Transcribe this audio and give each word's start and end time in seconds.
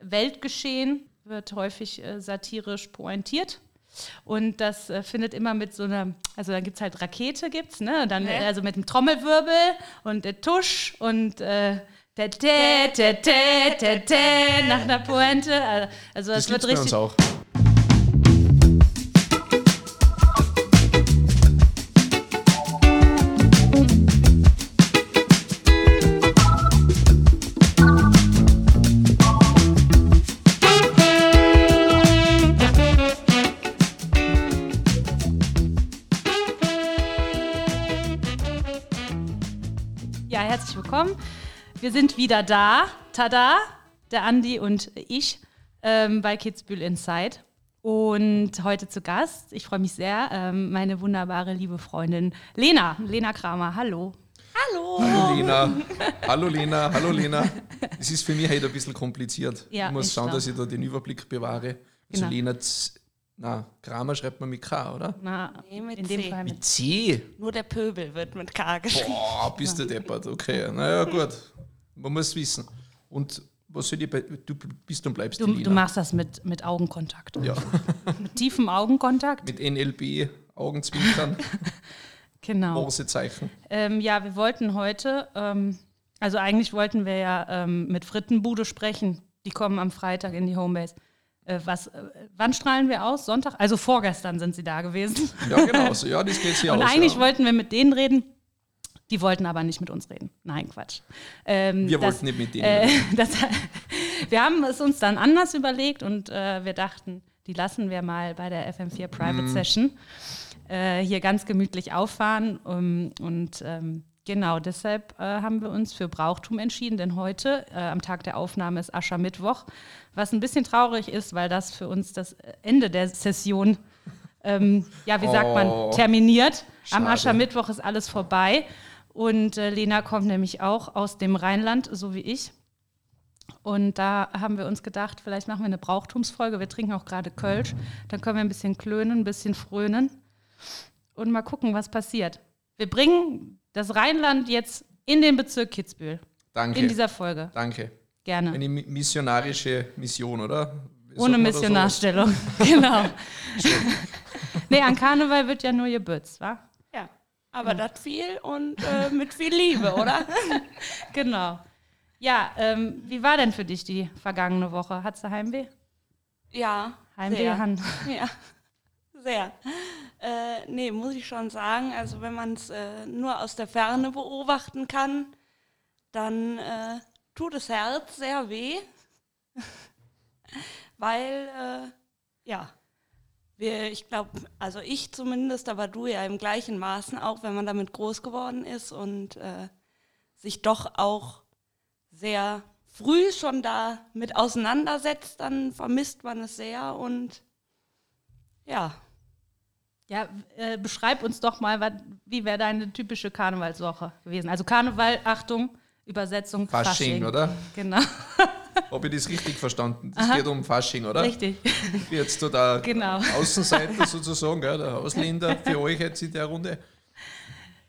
Weltgeschehen 0.00 1.08
wird 1.24 1.52
häufig 1.52 2.02
äh, 2.04 2.20
satirisch 2.20 2.88
pointiert. 2.88 3.60
Und 4.24 4.60
das 4.60 4.88
äh, 4.88 5.02
findet 5.02 5.34
immer 5.34 5.52
mit 5.54 5.74
so 5.74 5.82
einer, 5.82 6.14
also 6.36 6.52
dann 6.52 6.62
gibt 6.62 6.76
es 6.76 6.80
halt 6.80 7.00
Rakete, 7.02 7.50
gibt's, 7.50 7.80
ne? 7.80 8.06
Dann, 8.06 8.26
Ja. 8.26 8.38
Also 8.46 8.62
mit 8.62 8.76
dem 8.76 8.86
Trommelwirbel 8.86 9.52
und 10.04 10.24
der 10.24 10.40
Tusch 10.40 10.94
und 11.00 11.40
äh, 11.40 11.80
der 12.16 12.30
Tä, 12.30 12.88
Tä, 12.94 13.14
Tä, 13.14 13.76
Tä, 13.78 14.00
Tä, 14.06 14.62
nach 14.68 14.80
einer 14.82 15.00
Pointe. 15.00 15.52
Äh, 15.52 15.88
Also 16.14 16.32
das, 16.32 16.46
Das 16.46 16.50
wird 16.50 16.62
gibt's 16.62 16.66
bei 16.66 16.72
uns 16.72 16.80
richtig. 16.80 16.94
auch. 16.94 17.14
Willkommen. 41.00 41.22
Wir 41.80 41.92
sind 41.92 42.18
wieder 42.18 42.42
da. 42.42 42.84
Tada! 43.12 43.56
Der 44.10 44.24
Andi 44.24 44.58
und 44.58 44.90
ich 44.94 45.38
ähm, 45.82 46.20
bei 46.20 46.36
Kitzbühel 46.36 46.82
Inside. 46.82 47.36
Und 47.80 48.52
heute 48.64 48.86
zu 48.86 49.00
Gast, 49.00 49.54
ich 49.54 49.64
freue 49.64 49.78
mich 49.78 49.92
sehr, 49.92 50.28
ähm, 50.30 50.70
meine 50.70 51.00
wunderbare 51.00 51.54
liebe 51.54 51.78
Freundin 51.78 52.34
Lena. 52.54 52.98
Lena 53.02 53.32
Kramer, 53.32 53.74
hallo. 53.76 54.12
Hallo. 54.54 54.98
Hallo 55.00 55.36
Lena. 55.36 55.72
Hallo 56.28 56.48
Lena. 56.48 56.90
Hallo 56.92 57.10
Lena. 57.12 57.48
Es 57.98 58.10
ist 58.10 58.26
für 58.26 58.34
mich 58.34 58.50
heute 58.50 58.66
ein 58.66 58.72
bisschen 58.72 58.92
kompliziert. 58.92 59.68
Ja, 59.70 59.86
ich 59.86 59.92
muss 59.92 60.08
ich 60.08 60.12
schauen, 60.12 60.24
glaub. 60.24 60.36
dass 60.36 60.46
ich 60.46 60.54
da 60.54 60.66
den 60.66 60.82
Überblick 60.82 61.26
bewahre. 61.30 61.78
Also 62.12 62.26
Genau. 62.26 62.28
Lena, 62.28 62.60
Z 62.60 62.99
na, 63.42 63.64
Kramer 63.80 64.14
schreibt 64.14 64.38
man 64.40 64.50
mit 64.50 64.60
K, 64.60 64.94
oder? 64.94 65.14
Na, 65.22 65.50
Nee, 65.70 65.80
mit 65.80 65.98
in 65.98 66.06
dem 66.06 66.20
C. 66.20 66.30
Fall 66.30 66.44
mit 66.44 66.52
Mit 66.54 66.64
C. 66.64 67.22
Nur 67.38 67.50
der 67.52 67.62
Pöbel 67.62 68.14
wird 68.14 68.34
mit 68.34 68.54
K 68.54 68.78
geschrieben. 68.78 69.08
Boah, 69.14 69.54
bist 69.56 69.78
du 69.78 69.86
deppert. 69.86 70.26
Okay, 70.26 70.70
naja, 70.70 71.04
gut. 71.04 71.30
Man 71.94 72.12
muss 72.12 72.34
wissen. 72.36 72.68
Und 73.08 73.40
was 73.68 73.88
soll 73.88 74.02
ich 74.02 74.10
bei. 74.10 74.20
Du 74.20 74.54
bist 74.84 75.06
und 75.06 75.14
bleibst 75.14 75.40
die 75.40 75.44
Du, 75.44 75.52
Lena. 75.52 75.64
du 75.64 75.70
machst 75.70 75.96
das 75.96 76.12
mit, 76.12 76.44
mit 76.44 76.64
Augenkontakt. 76.64 77.36
Ja, 77.42 77.54
Mit 78.20 78.36
tiefem 78.36 78.68
Augenkontakt. 78.68 79.46
mit 79.46 79.58
NLB, 79.58 80.28
Augenzwinkern, 80.54 81.36
Genau. 82.42 82.74
Morsezeichen. 82.74 83.50
Ähm, 83.70 84.00
ja, 84.00 84.24
wir 84.24 84.34
wollten 84.36 84.74
heute, 84.74 85.28
ähm, 85.34 85.78
also 86.20 86.38
eigentlich 86.38 86.72
wollten 86.72 87.04
wir 87.06 87.16
ja 87.16 87.46
ähm, 87.48 87.86
mit 87.88 88.04
Frittenbude 88.04 88.64
sprechen. 88.64 89.22
Die 89.46 89.50
kommen 89.50 89.78
am 89.78 89.90
Freitag 89.90 90.34
in 90.34 90.46
die 90.46 90.56
Homebase. 90.56 90.94
Äh, 91.50 91.60
was, 91.64 91.88
äh, 91.88 92.02
wann 92.36 92.52
strahlen 92.52 92.88
wir 92.88 93.04
aus? 93.04 93.26
Sonntag? 93.26 93.54
Also 93.58 93.76
vorgestern 93.76 94.38
sind 94.38 94.54
sie 94.54 94.62
da 94.62 94.82
gewesen. 94.82 95.28
Ja, 95.48 95.64
genau. 95.64 95.92
So, 95.94 96.06
ja, 96.06 96.22
das 96.22 96.40
geht 96.40 96.56
sich 96.56 96.70
Und 96.70 96.82
aus. 96.82 96.90
eigentlich 96.90 97.14
ja. 97.14 97.20
wollten 97.20 97.44
wir 97.44 97.52
mit 97.52 97.72
denen 97.72 97.92
reden. 97.92 98.24
Die 99.10 99.20
wollten 99.20 99.44
aber 99.46 99.64
nicht 99.64 99.80
mit 99.80 99.90
uns 99.90 100.08
reden. 100.08 100.30
Nein, 100.44 100.68
Quatsch. 100.68 101.00
Ähm, 101.44 101.88
Wir 101.88 101.98
das- 101.98 102.14
wollten 102.14 102.26
nicht 102.26 102.38
mit 102.38 102.54
denen. 102.54 102.64
Äh, 102.64 102.88
das, 103.16 103.30
wir 104.28 104.44
haben 104.44 104.62
es 104.64 104.80
uns 104.80 105.00
dann 105.00 105.18
anders 105.18 105.54
überlegt 105.54 106.02
und 106.04 106.28
äh, 106.30 106.64
wir 106.64 106.74
dachten, 106.74 107.22
die 107.48 107.52
lassen 107.52 107.90
wir 107.90 108.02
mal 108.02 108.34
bei 108.34 108.48
der 108.48 108.72
FM4 108.72 109.08
Private 109.08 109.48
Session 109.48 109.90
äh, 110.68 111.00
hier 111.04 111.18
ganz 111.20 111.44
gemütlich 111.46 111.92
auffahren. 111.92 112.58
Um, 112.62 113.10
und 113.20 113.62
ähm, 113.66 114.04
genau 114.24 114.58
deshalb 114.60 115.18
äh, 115.18 115.22
haben 115.22 115.60
wir 115.62 115.70
uns 115.70 115.92
für 115.92 116.08
Brauchtum 116.08 116.58
entschieden, 116.58 116.96
denn 116.96 117.16
heute, 117.16 117.66
äh, 117.74 117.80
am 117.80 118.02
Tag 118.02 118.22
der 118.24 118.36
Aufnahme, 118.36 118.80
ist 118.80 118.94
Aschermittwoch, 118.94 119.64
was 120.14 120.32
ein 120.32 120.40
bisschen 120.40 120.64
traurig 120.64 121.08
ist, 121.08 121.34
weil 121.34 121.48
das 121.48 121.74
für 121.74 121.88
uns 121.88 122.12
das 122.12 122.36
Ende 122.62 122.90
der 122.90 123.08
Session, 123.08 123.78
ähm, 124.42 124.86
ja, 125.06 125.20
wie 125.20 125.26
sagt 125.26 125.46
Oh. 125.50 125.54
man, 125.54 125.90
terminiert. 125.92 126.64
Am 126.90 127.02
Schade. 127.02 127.06
Aschermittwoch 127.08 127.68
ist 127.68 127.80
alles 127.84 128.08
vorbei. 128.08 128.64
Und 129.12 129.58
äh, 129.58 129.70
Lena 129.70 130.02
kommt 130.02 130.26
nämlich 130.26 130.60
auch 130.60 130.94
aus 130.94 131.18
dem 131.18 131.36
Rheinland, 131.36 131.88
so 131.92 132.14
wie 132.14 132.20
ich. 132.20 132.52
Und 133.62 133.98
da 133.98 134.28
haben 134.32 134.56
wir 134.56 134.66
uns 134.66 134.82
gedacht, 134.82 135.20
vielleicht 135.22 135.48
machen 135.48 135.60
wir 135.60 135.66
eine 135.66 135.78
Brauchtumsfolge. 135.78 136.60
Wir 136.60 136.68
trinken 136.68 136.92
auch 136.92 137.04
gerade 137.04 137.30
Kölsch. 137.30 137.74
Dann 138.08 138.20
können 138.20 138.36
wir 138.36 138.40
ein 138.40 138.48
bisschen 138.48 138.78
klönen, 138.78 139.18
ein 139.20 139.24
bisschen 139.24 139.54
frönen 139.54 140.10
und 141.14 141.30
mal 141.30 141.42
gucken, 141.42 141.74
was 141.74 141.90
passiert. 141.90 142.40
Wir 142.78 142.88
bringen 142.88 143.59
das 143.72 143.94
Rheinland 143.94 144.48
jetzt 144.48 144.84
in 145.06 145.22
den 145.22 145.36
Bezirk 145.36 145.70
Kitzbühel. 145.70 146.18
Danke. 146.52 146.78
In 146.80 146.88
dieser 146.88 147.08
Folge. 147.08 147.50
Danke. 147.54 147.90
Gerne. 148.24 148.52
Eine 148.52 148.68
mi- 148.68 148.84
missionarische 148.86 149.86
Mission, 149.96 150.40
oder? 150.40 150.72
Wie 151.08 151.14
sagt 151.14 151.20
Ohne 151.20 151.34
so? 151.36 151.40
Missionarstellung. 151.42 152.34
genau. 152.58 153.04
nee, 154.68 154.80
an 154.80 154.94
Karneval 154.94 155.46
wird 155.48 155.62
ja 155.62 155.72
nur 155.72 155.88
gebürzt, 155.88 156.40
wa? 156.40 156.58
Ja. 156.94 157.08
Aber 157.52 157.74
das 157.74 158.00
viel 158.00 158.38
und 158.42 158.76
äh, 158.84 159.10
mit 159.10 159.32
viel 159.34 159.54
Liebe, 159.54 159.94
oder? 159.94 160.24
Genau. 161.12 161.58
Ja, 162.18 162.50
ähm, 162.58 163.02
wie 163.06 163.22
war 163.22 163.36
denn 163.38 163.50
für 163.52 163.64
dich 163.64 163.82
die 163.82 164.10
vergangene 164.22 164.70
Woche? 164.72 165.02
Hattest 165.02 165.24
du 165.24 165.30
Heimweh? 165.30 165.66
Ja. 166.50 166.92
Heimweh, 167.16 167.36
sehr. 167.36 167.58
Han. 167.58 167.80
Ja. 168.06 168.28
Sehr. 169.22 169.52
Äh, 170.20 170.66
nee, 170.66 170.90
muss 170.90 171.14
ich 171.14 171.26
schon 171.26 171.50
sagen. 171.50 171.92
Also, 171.92 172.20
wenn 172.20 172.34
man 172.34 172.54
es 172.54 172.70
äh, 172.70 173.06
nur 173.06 173.40
aus 173.40 173.56
der 173.56 173.66
Ferne 173.66 174.10
beobachten 174.10 174.86
kann, 174.86 175.34
dann 176.12 176.58
äh, 176.58 177.00
tut 177.34 177.54
das 177.54 177.68
Herz 177.68 178.16
sehr 178.16 178.48
weh. 178.50 178.76
Weil, 180.98 181.48
äh, 181.48 182.48
ja, 182.48 182.70
wir, 183.56 183.90
ich 183.90 184.08
glaube, 184.08 184.30
also 184.58 184.80
ich 184.80 185.12
zumindest, 185.12 185.68
aber 185.68 185.88
du 185.88 186.06
ja 186.06 186.24
im 186.24 186.38
gleichen 186.38 186.78
Maßen 186.78 187.18
auch, 187.18 187.42
wenn 187.42 187.54
man 187.54 187.66
damit 187.66 187.92
groß 187.92 188.22
geworden 188.22 188.64
ist 188.64 188.92
und 188.92 189.36
äh, 189.36 189.68
sich 190.34 190.62
doch 190.62 190.98
auch 190.98 191.42
sehr 192.10 192.62
früh 192.86 193.32
schon 193.32 193.62
da 193.62 194.04
mit 194.14 194.36
auseinandersetzt, 194.36 195.40
dann 195.40 195.72
vermisst 195.72 196.24
man 196.24 196.40
es 196.40 196.56
sehr 196.56 196.96
und 196.96 197.42
ja, 198.64 198.94
Ja, 200.10 200.28
äh, 200.56 200.76
beschreib 200.76 201.22
uns 201.22 201.38
doch 201.38 201.60
mal, 201.60 201.78
wat, 201.78 201.92
wie 202.26 202.44
wäre 202.44 202.58
deine 202.58 202.92
typische 202.92 203.30
Karnevalswoche 203.30 204.10
gewesen? 204.24 204.48
Also 204.50 204.64
Karneval, 204.64 205.20
Achtung, 205.22 205.70
Übersetzung, 206.04 206.66
Fasching, 206.68 207.20
Fasching. 207.20 207.24
oder? 207.24 207.54
Genau, 207.76 208.00
Habe 208.90 209.06
ich 209.06 209.14
das 209.14 209.28
richtig 209.28 209.56
verstanden? 209.56 210.12
Das 210.16 210.32
geht 210.34 210.46
um 210.48 210.64
Fasching, 210.64 211.04
oder? 211.04 211.22
richtig. 211.22 211.58
Jetzt 212.10 212.40
so 212.40 212.48
der 212.48 212.80
Genau. 212.82 213.18
Außenseiter 213.38 214.04
sozusagen, 214.06 214.60
gell, 214.60 214.78
der 214.78 214.96
Ausländer 214.98 215.56
für 215.58 215.78
euch 215.80 216.00
jetzt 216.00 216.22
in 216.22 216.32
der 216.32 216.46
Runde. 216.46 216.76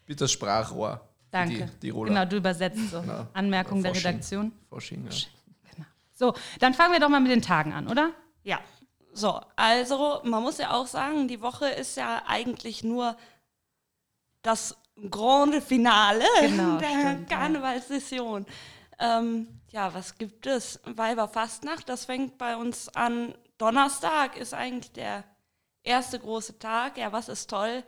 Bitte 0.06 0.26
das 0.26 0.32
Sprachrohr. 0.32 1.02
Danke. 1.32 1.70
Die 1.82 1.88
Tiroler. 1.88 2.10
Genau, 2.10 2.26
du 2.26 2.38
übersetzt 2.38 2.92
so. 2.92 2.98
Ja, 2.98 3.30
Anmerkung 3.34 3.82
der 3.82 3.94
Fasching. 3.96 4.08
Redaktion. 4.10 4.52
Fasching, 4.70 5.08
ja. 5.10 5.86
So, 6.14 6.36
dann 6.60 6.76
fangen 6.76 6.94
wir 6.94 7.00
doch 7.00 7.10
mal 7.10 7.20
mit 7.22 7.32
den 7.32 7.42
Tagen 7.42 7.74
an, 7.74 7.88
oder? 7.88 8.12
Ja, 8.44 8.60
so, 9.14 9.42
also 9.56 10.22
man 10.24 10.42
muss 10.44 10.58
ja 10.58 10.72
auch 10.72 10.88
sagen, 10.88 11.28
die 11.28 11.42
Woche 11.42 11.68
ist 11.70 11.98
ja 11.98 12.24
eigentlich 12.28 12.84
nur 12.84 13.16
das 14.42 14.76
grande 15.10 15.62
Finale 15.62 16.26
Genau, 16.42 16.78
der 16.80 16.90
stimmt, 16.90 17.30
ja. 17.32 17.38
Karnevalssession. 17.38 18.46
Ähm, 19.00 19.62
ja, 19.70 19.94
was 19.94 20.16
gibt 20.18 20.46
es? 20.48 20.80
Weiberfastnacht, 20.86 21.88
das 21.90 22.06
fängt 22.06 22.38
bei 22.38 22.56
uns 22.56 22.90
an. 22.90 23.34
Donnerstag 23.58 24.38
ist 24.38 24.54
eigentlich 24.54 24.92
der 24.92 25.24
erste 25.84 26.20
große 26.20 26.60
Tag. 26.60 26.98
Ja, 26.98 27.12
was 27.12 27.30
ist 27.30 27.50
toll? 27.50 27.84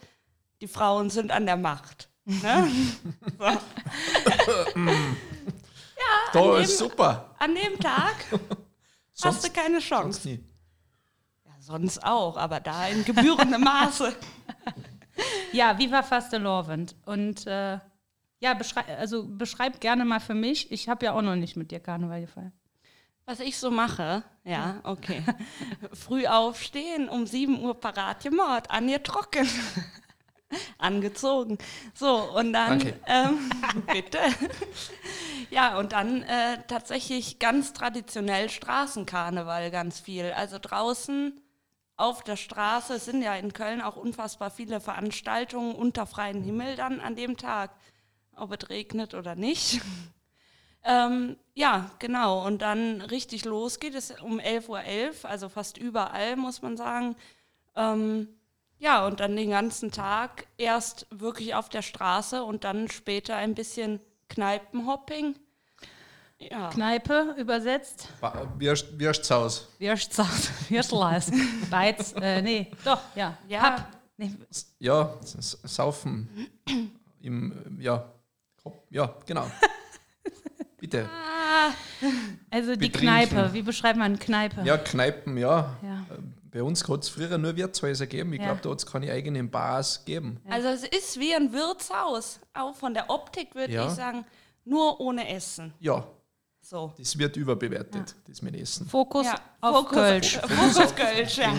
Die 0.61 0.67
Frauen 0.67 1.09
sind 1.09 1.31
an 1.31 1.45
der 1.45 1.57
Macht. 1.57 2.09
Ne? 2.25 2.69
so. 3.39 3.45
Da 6.33 6.39
an 6.41 6.55
dem- 6.57 6.65
super. 6.65 7.35
An 7.39 7.55
dem 7.55 7.79
Tag 7.79 8.15
hast 9.23 9.43
du 9.45 9.49
keine 9.51 9.79
Chance. 9.79 10.39
Sonst 11.65 12.03
auch, 12.03 12.37
aber 12.37 12.59
da 12.59 12.87
in 12.87 13.05
gebührendem 13.05 13.61
Maße. 13.63 14.15
Ja, 15.51 15.77
Viva 15.77 16.03
Fastelovend. 16.03 16.95
Und 17.05 17.47
äh, 17.47 17.79
ja, 18.39 18.53
beschreib, 18.53 18.89
also 18.89 19.25
beschreib 19.27 19.79
gerne 19.79 20.03
mal 20.05 20.19
für 20.19 20.33
mich. 20.33 20.71
Ich 20.71 20.89
habe 20.89 21.05
ja 21.05 21.13
auch 21.13 21.21
noch 21.21 21.35
nicht 21.35 21.55
mit 21.55 21.71
dir 21.71 21.79
Karneval 21.79 22.21
gefeiert. 22.21 22.53
Was 23.25 23.39
ich 23.39 23.57
so 23.57 23.71
mache, 23.71 24.23
ja, 24.43 24.81
okay. 24.83 25.23
Früh 25.93 26.27
aufstehen, 26.27 27.07
um 27.07 27.25
7 27.25 27.63
Uhr 27.63 27.79
parat 27.79 28.21
gemacht, 28.23 28.69
an 28.69 28.89
ihr 28.89 29.01
trocken. 29.01 29.47
Angezogen. 30.77 31.57
So, 31.95 32.15
und 32.37 32.53
dann, 32.53 32.79
Danke. 32.79 32.99
ähm, 33.07 33.49
bitte. 33.91 34.19
ja, 35.49 35.77
und 35.79 35.93
dann 35.93 36.21
äh, 36.23 36.59
tatsächlich 36.67 37.39
ganz 37.39 37.73
traditionell 37.73 38.49
Straßenkarneval 38.49 39.71
ganz 39.71 39.99
viel. 39.99 40.31
Also 40.33 40.59
draußen 40.61 41.39
auf 41.95 42.23
der 42.23 42.35
Straße 42.35 42.95
es 42.95 43.05
sind 43.05 43.21
ja 43.21 43.35
in 43.35 43.53
Köln 43.53 43.81
auch 43.81 43.95
unfassbar 43.95 44.49
viele 44.49 44.79
Veranstaltungen 44.79 45.75
unter 45.75 46.05
freiem 46.05 46.41
Himmel 46.41 46.75
dann 46.75 46.99
an 46.99 47.15
dem 47.15 47.37
Tag, 47.37 47.71
ob 48.35 48.51
es 48.51 48.69
regnet 48.69 49.13
oder 49.13 49.35
nicht. 49.35 49.81
Ähm, 50.85 51.37
ja, 51.53 51.91
genau. 51.99 52.45
Und 52.45 52.61
dann 52.61 53.01
richtig 53.01 53.45
los 53.45 53.79
geht 53.79 53.95
es 53.95 54.11
um 54.21 54.39
11.11 54.39 54.67
Uhr, 54.69 54.79
.11, 54.79 55.25
also 55.25 55.49
fast 55.49 55.77
überall, 55.77 56.35
muss 56.35 56.61
man 56.61 56.75
sagen. 56.75 57.15
Ähm, 57.75 58.27
ja, 58.79 59.05
und 59.07 59.21
dann 59.21 59.35
den 59.35 59.51
ganzen 59.51 59.91
Tag 59.91 60.45
erst 60.57 61.07
wirklich 61.09 61.55
auf 61.55 61.69
der 61.69 61.83
Straße 61.83 62.43
und 62.43 62.65
dann 62.65 62.89
später 62.89 63.37
ein 63.37 63.55
bisschen 63.55 64.01
Kneipenhopping. 64.27 65.35
Ja. 66.51 66.69
Kneipe 66.69 67.35
übersetzt. 67.37 68.07
Wirst, 68.57 68.97
Wirtshaus. 68.99 69.67
Wirtshaus. 69.79 70.49
Wirtshaus. 70.69 71.31
Beiz. 71.69 72.13
Äh, 72.19 72.41
nee, 72.41 72.71
doch, 72.83 73.01
ja. 73.15 73.37
Ja. 73.47 73.71
Pub. 73.71 73.85
Nee, 74.17 74.31
Ja, 74.79 75.15
Saufen. 75.23 76.29
Im, 77.21 77.77
ja, 77.79 78.11
ja, 78.89 79.15
genau. 79.25 79.47
Bitte. 80.79 81.09
also 82.51 82.75
die 82.75 82.89
Betrinken. 82.89 82.99
Kneipe. 83.29 83.53
Wie 83.53 83.61
beschreibt 83.61 83.97
man 83.97 84.19
Kneipe? 84.19 84.61
Ja, 84.63 84.77
Kneipen, 84.77 85.37
ja. 85.37 85.75
Ja. 85.81 86.05
Bei 86.51 86.61
uns 86.61 86.87
hat 86.87 87.01
es 87.03 87.09
früher 87.09 87.37
nur 87.37 87.55
Wirtshäuser 87.55 88.05
gegeben. 88.05 88.33
Ich 88.33 88.39
Ja. 88.39 88.45
glaube, 88.47 88.61
da 88.61 88.69
hat 88.71 88.77
es 88.79 88.85
keine 88.85 89.11
eigenen 89.11 89.49
Bars 89.49 90.05
gegeben. 90.05 90.39
Also 90.49 90.67
es 90.67 90.83
ist 90.83 91.19
wie 91.19 91.33
ein 91.33 91.51
Wirtshaus. 91.53 92.39
Auch 92.53 92.75
von 92.75 92.93
der 92.93 93.09
Optik 93.09 93.55
würde 93.55 93.73
Ja. 93.73 93.87
ich 93.87 93.93
sagen, 93.93 94.25
nur 94.65 94.99
ohne 94.99 95.27
Essen. 95.29 95.73
Ja, 95.79 96.05
So. 96.73 96.91
das 96.97 97.19
wird 97.19 97.37
überbewertet, 97.37 98.15
das 98.27 98.41
mit 98.41 98.55
Essen. 98.55 98.87
Fokus 98.87 99.27
Ja, 99.27 99.35
auf 99.61 99.75
Fokus- 99.75 99.93
Kölsch. 99.93 100.37
Fokus 100.39 100.95
Kölsch, 100.95 101.37
ja. 101.37 101.53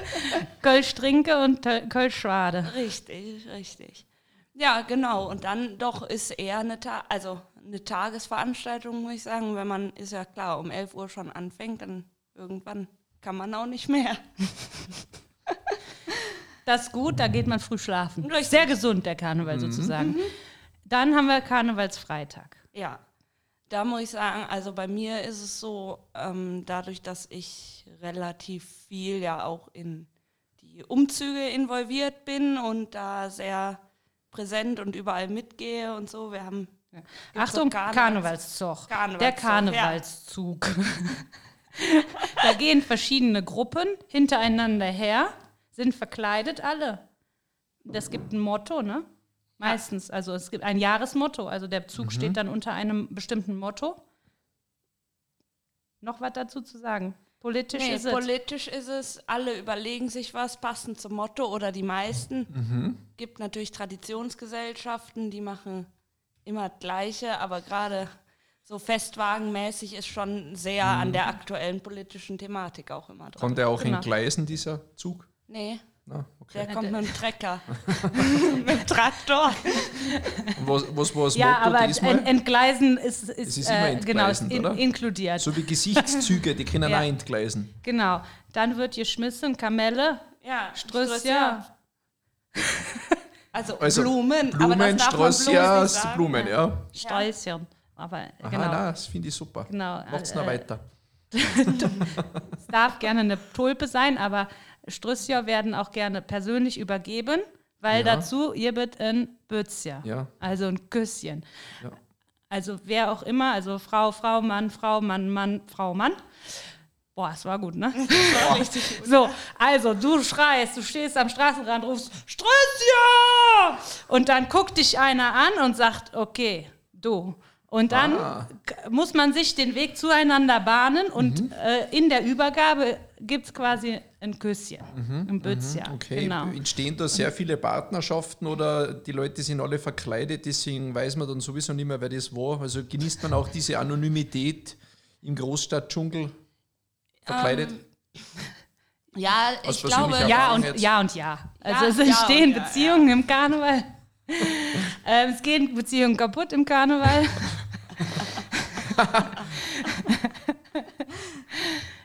Kölsch 0.62 0.94
trinke 0.94 1.42
und 1.42 1.66
Kölsch 1.88 2.16
schwade. 2.20 2.70
Richtig, 2.74 3.48
richtig. 3.48 4.06
Ja, 4.52 4.82
genau. 4.82 5.30
Und 5.30 5.44
dann 5.44 5.78
doch 5.78 6.02
ist 6.02 6.32
eher 6.32 6.58
eine, 6.58 6.78
Ta 6.78 7.04
also 7.08 7.40
eine 7.64 7.82
Tagesveranstaltung, 7.82 9.00
muss 9.00 9.14
ich 9.14 9.22
sagen. 9.22 9.54
Wenn 9.56 9.66
man, 9.66 9.90
ist 9.94 10.12
ja 10.12 10.26
klar, 10.26 10.58
um 10.58 10.70
11 10.70 10.92
Uhr 10.94 11.08
schon 11.08 11.32
anfängt, 11.32 11.80
dann 11.80 12.04
irgendwann 12.34 12.86
kann 13.22 13.36
man 13.36 13.54
auch 13.54 13.64
nicht 13.66 13.88
mehr. 13.88 14.14
Das 16.66 16.82
ist 16.82 16.92
gut, 16.92 17.18
da 17.18 17.26
geht 17.26 17.46
man 17.48 17.58
früh 17.58 17.78
schlafen. 17.78 18.26
Richtig. 18.26 18.48
Sehr 18.48 18.66
gesund, 18.66 19.04
der 19.06 19.16
Karneval 19.16 19.56
Mhm. 19.56 19.60
sozusagen. 19.60 20.16
Dann 20.84 21.16
haben 21.16 21.26
wir 21.26 21.40
Karnevalsfreitag. 21.40 22.56
Ja, 22.72 23.00
da 23.70 23.84
muss 23.84 24.02
ich 24.02 24.10
sagen, 24.10 24.44
also 24.50 24.72
bei 24.72 24.88
mir 24.88 25.22
ist 25.22 25.40
es 25.40 25.60
so, 25.60 25.98
ähm, 26.14 26.64
dadurch, 26.66 27.02
dass 27.02 27.26
ich 27.30 27.86
relativ 28.02 28.64
viel 28.88 29.18
ja 29.18 29.44
auch 29.44 29.68
in 29.72 30.08
die 30.60 30.84
Umzüge 30.84 31.48
involviert 31.48 32.24
bin 32.24 32.58
und 32.58 32.94
da 32.94 33.30
sehr 33.30 33.80
präsent 34.32 34.80
und 34.80 34.96
überall 34.96 35.28
mitgehe 35.28 35.94
und 35.94 36.10
so. 36.10 36.32
Wir 36.32 36.44
haben 36.44 36.68
Achtung, 37.34 37.70
so 37.70 37.78
Karnevals- 37.78 38.88
Karnevalszug. 38.88 38.88
Der 39.20 39.32
Karnevalszug, 39.32 40.66
ja. 40.66 40.72
Karnevalszug. 40.74 40.86
da 42.42 42.52
gehen 42.54 42.82
verschiedene 42.82 43.44
Gruppen 43.44 43.88
hintereinander 44.08 44.86
her, 44.86 45.32
sind 45.70 45.94
verkleidet 45.94 46.60
alle. 46.62 47.08
Das 47.84 48.10
gibt 48.10 48.32
ein 48.32 48.40
Motto, 48.40 48.82
ne? 48.82 49.04
Meistens. 49.60 50.10
Also 50.10 50.32
es 50.32 50.50
gibt 50.50 50.64
ein 50.64 50.78
Jahresmotto. 50.78 51.46
Also 51.46 51.66
der 51.66 51.86
Zug 51.86 52.06
Mhm. 52.06 52.10
steht 52.10 52.36
dann 52.36 52.48
unter 52.48 52.72
einem 52.72 53.14
bestimmten 53.14 53.56
Motto. 53.56 54.00
Noch 56.00 56.20
was 56.20 56.32
dazu 56.32 56.62
zu 56.62 56.78
sagen? 56.78 57.14
Politisch 57.40 57.82
Nee, 57.82 57.94
ist 57.94 58.04
es. 58.06 58.12
politisch 58.12 58.68
ist 58.68 58.88
es, 58.88 59.26
alle 59.28 59.58
überlegen 59.58 60.08
sich 60.10 60.34
was 60.34 60.60
passend 60.60 61.00
zum 61.00 61.14
Motto 61.14 61.44
oder 61.46 61.72
die 61.72 61.82
meisten. 61.82 62.46
Mhm. 62.50 62.98
Gibt 63.16 63.38
natürlich 63.38 63.70
Traditionsgesellschaften, 63.70 65.30
die 65.30 65.40
machen 65.40 65.86
immer 66.44 66.68
das 66.68 66.78
Gleiche, 66.80 67.38
aber 67.38 67.60
gerade 67.62 68.08
so 68.64 68.78
festwagenmäßig 68.78 69.94
ist 69.94 70.06
schon 70.06 70.54
sehr 70.54 70.84
Mhm. 70.84 71.00
an 71.00 71.12
der 71.12 71.28
aktuellen 71.28 71.80
politischen 71.80 72.36
Thematik 72.38 72.90
auch 72.90 73.08
immer 73.10 73.30
dran. 73.30 73.40
Kommt 73.40 73.58
der 73.58 73.68
auch 73.68 73.82
Genau. 73.82 73.96
entgleisen, 73.96 74.44
dieser 74.46 74.80
Zug? 74.96 75.26
Nee, 75.48 75.80
Na, 76.12 76.24
okay. 76.40 76.66
der 76.66 76.74
kommt 76.74 76.90
mit 76.90 77.04
dem 77.04 77.14
Trecker. 77.14 77.60
mit 78.56 78.68
dem 78.68 78.86
Traktor. 78.86 79.52
Was, 80.64 80.84
was 80.96 81.14
war 81.14 81.24
das 81.26 81.36
ja, 81.36 81.46
Motto 81.50 81.76
aber 81.76 81.86
diesmal? 81.86 82.18
ent 82.18 82.26
Entgleisen 82.28 82.96
ist, 82.98 83.28
ist, 83.28 83.38
Es 83.38 83.58
ist 83.58 83.70
immer 83.70 83.90
äh, 83.90 83.96
genau, 83.96 84.28
in, 84.48 84.58
oder? 84.58 84.74
inkludiert. 84.76 85.40
so 85.40 85.54
wie 85.56 85.62
Gesichtszüge, 85.62 86.56
die 86.56 86.64
können 86.64 86.90
Ja. 86.90 86.98
auch 86.98 87.04
entgleisen. 87.04 87.72
Genau. 87.84 88.22
Dann 88.52 88.76
wird 88.76 88.96
geschmissen, 88.96 89.56
Kamelle, 89.56 90.18
Ja, 90.42 90.70
Strösschen. 90.74 91.64
Also, 93.52 93.78
Also 93.78 94.02
Blumen, 94.02 94.52
aber 94.54 94.66
Blumen, 94.66 94.96
das 94.96 95.06
darf 95.06 95.12
man 95.12 95.20
bloß 95.20 95.42
Sträußchen, 95.44 95.82
nicht 95.82 95.92
sagen. 95.92 96.16
Blumen, 96.16 96.46
ja. 96.48 96.78
Sträußchen. 96.92 97.66
Aber 97.94 98.16
Aha, 98.16 98.48
genau. 98.48 98.64
nein, 98.64 98.72
das 98.72 99.06
finde 99.06 99.28
ich 99.28 99.34
super. 99.34 99.66
Genau, 99.70 100.02
Macht's 100.10 100.32
äh, 100.32 100.36
noch 100.38 100.46
weiter. 100.46 100.80
Es 101.32 102.66
darf 102.66 102.98
gerne 102.98 103.20
eine 103.20 103.38
Tulpe 103.52 103.86
sein, 103.86 104.18
aber 104.18 104.48
Strüsschen 104.88 105.46
werden 105.46 105.74
auch 105.74 105.90
gerne 105.90 106.22
persönlich 106.22 106.78
übergeben, 106.78 107.40
weil 107.80 108.04
Ja. 108.06 108.16
dazu 108.16 108.52
ihr 108.54 108.74
wird 108.76 109.00
ein 109.00 109.28
Bützchen. 109.48 110.02
Ja. 110.04 110.26
Also 110.38 110.66
ein 110.66 110.90
Küsschen. 110.90 111.44
Ja. 111.82 111.90
Also 112.48 112.78
wer 112.84 113.12
auch 113.12 113.22
immer, 113.22 113.52
also 113.52 113.78
Frau, 113.78 114.10
Frau, 114.12 114.40
Mann, 114.42 114.70
Frau, 114.70 115.00
Mann, 115.00 115.30
Mann, 115.30 115.60
Frau, 115.72 115.94
Mann. 115.94 116.12
Boah, 117.14 117.32
es 117.34 117.44
war 117.44 117.58
gut, 117.58 117.74
ne? 117.74 117.92
Ja, 118.48 118.54
richtig 118.54 118.98
gut. 118.98 119.06
So, 119.06 119.28
also 119.58 119.94
du 119.94 120.22
schreist, 120.22 120.76
du 120.76 120.82
stehst 120.82 121.16
am 121.16 121.28
Straßenrand, 121.28 121.84
rufst 121.84 122.10
Strösschen! 122.26 123.78
Und 124.08 124.28
dann 124.28 124.48
guckt 124.48 124.78
dich 124.78 124.98
einer 124.98 125.34
an 125.34 125.64
und 125.64 125.76
sagt, 125.76 126.16
okay, 126.16 126.70
du. 126.92 127.34
Und 127.66 127.92
dann 127.92 128.16
Ah. 128.18 128.48
muss 128.88 129.14
man 129.14 129.32
sich 129.32 129.54
den 129.54 129.74
Weg 129.76 129.96
zueinander 129.96 130.58
bahnen 130.60 131.06
und 131.08 131.52
äh, 131.52 131.88
in 131.96 132.08
der 132.08 132.24
Übergabe 132.24 132.98
gibt 133.20 133.46
es 133.46 133.54
quasi 133.54 134.00
ein 134.22 134.38
Küsschen, 134.38 134.78
ein 135.28 135.40
Bützchen. 135.40 135.82
Okay, 135.94 136.24
Genau. 136.24 136.46
entstehen 136.48 136.94
da 136.96 137.08
sehr 137.08 137.32
viele 137.32 137.56
Partnerschaften 137.56 138.46
oder 138.46 138.92
die 138.92 139.12
Leute 139.12 139.42
sind 139.42 139.60
alle 139.60 139.78
verkleidet, 139.78 140.44
deswegen 140.44 140.94
weiß 140.94 141.16
man 141.16 141.26
dann 141.26 141.40
sowieso 141.40 141.72
nicht 141.72 141.86
mehr, 141.86 142.00
wer 142.00 142.10
das 142.10 142.34
war. 142.36 142.60
Also 142.60 142.84
genießt 142.84 143.22
man 143.22 143.32
auch 143.32 143.48
diese 143.48 143.78
Anonymität 143.78 144.76
im 145.22 145.34
Großstadtdschungel 145.34 146.30
verkleidet? 147.24 147.70
Ja, 149.16 149.54
Aus 149.66 149.78
ich 149.78 149.82
glaube, 149.82 150.16
Ja 150.28 150.54
und 150.54 150.64
jetzt? 150.64 150.80
ja 150.80 151.00
und 151.00 151.12
ja. 151.16 151.36
Also 151.58 151.84
Ja, 151.84 151.90
es 151.90 151.96
ja 151.98 152.04
entstehen 152.04 152.52
ja, 152.52 152.60
Beziehungen 152.62 153.08
im 153.08 153.26
Karneval. 153.26 153.82
ähm, 155.04 155.30
es 155.34 155.42
gehen 155.42 155.74
Beziehungen 155.74 156.16
kaputt 156.16 156.52
im 156.52 156.64
Karneval. 156.64 157.24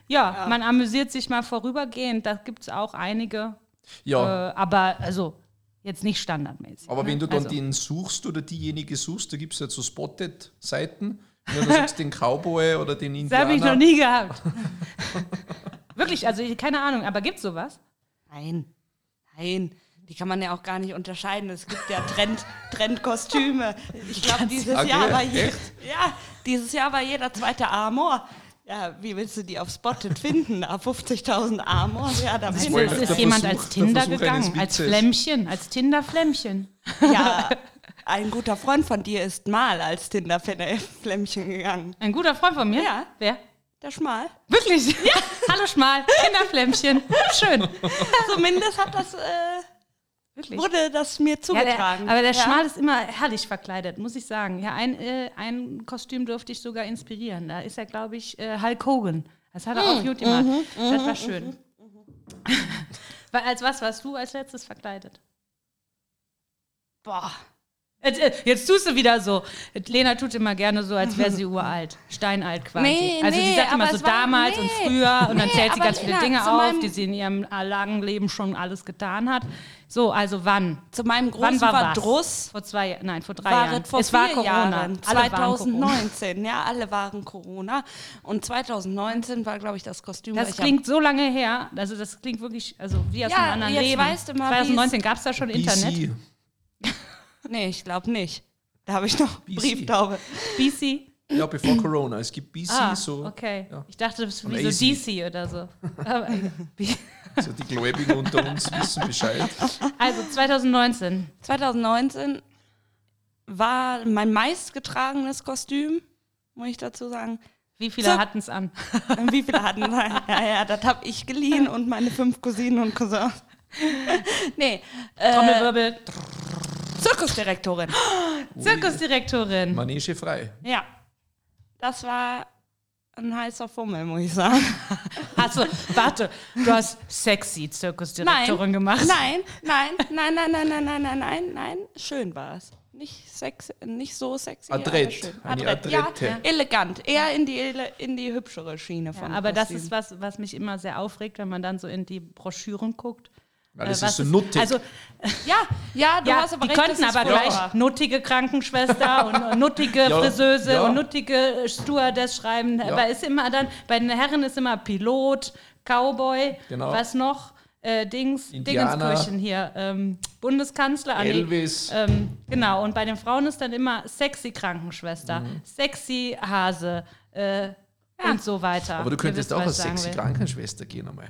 ja, 0.08 0.46
man 0.48 0.62
amüsiert 0.62 1.10
sich 1.12 1.28
mal 1.28 1.42
vorübergehend. 1.42 2.26
Da 2.26 2.34
gibt 2.34 2.62
es 2.62 2.68
auch 2.68 2.94
einige. 2.94 3.54
Ja, 4.04 4.50
Äh, 4.50 4.52
aber 4.54 4.96
also 5.00 5.34
jetzt 5.82 6.02
nicht 6.04 6.20
standardmäßig. 6.20 6.90
aber 6.90 7.02
ne? 7.04 7.10
wenn 7.10 7.18
du 7.20 7.26
dann 7.26 7.44
also, 7.44 7.48
den 7.48 7.72
suchst 7.72 8.26
oder 8.26 8.42
diejenige 8.42 8.96
suchst, 8.96 9.32
da 9.32 9.36
gibt 9.36 9.52
es 9.54 9.60
ja 9.60 9.68
so 9.68 9.82
Spotted-Seiten. 9.82 11.20
Wenn 11.46 11.64
du 11.64 11.72
sagst 11.72 11.98
den 12.00 12.10
Cowboy 12.10 12.74
oder 12.76 12.96
den 12.96 13.28
Das 13.28 13.38
habe 13.38 13.54
ich 13.54 13.60
noch 13.60 13.72
Indianer. 13.72 13.76
nie 13.76 13.96
gehabt. 13.96 14.42
Wirklich, 15.94 16.26
also 16.26 16.42
keine 16.56 16.80
Ahnung, 16.82 17.04
aber 17.04 17.20
gibt 17.20 17.36
es 17.36 17.42
sowas? 17.42 17.78
Nein, 18.30 18.66
nein. 19.36 19.70
Die 20.08 20.14
kann 20.14 20.28
man 20.28 20.40
ja 20.40 20.54
auch 20.54 20.62
gar 20.62 20.78
nicht 20.78 20.94
unterscheiden. 20.94 21.50
Es 21.50 21.66
gibt 21.66 21.82
ja 21.88 22.00
Trend, 22.02 22.44
Trendkostüme. 22.70 23.74
Ich 24.10 24.22
glaube, 24.22 24.46
dieses 24.46 24.76
Okay, 24.76 24.88
Jahr 24.88 25.10
war 25.10 25.22
je, 25.22 25.40
echt? 25.42 25.58
ja, 25.84 26.12
dieses 26.44 26.72
Jahr 26.72 26.92
war 26.92 27.02
jeder 27.02 27.32
zweite 27.32 27.68
Amor. 27.68 28.28
Ja, 28.68 28.96
wie 29.00 29.16
willst 29.16 29.36
du 29.36 29.44
die 29.44 29.60
auf 29.60 29.70
Spotted 29.70 30.18
finden? 30.18 30.64
Ab 30.64 30.84
50.000 30.84 31.60
Amor? 31.60 32.10
Ja, 32.24 32.36
da 32.36 32.50
der 32.50 32.56
ist 32.60 32.66
Versuch- 32.68 33.16
jemand 33.16 33.44
als 33.44 33.68
Tinder 33.68 34.06
gegangen, 34.08 34.58
als. 34.58 34.76
Flämmchen, 34.78 35.46
als 35.46 35.68
Tinder-Flämmchen. 35.68 36.66
Ja, 37.00 37.48
ein 38.04 38.28
guter 38.28 38.56
Freund 38.56 38.84
von 38.84 39.04
dir 39.04 39.22
ist 39.22 39.46
mal 39.46 39.80
als 39.80 40.08
Tinder-Flämmchen 40.08 41.48
gegangen. 41.48 41.94
Ein 42.00 42.10
guter 42.10 42.34
Freund 42.34 42.54
von 42.54 42.68
mir? 42.68 42.82
Ja. 42.82 43.06
Wer? 43.20 43.36
Der 43.82 43.92
Schmal. 43.92 44.26
Wirklich? 44.48 44.96
Ja. 45.04 45.12
Hallo 45.52 45.64
Schmal, 45.68 46.04
Kinderflämmchen. 46.24 47.02
Schön. 47.38 47.68
Zumindest 48.34 48.78
hat 48.84 48.92
das, 48.96 49.14
äh, 49.14 49.18
Wirklich. 50.36 50.60
wurde 50.60 50.90
das 50.90 51.18
mir 51.18 51.30
Ja, 51.30 51.34
der, 51.36 51.42
zugetragen. 51.42 52.08
aber 52.08 52.20
der 52.20 52.32
ja. 52.32 52.42
Schmal 52.42 52.66
ist 52.66 52.76
immer 52.76 52.98
herrlich 52.98 53.48
verkleidet, 53.48 53.96
muss 53.98 54.14
ich 54.16 54.26
sagen. 54.26 54.58
Ja, 54.58 54.74
ein, 54.74 54.94
äh, 55.00 55.30
ein 55.34 55.86
Kostüm 55.86 56.26
durfte 56.26 56.52
ich 56.52 56.60
sogar 56.60 56.84
inspirieren. 56.84 57.48
Da 57.48 57.60
ist 57.60 57.78
er, 57.78 57.86
glaube 57.86 58.16
ich, 58.16 58.38
äh, 58.38 58.60
Hulk 58.60 58.84
Hogan. 58.84 59.24
Das 59.54 59.66
hat 59.66 59.78
er 59.78 59.84
auch 59.84 60.04
gut 60.04 60.18
gemacht. 60.18 60.44
das 60.76 61.04
war 61.06 61.16
schön. 61.16 61.56
Weil, 63.32 63.42
als 63.42 63.62
was 63.62 63.80
warst 63.80 64.04
du 64.04 64.14
als 64.14 64.34
letztes 64.34 64.64
verkleidet? 64.64 65.20
Boah. 67.02 67.32
Jetzt, 68.06 68.20
äh, 68.20 68.32
jetzt 68.44 68.66
tust 68.66 68.88
du 68.88 68.94
wieder 68.94 69.20
so. 69.20 69.42
Lena 69.88 70.14
tut 70.14 70.34
immer 70.34 70.54
gerne 70.54 70.82
so, 70.82 70.94
als 70.96 71.18
wäre 71.18 71.30
sie 71.30 71.44
uralt. 71.46 71.96
Steinalt 72.08 72.64
quasi. 72.64 72.86
Nee, 72.86 73.20
also 73.22 73.38
sie 73.38 73.44
nee, 73.46 73.56
sagt 73.56 73.72
immer 73.72 73.86
so 73.88 74.02
war- 74.04 74.10
damals 74.10 74.56
und 74.58 74.64
nee, 74.64 74.70
früher 74.86 75.26
und 75.30 75.38
dann 75.38 75.48
nee, 75.48 75.54
zählt 75.54 75.74
sie 75.74 75.80
ganz 75.80 75.98
viele 75.98 76.12
Lena, 76.12 76.20
Dinge 76.24 76.42
zu 76.42 76.50
auf, 76.50 76.78
die 76.82 76.88
sie 76.88 77.04
in 77.04 77.12
ihrem 77.14 77.46
langen 77.50 78.02
Leben 78.02 78.28
schon 78.28 78.54
alles 78.54 78.84
getan 78.84 79.28
hat. 79.28 79.42
So, 79.88 80.10
also 80.10 80.44
wann? 80.44 80.78
Zu 80.90 81.04
meinem 81.04 81.32
Wann 81.32 81.40
großen 81.58 81.60
war 81.60 81.70
Verdruss 81.94 82.16
was? 82.26 82.48
Vor 82.50 82.62
zwei, 82.64 82.88
Jahren- 82.90 83.06
nein, 83.06 83.22
vor 83.22 83.34
drei 83.36 83.50
Jahren. 83.50 83.82
es 83.82 83.88
vor 83.90 84.00
es 84.00 84.12
war 84.12 84.26
vier 84.26 84.34
Corona. 84.34 84.70
Jahren, 84.70 84.98
Alle 85.06 85.18
waren 85.18 85.30
Corona. 85.30 85.56
2019. 85.56 86.44
Ja, 86.44 86.64
alle 86.64 86.90
waren 86.90 87.24
Corona. 87.24 87.84
Und 88.22 88.44
2019 88.44 89.46
war, 89.46 89.58
glaube 89.58 89.76
ich, 89.76 89.82
das 89.84 90.02
Kostüm. 90.02 90.34
Das 90.36 90.56
klingt 90.56 90.86
so 90.86 90.98
lange 91.00 91.30
her, 91.30 91.70
also 91.76 91.94
das 91.96 92.20
klingt 92.20 92.40
wirklich, 92.40 92.74
also 92.78 92.98
wie 93.10 93.24
aus 93.26 93.32
Ja, 93.32 93.38
einem 93.38 93.52
anderen 93.54 93.74
jetzt 93.74 93.82
Leben. 93.84 94.02
weißt 94.02 94.28
du 94.28 94.34
mal, 94.34 94.48
2019 94.48 95.02
gab 95.02 95.16
es 95.18 95.22
da 95.22 95.32
schon 95.32 95.50
Internet. 95.50 95.94
BC. 95.94 96.08
Hab, 96.10 96.16
nee, 97.48 97.68
ich 97.68 97.84
glaube 97.84 98.10
nicht. 98.10 98.42
Da 98.84 98.94
habe 98.94 99.06
ich 99.06 99.18
noch 99.18 99.40
BC. 99.46 99.56
Brieftaube. 99.56 100.18
BC. 100.56 101.12
Ja, 101.32 101.46
bevor 101.46 101.76
Corona. 101.76 102.18
Es 102.20 102.30
gibt 102.30 102.52
BC, 102.52 102.70
Ah, 102.70 102.94
so, 102.94 103.24
okay. 103.26 103.66
ja. 103.70 103.84
Ich 103.88 103.96
dachte, 103.96 104.24
das 104.24 104.34
ist 104.44 104.48
wie 104.50 104.70
so. 104.70 105.10
DC 105.12 105.26
oder 105.26 105.48
so. 105.48 105.68
Aber, 106.04 106.28
B- 106.76 106.86
so 107.42 107.52
die 107.52 107.64
Gläubigen 107.64 108.12
unter 108.12 108.48
uns 108.48 108.70
wissen 108.72 109.02
Bescheid. 109.06 109.42
also 109.98 110.22
2019. 110.30 111.26
2019 111.42 112.40
war 113.46 114.04
mein 114.06 114.32
meistgetragenes 114.32 115.44
Kostüm, 115.44 116.00
muss 116.54 116.68
ich 116.68 116.76
dazu 116.76 117.08
sagen. 117.08 117.38
Wie 117.78 117.90
viele 117.90 118.06
So. 118.12 118.18
hatten 118.18 118.38
es 118.38 118.48
an? 118.48 118.70
Wie 119.30 119.42
viele 119.42 119.62
hatten? 119.62 119.82
Ja, 119.82 120.42
ja, 120.44 120.64
das 120.64 120.82
habe 120.84 121.04
ich 121.04 121.26
geliehen 121.26 121.68
und 121.68 121.88
meine 121.88 122.10
fünf 122.10 122.40
Cousinen 122.40 122.78
und 122.78 122.94
Cousins. 122.94 123.32
Nee, 124.56 124.80
äh, 125.16 125.92
Zirkusdirektorin. 127.08 127.88
Zirkusdirektorin. 128.58 129.74
Manege 129.74 130.14
frei. 130.14 130.52
Ja, 130.62 130.84
das 131.78 132.02
war 132.04 132.46
ein 133.12 133.34
heißer 133.34 133.68
Fummel, 133.68 134.04
muss 134.04 134.20
ich 134.20 134.34
sagen. 134.34 134.62
Achso, 135.36 135.64
warte. 135.94 136.28
Du 136.54 136.70
hast 136.70 136.98
sexy 137.08 137.68
Zirkusdirektorin 137.70 138.72
gemacht. 138.72 139.06
Nein, 139.06 139.40
nein, 139.62 139.90
nein, 140.10 140.34
nein, 140.34 140.50
nein, 140.52 140.68
nein, 140.68 140.84
nein, 140.84 141.02
nein, 141.02 141.18
nein, 141.18 141.44
nein. 141.54 141.78
Schön 141.96 142.34
war 142.34 142.56
es. 142.56 142.72
Nicht, 142.92 143.28
sex, 143.30 143.70
nicht 143.84 144.16
so 144.16 144.38
sexy. 144.38 144.72
Adrett, 144.72 145.34
aber 145.42 145.52
Adrett. 145.68 145.86
Adrette. 145.94 146.26
Ja, 146.26 146.38
elegant. 146.42 147.06
Eher 147.06 147.34
in 147.34 147.44
die, 147.44 147.60
in 147.98 148.16
die 148.16 148.32
hübschere 148.32 148.78
Schiene 148.78 149.10
Ja, 149.10 149.12
von 149.12 149.32
aber 149.32 149.52
das 149.52 149.68
Kostüm. 149.68 149.76
ist 149.76 149.90
was, 149.90 150.20
was 150.20 150.38
mich 150.38 150.54
immer 150.54 150.78
sehr 150.78 150.98
aufregt, 150.98 151.38
wenn 151.38 151.48
man 151.48 151.60
dann 151.60 151.78
so 151.78 151.88
in 151.88 152.06
die 152.06 152.20
Broschüren 152.20 152.96
guckt. 152.96 153.30
Weil 153.76 153.88
es 153.90 154.02
Äh, 154.02 154.06
ist 154.06 154.16
so 154.16 154.24
nuttig. 154.24 154.60
Also, 154.60 154.78
Ja, 155.46 155.54
ja, 155.94 156.20
du 156.20 156.28
ja, 156.30 156.42
hast 156.42 156.52
aber 156.52 156.66
die 156.66 156.74
recht. 156.74 156.80
könnten 156.84 157.00
das 157.02 157.10
ist 157.10 157.16
aber 157.16 157.28
gleich 157.30 157.74
nuttige 157.74 158.20
Krankenschwester 158.20 159.26
und, 159.52 159.58
nuttige 159.58 160.08
Ja, 160.08 160.20
Friseuse 160.20 160.72
ja. 160.74 160.82
und 160.86 160.94
nuttige 160.94 161.64
Stewardess 161.66 162.36
schreiben. 162.36 162.78
Ja. 162.78 162.92
Aber 162.92 163.06
ist 163.08 163.22
immer 163.24 163.48
dann, 163.50 163.68
bei 163.86 163.98
den 163.98 164.10
Herren 164.10 164.42
ist 164.42 164.58
immer 164.58 164.76
Pilot, 164.76 165.52
Cowboy, 165.84 166.56
Genau. 166.68 166.90
was 166.92 167.14
noch? 167.14 167.52
Äh, 167.80 168.06
Dings. 168.06 168.50
Dingenskirchen 168.50 169.38
hier, 169.38 169.70
ähm, 169.76 170.18
Bundeskanzler. 170.40 171.16
ah, 171.16 171.22
nee, 171.24 171.30
Elvis. 171.30 171.90
Ähm, 171.94 172.36
genau, 172.48 172.82
und 172.82 172.94
bei 172.94 173.04
den 173.04 173.16
Frauen 173.16 173.46
ist 173.46 173.60
dann 173.60 173.72
immer 173.72 174.02
sexy 174.06 174.50
Krankenschwester, 174.50 175.40
Mhm. 175.40 175.60
sexy 175.64 176.36
Hase 176.40 177.04
äh, 177.30 177.68
und 178.28 178.42
so 178.42 178.60
weiter. 178.60 178.96
aber 178.96 179.10
du 179.10 179.16
könntest 179.16 179.50
wisst, 179.50 179.52
auch 179.52 179.64
als 179.64 179.76
sexy 179.76 180.08
will. 180.08 180.14
Krankenschwester 180.14 180.84
gehen 180.84 181.06
einmal. 181.08 181.28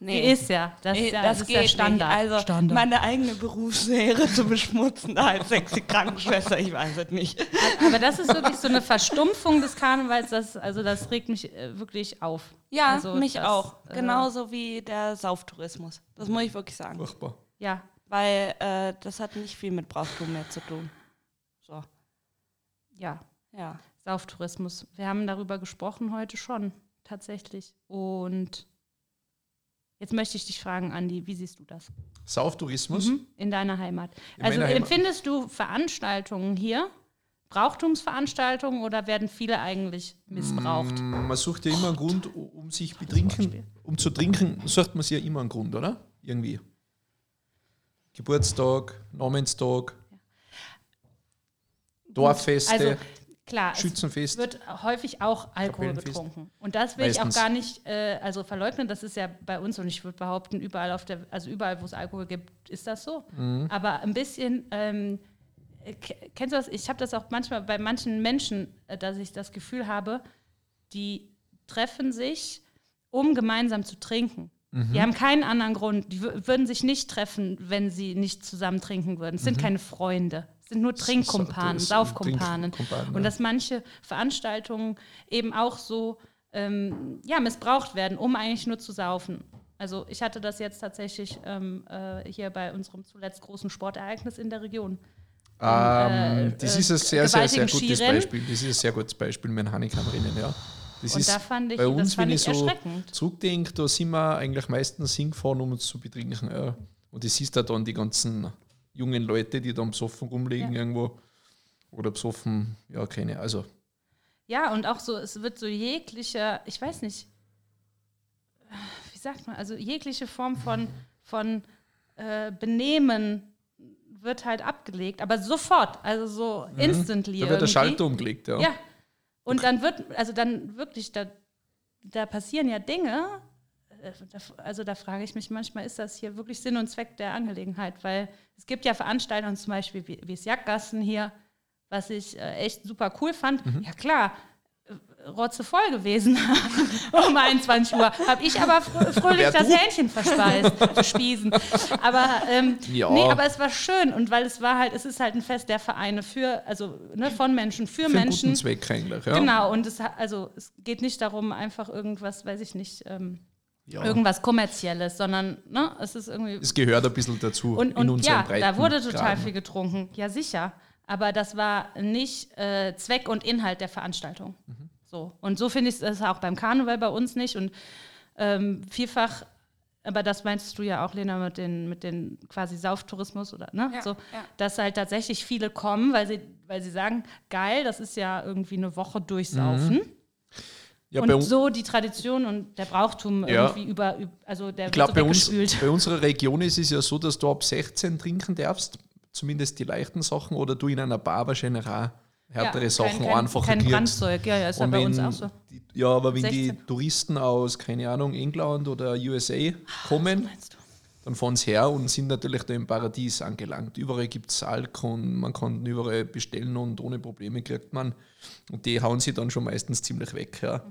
Die 0.00 0.04
Nee. 0.04 0.32
ist 0.32 0.48
ja, 0.48 0.76
das, 0.82 0.96
Nee, 0.96 1.06
ist 1.06 1.12
ja, 1.12 1.22
das 1.22 1.38
das 1.38 1.48
ist 1.48 1.54
ja 1.54 1.68
Standard. 1.68 2.08
nicht. 2.08 2.18
Also 2.32 2.38
Standard. 2.40 2.74
meine 2.74 3.00
eigene 3.00 3.34
Berufsehre 3.34 4.28
zu 4.28 4.44
beschmutzen 4.46 5.14
da 5.16 5.26
als 5.28 5.48
sexy 5.48 5.80
Krankenschwester, 5.80 6.58
ich 6.58 6.72
weiß 6.72 6.96
es 6.96 7.10
nicht. 7.10 7.44
Aber 7.84 7.98
das 7.98 8.18
ist 8.18 8.32
wirklich 8.32 8.56
so 8.56 8.68
eine 8.68 8.80
Verstumpfung 8.82 9.60
des 9.60 9.74
Karnevals, 9.74 10.30
das, 10.30 10.56
also 10.56 10.82
das 10.82 11.10
regt 11.10 11.28
mich 11.28 11.52
äh, 11.52 11.78
wirklich 11.78 12.22
auf. 12.22 12.54
Ja, 12.70 12.88
also 12.94 13.14
mich 13.14 13.32
das, 13.32 13.44
auch. 13.46 13.76
äh, 13.88 13.94
Genauso 13.94 14.50
wie 14.52 14.82
der 14.82 15.16
Sauftourismus. 15.16 16.00
Das 16.14 16.28
muss 16.28 16.42
ich 16.42 16.54
wirklich 16.54 16.76
sagen. 16.76 16.98
Furchtbar. 16.98 17.34
Ja, 17.58 17.82
Weil 18.06 18.54
äh, 18.60 18.94
das 19.00 19.18
hat 19.20 19.34
nicht 19.36 19.56
viel 19.56 19.70
mit 19.72 19.88
Brauchtum 19.88 20.32
mehr 20.32 20.48
zu 20.48 20.60
tun. 20.60 20.88
So, 21.60 21.82
ja, 22.94 23.20
ja. 23.52 23.78
Sauftourismus. 24.04 24.86
Wir 24.94 25.06
haben 25.08 25.26
darüber 25.26 25.58
gesprochen 25.58 26.14
heute 26.14 26.36
schon, 26.36 26.72
tatsächlich. 27.04 27.74
Und 27.88 28.66
jetzt 29.98 30.12
möchte 30.12 30.36
ich 30.36 30.46
dich 30.46 30.60
fragen, 30.60 30.92
Andi, 30.92 31.26
wie 31.26 31.34
siehst 31.34 31.58
du 31.58 31.64
das 31.64 31.88
Sauftourismus. 32.24 33.06
mhm. 33.08 33.26
in 33.36 33.50
deiner 33.50 33.78
Heimat? 33.78 34.10
In 34.36 34.44
also 34.44 34.60
Heimat. 34.60 34.76
empfindest 34.76 35.26
du 35.26 35.48
Veranstaltungen 35.48 36.56
hier, 36.56 36.90
Brauchtumsveranstaltungen, 37.48 38.82
oder 38.82 39.06
werden 39.06 39.28
viele 39.28 39.58
eigentlich 39.60 40.16
missbraucht? 40.26 40.98
Mm, 41.00 41.26
Man 41.26 41.36
sucht 41.36 41.64
ja 41.64 41.72
immer 41.72 41.88
einen 41.88 41.96
Grund, 41.96 42.34
um 42.34 42.70
sich 42.70 42.96
betrinken, 42.96 43.64
um 43.82 43.96
zu 43.96 44.10
trinken, 44.10 44.60
sucht 44.66 44.94
man 44.94 45.02
sich 45.02 45.18
ja 45.20 45.26
immer 45.26 45.40
einen 45.40 45.48
Grund, 45.48 45.74
oder? 45.74 45.96
Irgendwie. 46.22 46.60
Geburtstag, 48.12 49.00
Namenstag, 49.12 49.94
Dorffeste, 52.10 52.72
Also 52.72 52.96
klar, 53.48 53.72
es 53.72 53.80
Schützenfest. 53.80 54.38
wird 54.38 54.60
häufig 54.82 55.20
auch 55.20 55.48
Alkohol 55.56 55.94
getrunken. 55.94 56.50
Und 56.60 56.74
das 56.76 56.96
will 56.96 57.06
ich 57.06 57.18
auch 57.20 57.24
Meistens. 57.24 57.42
gar 57.42 57.48
nicht 57.50 57.86
äh, 57.86 58.18
also 58.22 58.44
verleugnen. 58.44 58.86
Das 58.86 59.02
ist 59.02 59.16
ja 59.16 59.28
bei 59.44 59.58
uns 59.58 59.78
und 59.78 59.88
ich 59.88 60.04
würde 60.04 60.16
behaupten, 60.16 60.60
überall 60.60 60.92
auf 60.92 61.04
der, 61.04 61.26
also 61.30 61.50
überall, 61.50 61.80
wo 61.80 61.84
es 61.84 61.94
Alkohol 61.94 62.26
gibt, 62.26 62.70
ist 62.70 62.86
das 62.86 63.02
so. 63.04 63.24
Mhm. 63.36 63.66
Aber 63.70 64.00
ein 64.00 64.14
bisschen, 64.14 64.66
ähm, 64.70 65.18
äh, 65.84 65.94
ke- 65.94 66.30
kennst 66.34 66.52
du 66.52 66.56
das? 66.56 66.68
Ich 66.68 66.88
habe 66.88 66.98
das 67.00 67.12
auch 67.14 67.26
manchmal 67.30 67.62
bei 67.62 67.78
manchen 67.78 68.22
Menschen, 68.22 68.72
äh, 68.86 68.96
dass 68.96 69.16
ich 69.16 69.32
das 69.32 69.50
Gefühl 69.52 69.86
habe, 69.88 70.22
die 70.92 71.34
treffen 71.66 72.12
sich, 72.12 72.62
um 73.10 73.34
gemeinsam 73.34 73.84
zu 73.84 73.98
trinken. 73.98 74.50
Mhm. 74.70 74.92
Die 74.92 75.00
haben 75.00 75.14
keinen 75.14 75.44
anderen 75.44 75.72
Grund. 75.74 76.12
Die 76.12 76.20
wü- 76.20 76.46
würden 76.46 76.66
sich 76.66 76.82
nicht 76.84 77.08
treffen, 77.10 77.56
wenn 77.58 77.90
sie 77.90 78.14
nicht 78.14 78.44
zusammen 78.44 78.80
trinken 78.82 79.18
würden. 79.18 79.36
Es 79.36 79.42
sind 79.44 79.58
keine 79.58 79.78
Freunde. 79.78 80.46
Sind 80.68 80.82
nur 80.82 80.94
Trinkkumpanen, 80.94 81.78
Saufkumpanen. 81.78 82.72
Trinkkumpanen, 82.72 83.14
Und 83.14 83.22
dass 83.22 83.38
manche 83.38 83.82
Veranstaltungen 84.02 84.96
eben 85.30 85.52
auch 85.54 85.78
so 85.78 86.18
ähm, 86.52 87.20
ja, 87.24 87.40
missbraucht 87.40 87.94
werden, 87.94 88.18
um 88.18 88.36
eigentlich 88.36 88.66
nur 88.66 88.78
zu 88.78 88.92
saufen. 88.92 89.44
Also 89.78 90.04
ich 90.08 90.20
hatte 90.22 90.40
das 90.40 90.58
jetzt 90.58 90.80
tatsächlich 90.80 91.38
ähm, 91.44 91.86
äh, 91.88 92.30
hier 92.30 92.50
bei 92.50 92.72
unserem 92.74 93.04
zuletzt 93.04 93.40
großen 93.40 93.70
Sportereignis 93.70 94.36
in 94.38 94.50
der 94.50 94.60
Region. 94.62 94.98
Ähm, 95.60 96.48
äh, 96.48 96.52
das 96.58 96.76
äh, 96.76 96.80
ist 96.80 96.90
ein 96.90 96.98
sehr, 96.98 97.28
sehr, 97.28 97.48
sehr 97.48 97.64
gutes 97.66 97.78
Skirennen. 97.78 98.16
Beispiel. 98.16 98.40
Das 98.42 98.50
ist 98.50 98.64
ein 98.64 98.72
sehr 98.72 98.92
gutes 98.92 99.14
Beispiel 99.14 99.50
mit 99.50 99.66
dem 99.66 99.72
Honeycomb-Rennen, 99.72 100.36
ja. 100.38 100.54
Das 101.00 101.14
Und 101.14 101.20
ist 101.20 101.28
da 101.28 101.38
fand 101.38 101.72
ich- 101.72 101.78
bei 101.78 101.86
uns, 101.86 102.14
fand 102.14 102.28
wenn 102.28 102.34
ich 102.36 102.46
ich 102.46 102.54
so 102.56 102.66
erschreckend. 102.66 103.14
zurückdenke, 103.14 103.72
da 103.72 103.86
sind 103.88 104.10
wir 104.10 104.36
eigentlich 104.36 104.68
meistens 104.68 105.14
hingefahren, 105.14 105.60
um 105.60 105.72
uns 105.72 105.86
zu 105.86 105.98
betrinken. 105.98 106.50
Ja. 106.50 106.76
Und 107.10 107.24
das 107.24 107.34
siehst 107.36 107.54
du 107.56 107.62
dann 107.62 107.84
die 107.84 107.94
ganzen 107.94 108.52
jungen 108.98 109.22
Leute, 109.22 109.60
die 109.60 109.72
dann 109.72 109.90
besoffen 109.92 110.28
rumliegen 110.28 110.72
Ja. 110.72 110.80
irgendwo. 110.80 111.18
Oder 111.90 112.10
besoffen, 112.10 112.76
ja, 112.90 113.06
keine, 113.06 113.38
also 113.38 113.64
Ja, 114.46 114.72
und 114.72 114.86
auch 114.86 114.98
so, 115.00 115.16
es 115.16 115.40
wird 115.40 115.58
so 115.58 115.66
jeglicher, 115.66 116.60
ich 116.66 116.80
weiß 116.80 117.00
nicht, 117.02 117.26
wie 119.12 119.18
sagt 119.18 119.46
man, 119.46 119.56
also 119.56 119.74
jegliche 119.74 120.26
Form 120.26 120.56
von, 120.56 120.88
von 121.22 121.62
äh, 122.16 122.52
Benehmen 122.52 123.42
wird 124.20 124.44
halt 124.44 124.62
abgelegt, 124.66 125.22
aber 125.22 125.38
sofort, 125.38 125.98
also 126.04 126.26
so 126.26 126.68
instantly. 126.76 127.38
Mhm. 127.38 127.40
da 127.40 127.50
wird 127.50 127.60
der 127.62 127.68
irgendwie. 127.68 127.72
Schalter 127.72 128.04
umgelegt, 128.06 128.48
ja. 128.48 128.60
Ja. 128.60 128.74
Und 129.44 129.62
dann 129.62 129.80
wird, 129.80 130.04
also 130.16 130.32
dann 130.32 130.76
wirklich, 130.76 131.12
da, 131.12 131.26
da 132.02 132.26
passieren 132.26 132.68
ja 132.68 132.78
Dinge, 132.78 133.10
äh, 133.10 133.28
da, 133.28 133.47
also 134.58 134.84
da 134.84 134.94
frage 134.94 135.24
ich 135.24 135.34
mich 135.34 135.50
manchmal, 135.50 135.84
ist 135.86 135.98
das 135.98 136.16
hier 136.16 136.36
wirklich 136.36 136.60
Sinn 136.60 136.76
und 136.76 136.88
Zweck 136.88 137.16
der 137.16 137.32
Angelegenheit? 137.34 137.94
Weil 138.02 138.28
es 138.56 138.66
gibt 138.66 138.84
ja 138.84 138.94
Veranstaltungen, 138.94 139.56
zum 139.56 139.70
Beispiel 139.72 140.06
wie, 140.06 140.20
wie 140.24 140.34
das 140.34 140.44
Jagdgassen 140.44 141.00
hier, 141.00 141.32
was 141.90 142.10
ich 142.10 142.38
äh, 142.38 142.56
echt 142.56 142.84
super 142.84 143.12
cool 143.20 143.32
fand. 143.32 143.64
Mhm. 143.64 143.82
Ja 143.82 143.92
klar, 143.92 144.32
äh, 144.86 145.28
rotzevoll 145.28 145.90
gewesen 145.90 146.38
um 147.28 147.36
21 147.36 147.96
Uhr. 147.96 148.10
Habe 148.26 148.42
ich 148.42 148.60
aber 148.60 148.80
frö 148.82 149.12
fröhlich 149.20 149.38
Wer 149.40 149.52
das 149.52 149.68
du? 149.68 149.74
Hähnchen 149.74 150.08
verspeist, 150.08 150.76
verspiesen. 150.94 151.52
Aber, 152.02 152.26
ähm, 152.50 152.78
Ja. 152.92 153.10
nee, 153.10 153.22
aber 153.24 153.44
es 153.44 153.58
war 153.58 153.68
schön 153.70 154.12
und 154.12 154.30
weil 154.30 154.44
es 154.44 154.60
war 154.60 154.78
halt, 154.78 154.92
es 154.94 155.04
ist 155.06 155.20
halt 155.20 155.34
ein 155.34 155.42
Fest 155.42 155.68
der 155.68 155.78
Vereine 155.78 156.22
für, 156.22 156.62
also 156.66 156.98
ne, 157.14 157.30
von 157.30 157.54
Menschen, 157.54 157.86
für, 157.86 158.02
Für 158.02 158.06
einen 158.06 158.14
Menschen. 158.28 158.50
guten 158.50 158.56
Zweck 158.56 158.90
eigentlich, 158.90 159.24
ja. 159.26 159.38
Genau, 159.38 159.70
und 159.72 159.86
es, 159.86 159.98
also, 160.00 160.50
es 160.56 160.72
geht 160.78 161.02
nicht 161.02 161.20
darum, 161.20 161.52
einfach 161.52 161.88
irgendwas, 161.88 162.44
weiß 162.46 162.60
ich 162.60 162.74
nicht, 162.74 163.02
ähm, 163.06 163.40
ja. 163.88 164.04
irgendwas 164.04 164.42
Kommerzielles, 164.42 165.16
sondern 165.16 165.58
ne, 165.68 165.92
es 166.00 166.14
ist 166.14 166.28
irgendwie. 166.28 166.54
Es 166.54 166.74
gehört 166.74 167.04
ein 167.04 167.12
bisschen 167.12 167.38
dazu 167.40 167.76
Und, 167.76 167.90
in 167.90 167.96
und 167.96 168.10
unserem 168.10 168.36
ja, 168.36 168.42
breiten 168.42 168.60
da 168.60 168.76
wurde 168.76 169.00
total 169.00 169.34
Graben. 169.34 169.42
viel 169.42 169.52
getrunken, 169.52 170.10
ja 170.14 170.28
sicher. 170.28 170.72
Aber 171.06 171.32
das 171.32 171.56
war 171.56 171.88
nicht 171.98 172.56
äh, 172.58 172.94
Zweck 172.96 173.28
und 173.28 173.42
Inhalt 173.42 173.80
der 173.80 173.88
Veranstaltung. 173.88 174.54
Mhm. 174.66 174.90
So. 175.06 175.32
Und 175.40 175.58
so 175.58 175.70
finde 175.70 175.88
ich 175.88 176.02
es 176.02 176.20
auch 176.20 176.38
beim 176.38 176.54
Karneval 176.54 176.98
bei 176.98 177.08
uns 177.08 177.34
nicht. 177.34 177.56
Und 177.56 177.72
ähm, 178.36 178.82
vielfach 178.90 179.44
aber 180.04 180.22
das 180.22 180.42
meinst 180.42 180.78
du 180.78 180.82
ja 180.82 181.04
auch, 181.04 181.12
Lena, 181.12 181.38
mit 181.38 181.58
den, 181.58 181.88
mit 181.88 182.02
den 182.02 182.38
quasi 182.48 182.78
Sauftourismus 182.78 183.52
oder 183.52 183.68
ne? 183.72 183.90
Ja, 183.92 184.00
so, 184.00 184.10
ja. 184.10 184.44
dass 184.56 184.78
halt 184.78 184.94
tatsächlich 184.94 185.44
viele 185.44 185.68
kommen, 185.68 186.14
weil 186.14 186.26
sie, 186.26 186.40
weil 186.66 186.80
sie 186.80 186.90
sagen, 186.90 187.24
geil, 187.50 187.84
das 187.84 188.00
ist 188.00 188.16
ja 188.16 188.42
irgendwie 188.42 188.76
eine 188.76 188.96
Woche 188.96 189.20
durchsaufen. 189.20 189.96
Mhm. 189.96 190.12
Ja, 191.10 191.22
bei 191.22 191.28
und 191.28 191.40
uns- 191.40 191.48
so 191.48 191.68
die 191.70 191.82
Tradition 191.82 192.44
und 192.44 192.76
der 192.78 192.84
Brauchtum 192.84 193.46
Ja. 193.48 193.66
irgendwie 193.68 193.84
über, 193.84 194.16
üb- 194.18 194.28
also 194.44 194.70
der 194.72 194.86
Ich 194.86 194.92
glaube, 194.92 195.12
bei, 195.12 195.20
wird 195.20 195.28
uns, 195.28 195.46
so 195.46 195.52
weggespült. 195.52 195.80
bei 195.80 195.90
unserer 195.90 196.20
Region 196.22 196.60
ist 196.60 196.76
es 196.78 196.90
ja 196.90 197.00
so, 197.00 197.18
dass 197.18 197.38
du 197.38 197.50
ab 197.50 197.64
16 197.64 198.18
trinken 198.18 198.54
darfst, 198.54 198.98
zumindest 199.32 199.78
die 199.78 199.84
leichten 199.84 200.20
Sachen, 200.22 200.56
oder 200.56 200.74
du 200.74 200.88
in 200.88 201.00
einer 201.00 201.16
Bar 201.18 201.46
wahrscheinlich 201.46 201.86
auch 201.86 202.10
härtere 202.50 202.84
Ja, 202.84 202.90
Sachen 202.90 203.20
kein, 203.26 203.36
einfach 203.38 203.64
kein 203.66 203.78
kriegst. 203.78 203.92
Brandzeug, 203.92 204.44
ja, 204.46 204.56
ja, 204.58 204.68
ist 204.68 204.78
ja 204.80 204.84
Und 204.84 204.90
bei 204.90 204.98
uns 205.00 205.18
auch 205.18 205.32
so. 205.32 205.50
Die, 205.70 205.82
ja, 205.94 206.08
aber 206.08 206.34
wenn 206.34 206.42
die 206.44 206.66
16. 206.66 206.86
Touristen 206.86 207.38
aus, 207.38 207.78
keine 207.78 208.10
Ahnung, 208.10 208.34
England 208.34 208.86
oder 208.88 209.12
USA 209.12 209.54
kommen, 210.08 210.42
du? 210.74 210.77
Dann 211.28 211.34
fahren 211.34 211.56
sie 211.56 211.72
her 211.72 211.90
und 211.90 212.08
sind 212.08 212.28
natürlich 212.28 212.62
da 212.62 212.72
im 212.72 212.86
Paradies 212.86 213.42
angelangt. 213.42 213.98
Überall 213.98 214.28
gibt 214.28 214.50
es 214.50 214.62
Alk 214.62 215.04
und 215.04 215.36
man 215.36 215.52
kann 215.52 215.84
überall 215.84 216.24
bestellen 216.24 216.74
und 216.74 217.02
ohne 217.02 217.18
Probleme 217.18 217.60
kriegt 217.60 217.92
man. 217.92 218.14
Und 218.72 218.86
die 218.86 219.02
hauen 219.02 219.20
sie 219.20 219.34
dann 219.34 219.50
schon 219.50 219.64
meistens 219.64 220.00
ziemlich 220.00 220.32
weg. 220.32 220.62
Ja. 220.62 220.82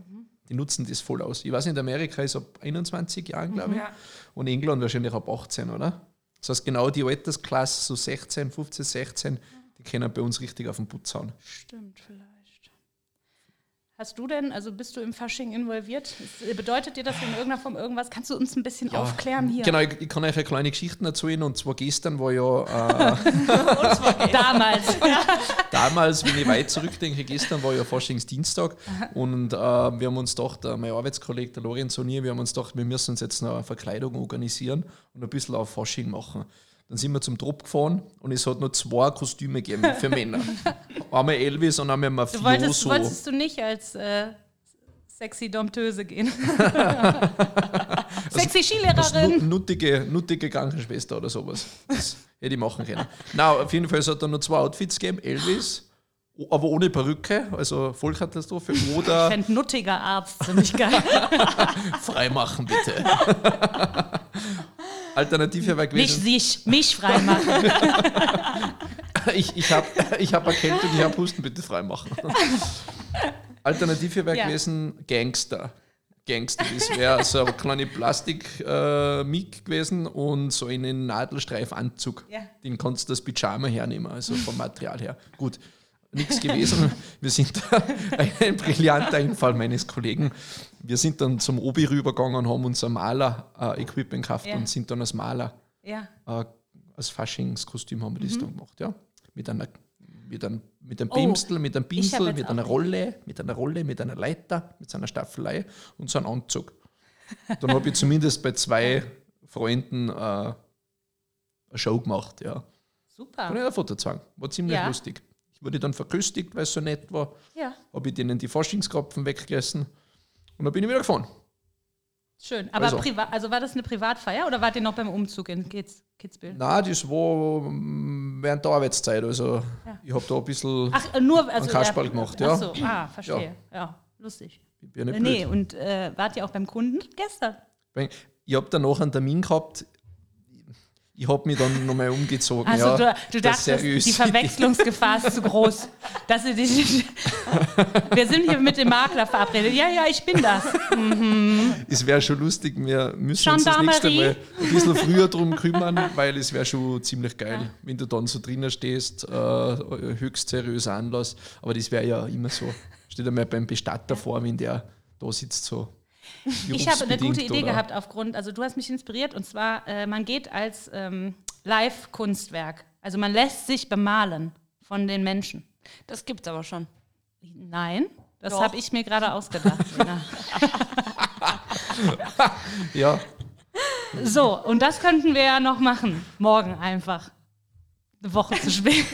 Die 0.47 0.53
nutzen 0.53 0.85
das 0.87 1.01
voll 1.01 1.23
aus. 1.23 1.43
Ich 1.43 1.51
weiß 1.51 1.65
nicht, 1.65 1.77
Amerika 1.79 2.21
ist 2.21 2.35
ab 2.35 2.59
21 2.61 3.29
Jahren, 3.29 3.53
glaube 3.53 3.71
ich. 3.71 3.77
Ja. 3.77 3.89
Und 4.35 4.45
England 4.45 4.79
wahrscheinlich 4.79 5.11
ab 5.11 5.27
18, 5.27 5.71
oder? 5.71 6.05
Das 6.39 6.49
heißt, 6.49 6.65
genau 6.65 6.91
die 6.91 7.03
Altersklasse, 7.03 7.85
so 7.87 7.95
16, 7.95 8.51
15, 8.51 8.85
16, 8.85 9.39
die 9.79 9.83
können 9.83 10.13
bei 10.13 10.21
uns 10.21 10.39
richtig 10.39 10.67
auf 10.67 10.75
den 10.75 10.85
Putz 10.85 11.15
hauen. 11.15 11.31
Stimmt, 11.39 11.99
vielleicht. 11.99 12.26
Hast 13.99 14.19
du 14.19 14.27
denn, 14.27 14.51
also 14.51 14.71
bist 14.71 14.95
du 14.95 15.01
im 15.01 15.11
Fasching 15.11 15.53
involviert? 15.53 16.13
Bedeutet 16.55 16.97
dir 16.97 17.03
das 17.03 17.15
in 17.15 17.29
irgendeiner 17.29 17.57
Form 17.57 17.75
irgendwas? 17.75 18.11
Kannst 18.11 18.29
du 18.29 18.37
uns 18.37 18.55
ein 18.55 18.61
bisschen 18.61 18.93
aufklären 18.93 19.47
hier? 19.49 19.63
Genau, 19.63 19.79
ich, 19.79 19.99
ich 19.99 20.07
kann 20.07 20.23
euch 20.23 20.35
eine 20.35 20.43
kleine 20.43 20.69
Geschichte 20.69 21.03
erzählen. 21.03 21.41
Und 21.41 21.57
zwar 21.57 21.73
gestern 21.73 22.19
war 22.19 22.31
ja 22.31 22.61
äh, 22.61 23.15
Damals. 24.31 24.99
damals, 25.71 26.23
wenn 26.23 26.37
ich 26.37 26.47
weit 26.47 26.69
zurückdenke, 26.69 27.23
gestern 27.23 27.63
war 27.63 27.73
ja 27.73 27.83
Faschingsdienstag 27.83 28.75
und 29.15 29.53
äh, 29.53 29.57
wir 29.57 30.07
haben 30.07 30.17
uns 30.17 30.35
gedacht, 30.35 30.63
äh, 30.65 30.77
mein 30.77 30.91
Arbeitskollege, 30.91 31.53
der 31.53 31.63
Lorenz 31.63 31.97
und 31.97 32.07
ich, 32.09 32.21
wir 32.21 32.29
haben 32.29 32.39
uns 32.39 32.53
gedacht, 32.53 32.77
wir 32.77 32.85
müssen 32.85 33.11
uns 33.11 33.19
jetzt 33.19 33.41
eine 33.41 33.63
Verkleidung 33.63 34.13
organisieren 34.13 34.83
und 35.15 35.23
ein 35.23 35.29
bisschen 35.29 35.55
auf 35.55 35.71
Fasching 35.71 36.11
machen. 36.11 36.45
Dann 36.89 36.97
sind 36.97 37.11
wir 37.11 37.19
zum 37.21 37.37
Drop 37.37 37.63
gefahren 37.63 38.01
und 38.19 38.31
es 38.31 38.45
hat 38.47 38.59
nur 38.61 38.71
zwei 38.71 39.11
Kostüme 39.11 39.61
gegeben 39.61 39.83
für 39.99 40.07
Männer. 40.09 40.39
einmal 41.11 41.35
Elvis 41.35 41.79
und 41.79 41.89
einmal 41.89 42.09
Du 42.09 42.17
wolltest, 42.17 42.43
Mafioso. 42.43 42.89
wolltest 42.89 43.27
du 43.27 43.31
nicht 43.31 43.59
als 43.61 43.93
äh, 43.95 44.27
sexy 45.07 45.51
Domptöse 45.51 46.05
gehen? 46.05 46.27
sexy 48.31 48.57
Als 48.59 48.67
Skilehrerin. 48.67 49.39
nu- 49.39 49.45
nuttige, 49.57 50.05
nuttige 50.09 50.49
Krankenschwester 50.49 51.17
oder 51.17 51.29
sowas. 51.29 51.65
Das 51.89 52.15
hätte 52.39 52.53
ich 52.53 52.59
machen 52.59 52.85
können. 52.85 53.05
Na, 53.33 53.51
auf 53.51 53.73
jeden 53.73 53.89
Fall 53.89 53.99
es 53.99 54.07
hat 54.07 54.21
dann 54.21 54.31
noch 54.31 54.39
zwei 54.39 54.57
Outfits 54.57 54.97
gegeben. 54.97 55.19
Elvis, 55.19 55.89
aber 56.49 56.63
ohne 56.65 56.89
Perücke, 56.89 57.47
also 57.51 57.91
Vollkatastrophe. 57.93 58.71
Ich 58.71 58.95
Oder 58.95 59.29
fände 59.29 59.51
nuttiger 59.51 59.99
Arzt 59.99 60.41
ziemlich 60.45 60.71
geil. 60.71 60.93
freimachen, 62.01 62.65
bitte. 62.65 63.03
Alternative 65.17 65.75
wäre 65.75 65.93
nicht 65.95 66.15
gewesen, 66.19 66.21
sich, 66.21 66.65
mich 66.65 66.95
freimachen. 66.95 67.71
ich, 69.33 69.57
ich 69.57 69.71
habe 69.71 69.87
ich 70.19 70.33
hab 70.33 70.45
erkältet, 70.45 70.89
ich 70.95 71.03
habe 71.03 71.17
Husten, 71.17 71.41
bitte 71.41 71.63
freimachen. 71.63 72.11
Alternative 73.63 74.25
wäre 74.25 74.37
Ja. 74.37 74.45
gewesen 74.45 74.93
Gangster. 75.07 75.73
Gangster, 76.27 76.65
das 76.71 76.89
wäre 76.97 77.23
so 77.23 77.45
eine 77.45 77.53
kleine 77.53 77.87
Plastik-Mick 77.87 79.65
gewesen 79.65 80.05
und 80.05 80.51
so 80.51 80.67
einen 80.67 81.05
Nadelstreifanzug. 81.07 82.25
Ja. 82.29 82.41
Den 82.63 82.77
kannst 82.77 83.09
du 83.09 83.13
das 83.13 83.21
Pyjama 83.21 83.67
hernehmen, 83.67 84.11
also 84.11 84.35
vom 84.35 84.55
Material 84.57 84.99
her. 84.99 85.17
Gut, 85.37 85.57
nichts 86.11 86.39
gewesen. 86.39 86.91
Wir 87.21 87.29
sind 87.31 87.61
ein 88.39 88.57
brillanter 88.57 89.17
Einfall 89.17 89.53
meines 89.53 89.85
Kollegen. 89.87 90.31
Wir 90.81 90.97
sind 90.97 91.19
dann 91.21 91.39
zum 91.39 91.59
Obi 91.59 91.85
rübergegangen 91.85 92.35
und 92.35 92.47
haben 92.49 92.65
uns 92.65 92.83
ein 92.83 92.91
Maler-Equipment 92.93 94.23
gekauft 94.23 94.45
Ja. 94.45 94.55
und 94.55 94.67
sind 94.69 94.89
dann 94.89 95.01
als 95.01 95.13
Maler 95.13 95.53
Ja. 95.83 96.07
äh, 96.25 96.45
als 96.95 97.09
Faschingskostüm 97.09 98.03
haben 98.03 98.15
wir 98.15 98.23
Mhm. 98.23 98.27
das 98.29 98.37
dann 98.39 98.51
gemacht, 98.55 98.79
ja. 98.79 98.93
Mit 99.33 99.49
einer 99.49 99.67
mit 100.29 100.43
einem, 100.43 100.61
mit 100.81 100.99
einem 101.01 101.09
Oh, 101.13 101.33
mit 101.57 101.75
einem 101.77 101.85
Pinsel, 101.87 102.33
mit 102.33 102.49
einer. 102.49 102.63
Rolle, 102.63 103.15
mit 103.25 103.39
einer 103.39 103.53
Rolle, 103.53 103.85
mit 103.85 104.01
einer 104.01 104.15
Leiter, 104.15 104.75
mit 104.77 104.89
so 104.89 104.97
einer 104.97 105.07
Staffelei 105.07 105.65
und 105.97 106.09
so 106.09 106.17
einem 106.19 106.27
Anzug. 106.27 106.73
Dann 107.61 107.71
habe 107.73 107.87
ich 107.87 107.95
zumindest 107.95 108.43
bei 108.43 108.51
zwei 108.51 109.03
Freunden 109.47 110.09
äh, 110.09 110.13
eine 110.13 110.55
Show 111.75 111.97
gemacht, 112.01 112.41
ja. 112.41 112.61
Super. 113.07 113.47
Kann 113.47 113.55
ich 113.57 113.63
ein 113.63 113.71
Foto 113.71 113.95
zeigen. 113.95 114.19
War 114.35 114.49
ziemlich 114.49 114.75
Ja. 114.75 114.87
lustig. 114.87 115.21
Ich 115.59 115.63
wurde 115.65 115.79
dann 115.79 115.93
verköstigt, 115.93 116.53
weil 116.55 116.63
es 116.63 116.73
so 116.73 116.81
nett 116.81 117.11
war. 117.11 117.33
Ja, 117.55 117.73
Habe 117.93 118.09
ich 118.09 118.13
denen 118.15 118.37
die 118.37 118.47
Faschingskropfen 118.47 119.25
weggegessen 119.25 119.87
und 120.57 120.65
dann 120.65 120.71
bin 120.71 120.83
ich 120.83 120.89
wieder 120.89 120.99
gefahren. 120.99 121.27
schön. 122.39 122.71
Aber 122.71 122.85
Also. 122.85 122.97
privat, 122.97 123.33
also 123.33 123.49
war 123.49 123.59
das 123.59 123.73
eine 123.73 123.81
Privatfeier 123.81 124.45
oder 124.45 124.61
wart 124.61 124.75
ihr 124.75 124.81
noch 124.83 124.93
beim 124.93 125.09
Umzug 125.09 125.49
in 125.49 125.67
Kids, 125.67 126.03
Kitzbühel? 126.19 126.53
Nein, 126.53 126.85
das 126.85 127.09
war 127.09 127.61
mm, 127.71 128.43
während 128.43 128.63
der 128.65 128.71
Arbeitszeit. 128.71 129.23
Also 129.23 129.55
Ja. 129.85 129.99
ich 130.03 130.13
habe 130.13 130.23
da 130.29 130.35
ein 130.35 130.43
bisschen 130.43 130.91
Ach, 130.93 131.19
nur 131.19 131.51
also 131.51 131.69
Kasperl 131.69 132.09
gemacht, 132.09 132.35
Ach 132.37 132.41
ja. 132.41 132.55
so, 132.55 132.73
ah, 132.83 133.07
verstehe. 133.07 133.55
Ja, 133.73 133.97
lustig. 134.19 134.61
ich 134.81 134.91
bin 134.91 135.07
ja 135.07 135.13
nicht 135.13 135.23
nee, 135.23 135.45
blöd. 135.45 135.51
und 135.51 135.73
äh, 135.73 136.11
wart 136.15 136.37
ihr 136.37 136.45
auch 136.45 136.51
beim 136.51 136.67
Kunden 136.67 136.99
gestern? 137.15 137.55
Ich 138.45 138.55
habe 138.55 138.67
danach 138.69 138.99
einen 139.01 139.11
Termin 139.11 139.41
gehabt. 139.41 139.85
Ich 141.19 141.27
habe 141.27 141.49
mich 141.49 141.57
dann 141.57 141.83
nochmal 141.87 142.11
umgezogen. 142.11 142.71
Also 142.71 142.89
ja, 142.89 142.95
du, 142.95 143.15
du 143.31 143.41
dachtest, 143.41 143.83
die 143.83 144.11
Verwechslungsgefahr 144.13 145.17
ist 145.17 145.33
zu 145.33 145.41
groß. 145.41 145.89
Dass 146.27 146.43
du 146.43 146.53
dich, 146.53 147.05
wir 148.13 148.27
sind 148.27 148.47
hier 148.47 148.59
mit 148.59 148.77
dem 148.77 148.89
Makler 148.89 149.25
verabredet. 149.25 149.73
Ja, 149.73 149.89
ja, 149.89 150.05
ich 150.07 150.23
bin 150.23 150.43
das. 150.43 150.63
Es 151.89 152.05
wäre 152.05 152.21
schon 152.21 152.37
lustig, 152.39 152.75
wir 152.77 153.15
müssen 153.17 153.49
uns 153.49 153.63
das 153.63 153.81
nächste 153.81 154.11
Mal 154.11 154.35
ein 154.59 154.69
bisschen 154.71 154.95
früher 154.95 155.27
drum 155.27 155.55
kümmern, 155.55 155.99
weil 156.13 156.37
es 156.37 156.53
wäre 156.53 156.65
schon 156.65 157.01
ziemlich 157.01 157.35
geil, 157.35 157.71
wenn 157.81 157.97
du 157.97 158.05
dann 158.05 158.27
so 158.27 158.37
drinnen 158.37 158.69
stehst, 158.69 159.27
äh, 159.27 159.31
höchst 159.31 160.49
seriöser 160.49 160.93
Anlass. 160.93 161.35
Aber 161.63 161.73
das 161.73 161.89
wäre 161.89 162.05
ja 162.05 162.27
immer 162.27 162.49
so. 162.49 162.71
Steht 163.09 163.27
einmal 163.27 163.47
beim 163.47 163.65
Bestatter 163.65 164.15
vor, 164.15 164.43
wenn 164.43 164.55
der 164.55 164.87
da 165.17 165.31
sitzt, 165.31 165.65
so. 165.65 165.96
Ich 166.69 166.87
habe 166.87 167.03
eine 167.03 167.17
gute 167.17 167.41
Idee 167.41 167.63
oder- 167.63 167.71
gehabt 167.71 167.91
aufgrund, 167.91 168.35
also 168.35 168.51
du 168.51 168.63
hast 168.63 168.77
mich 168.77 168.89
inspiriert 168.89 169.33
und 169.33 169.45
zwar, 169.45 169.87
äh, 169.87 170.07
man 170.07 170.23
geht 170.25 170.51
als 170.51 170.89
ähm, 170.93 171.35
Live-Kunstwerk. 171.63 172.85
Also 173.01 173.17
man 173.17 173.33
lässt 173.33 173.67
sich 173.67 173.89
bemalen 173.89 174.51
von 174.81 175.07
den 175.07 175.23
Menschen. 175.23 175.67
Das 176.05 176.25
gibt's 176.25 176.47
aber 176.47 176.63
schon. 176.63 176.87
Nein, 177.41 178.07
das 178.39 178.53
habe 178.59 178.77
ich 178.77 178.91
mir 178.91 179.03
gerade 179.03 179.33
ausgedacht. 179.33 179.79
Ja, 182.93 183.19
so, 184.23 184.63
und 184.63 184.81
das 184.81 184.99
könnten 184.99 185.35
wir 185.35 185.43
ja 185.43 185.59
noch 185.59 185.79
machen. 185.79 186.25
Morgen 186.39 186.75
einfach. 186.75 187.29
Eine 188.23 188.33
Woche 188.33 188.59
zu 188.59 188.71
spät. 188.71 189.05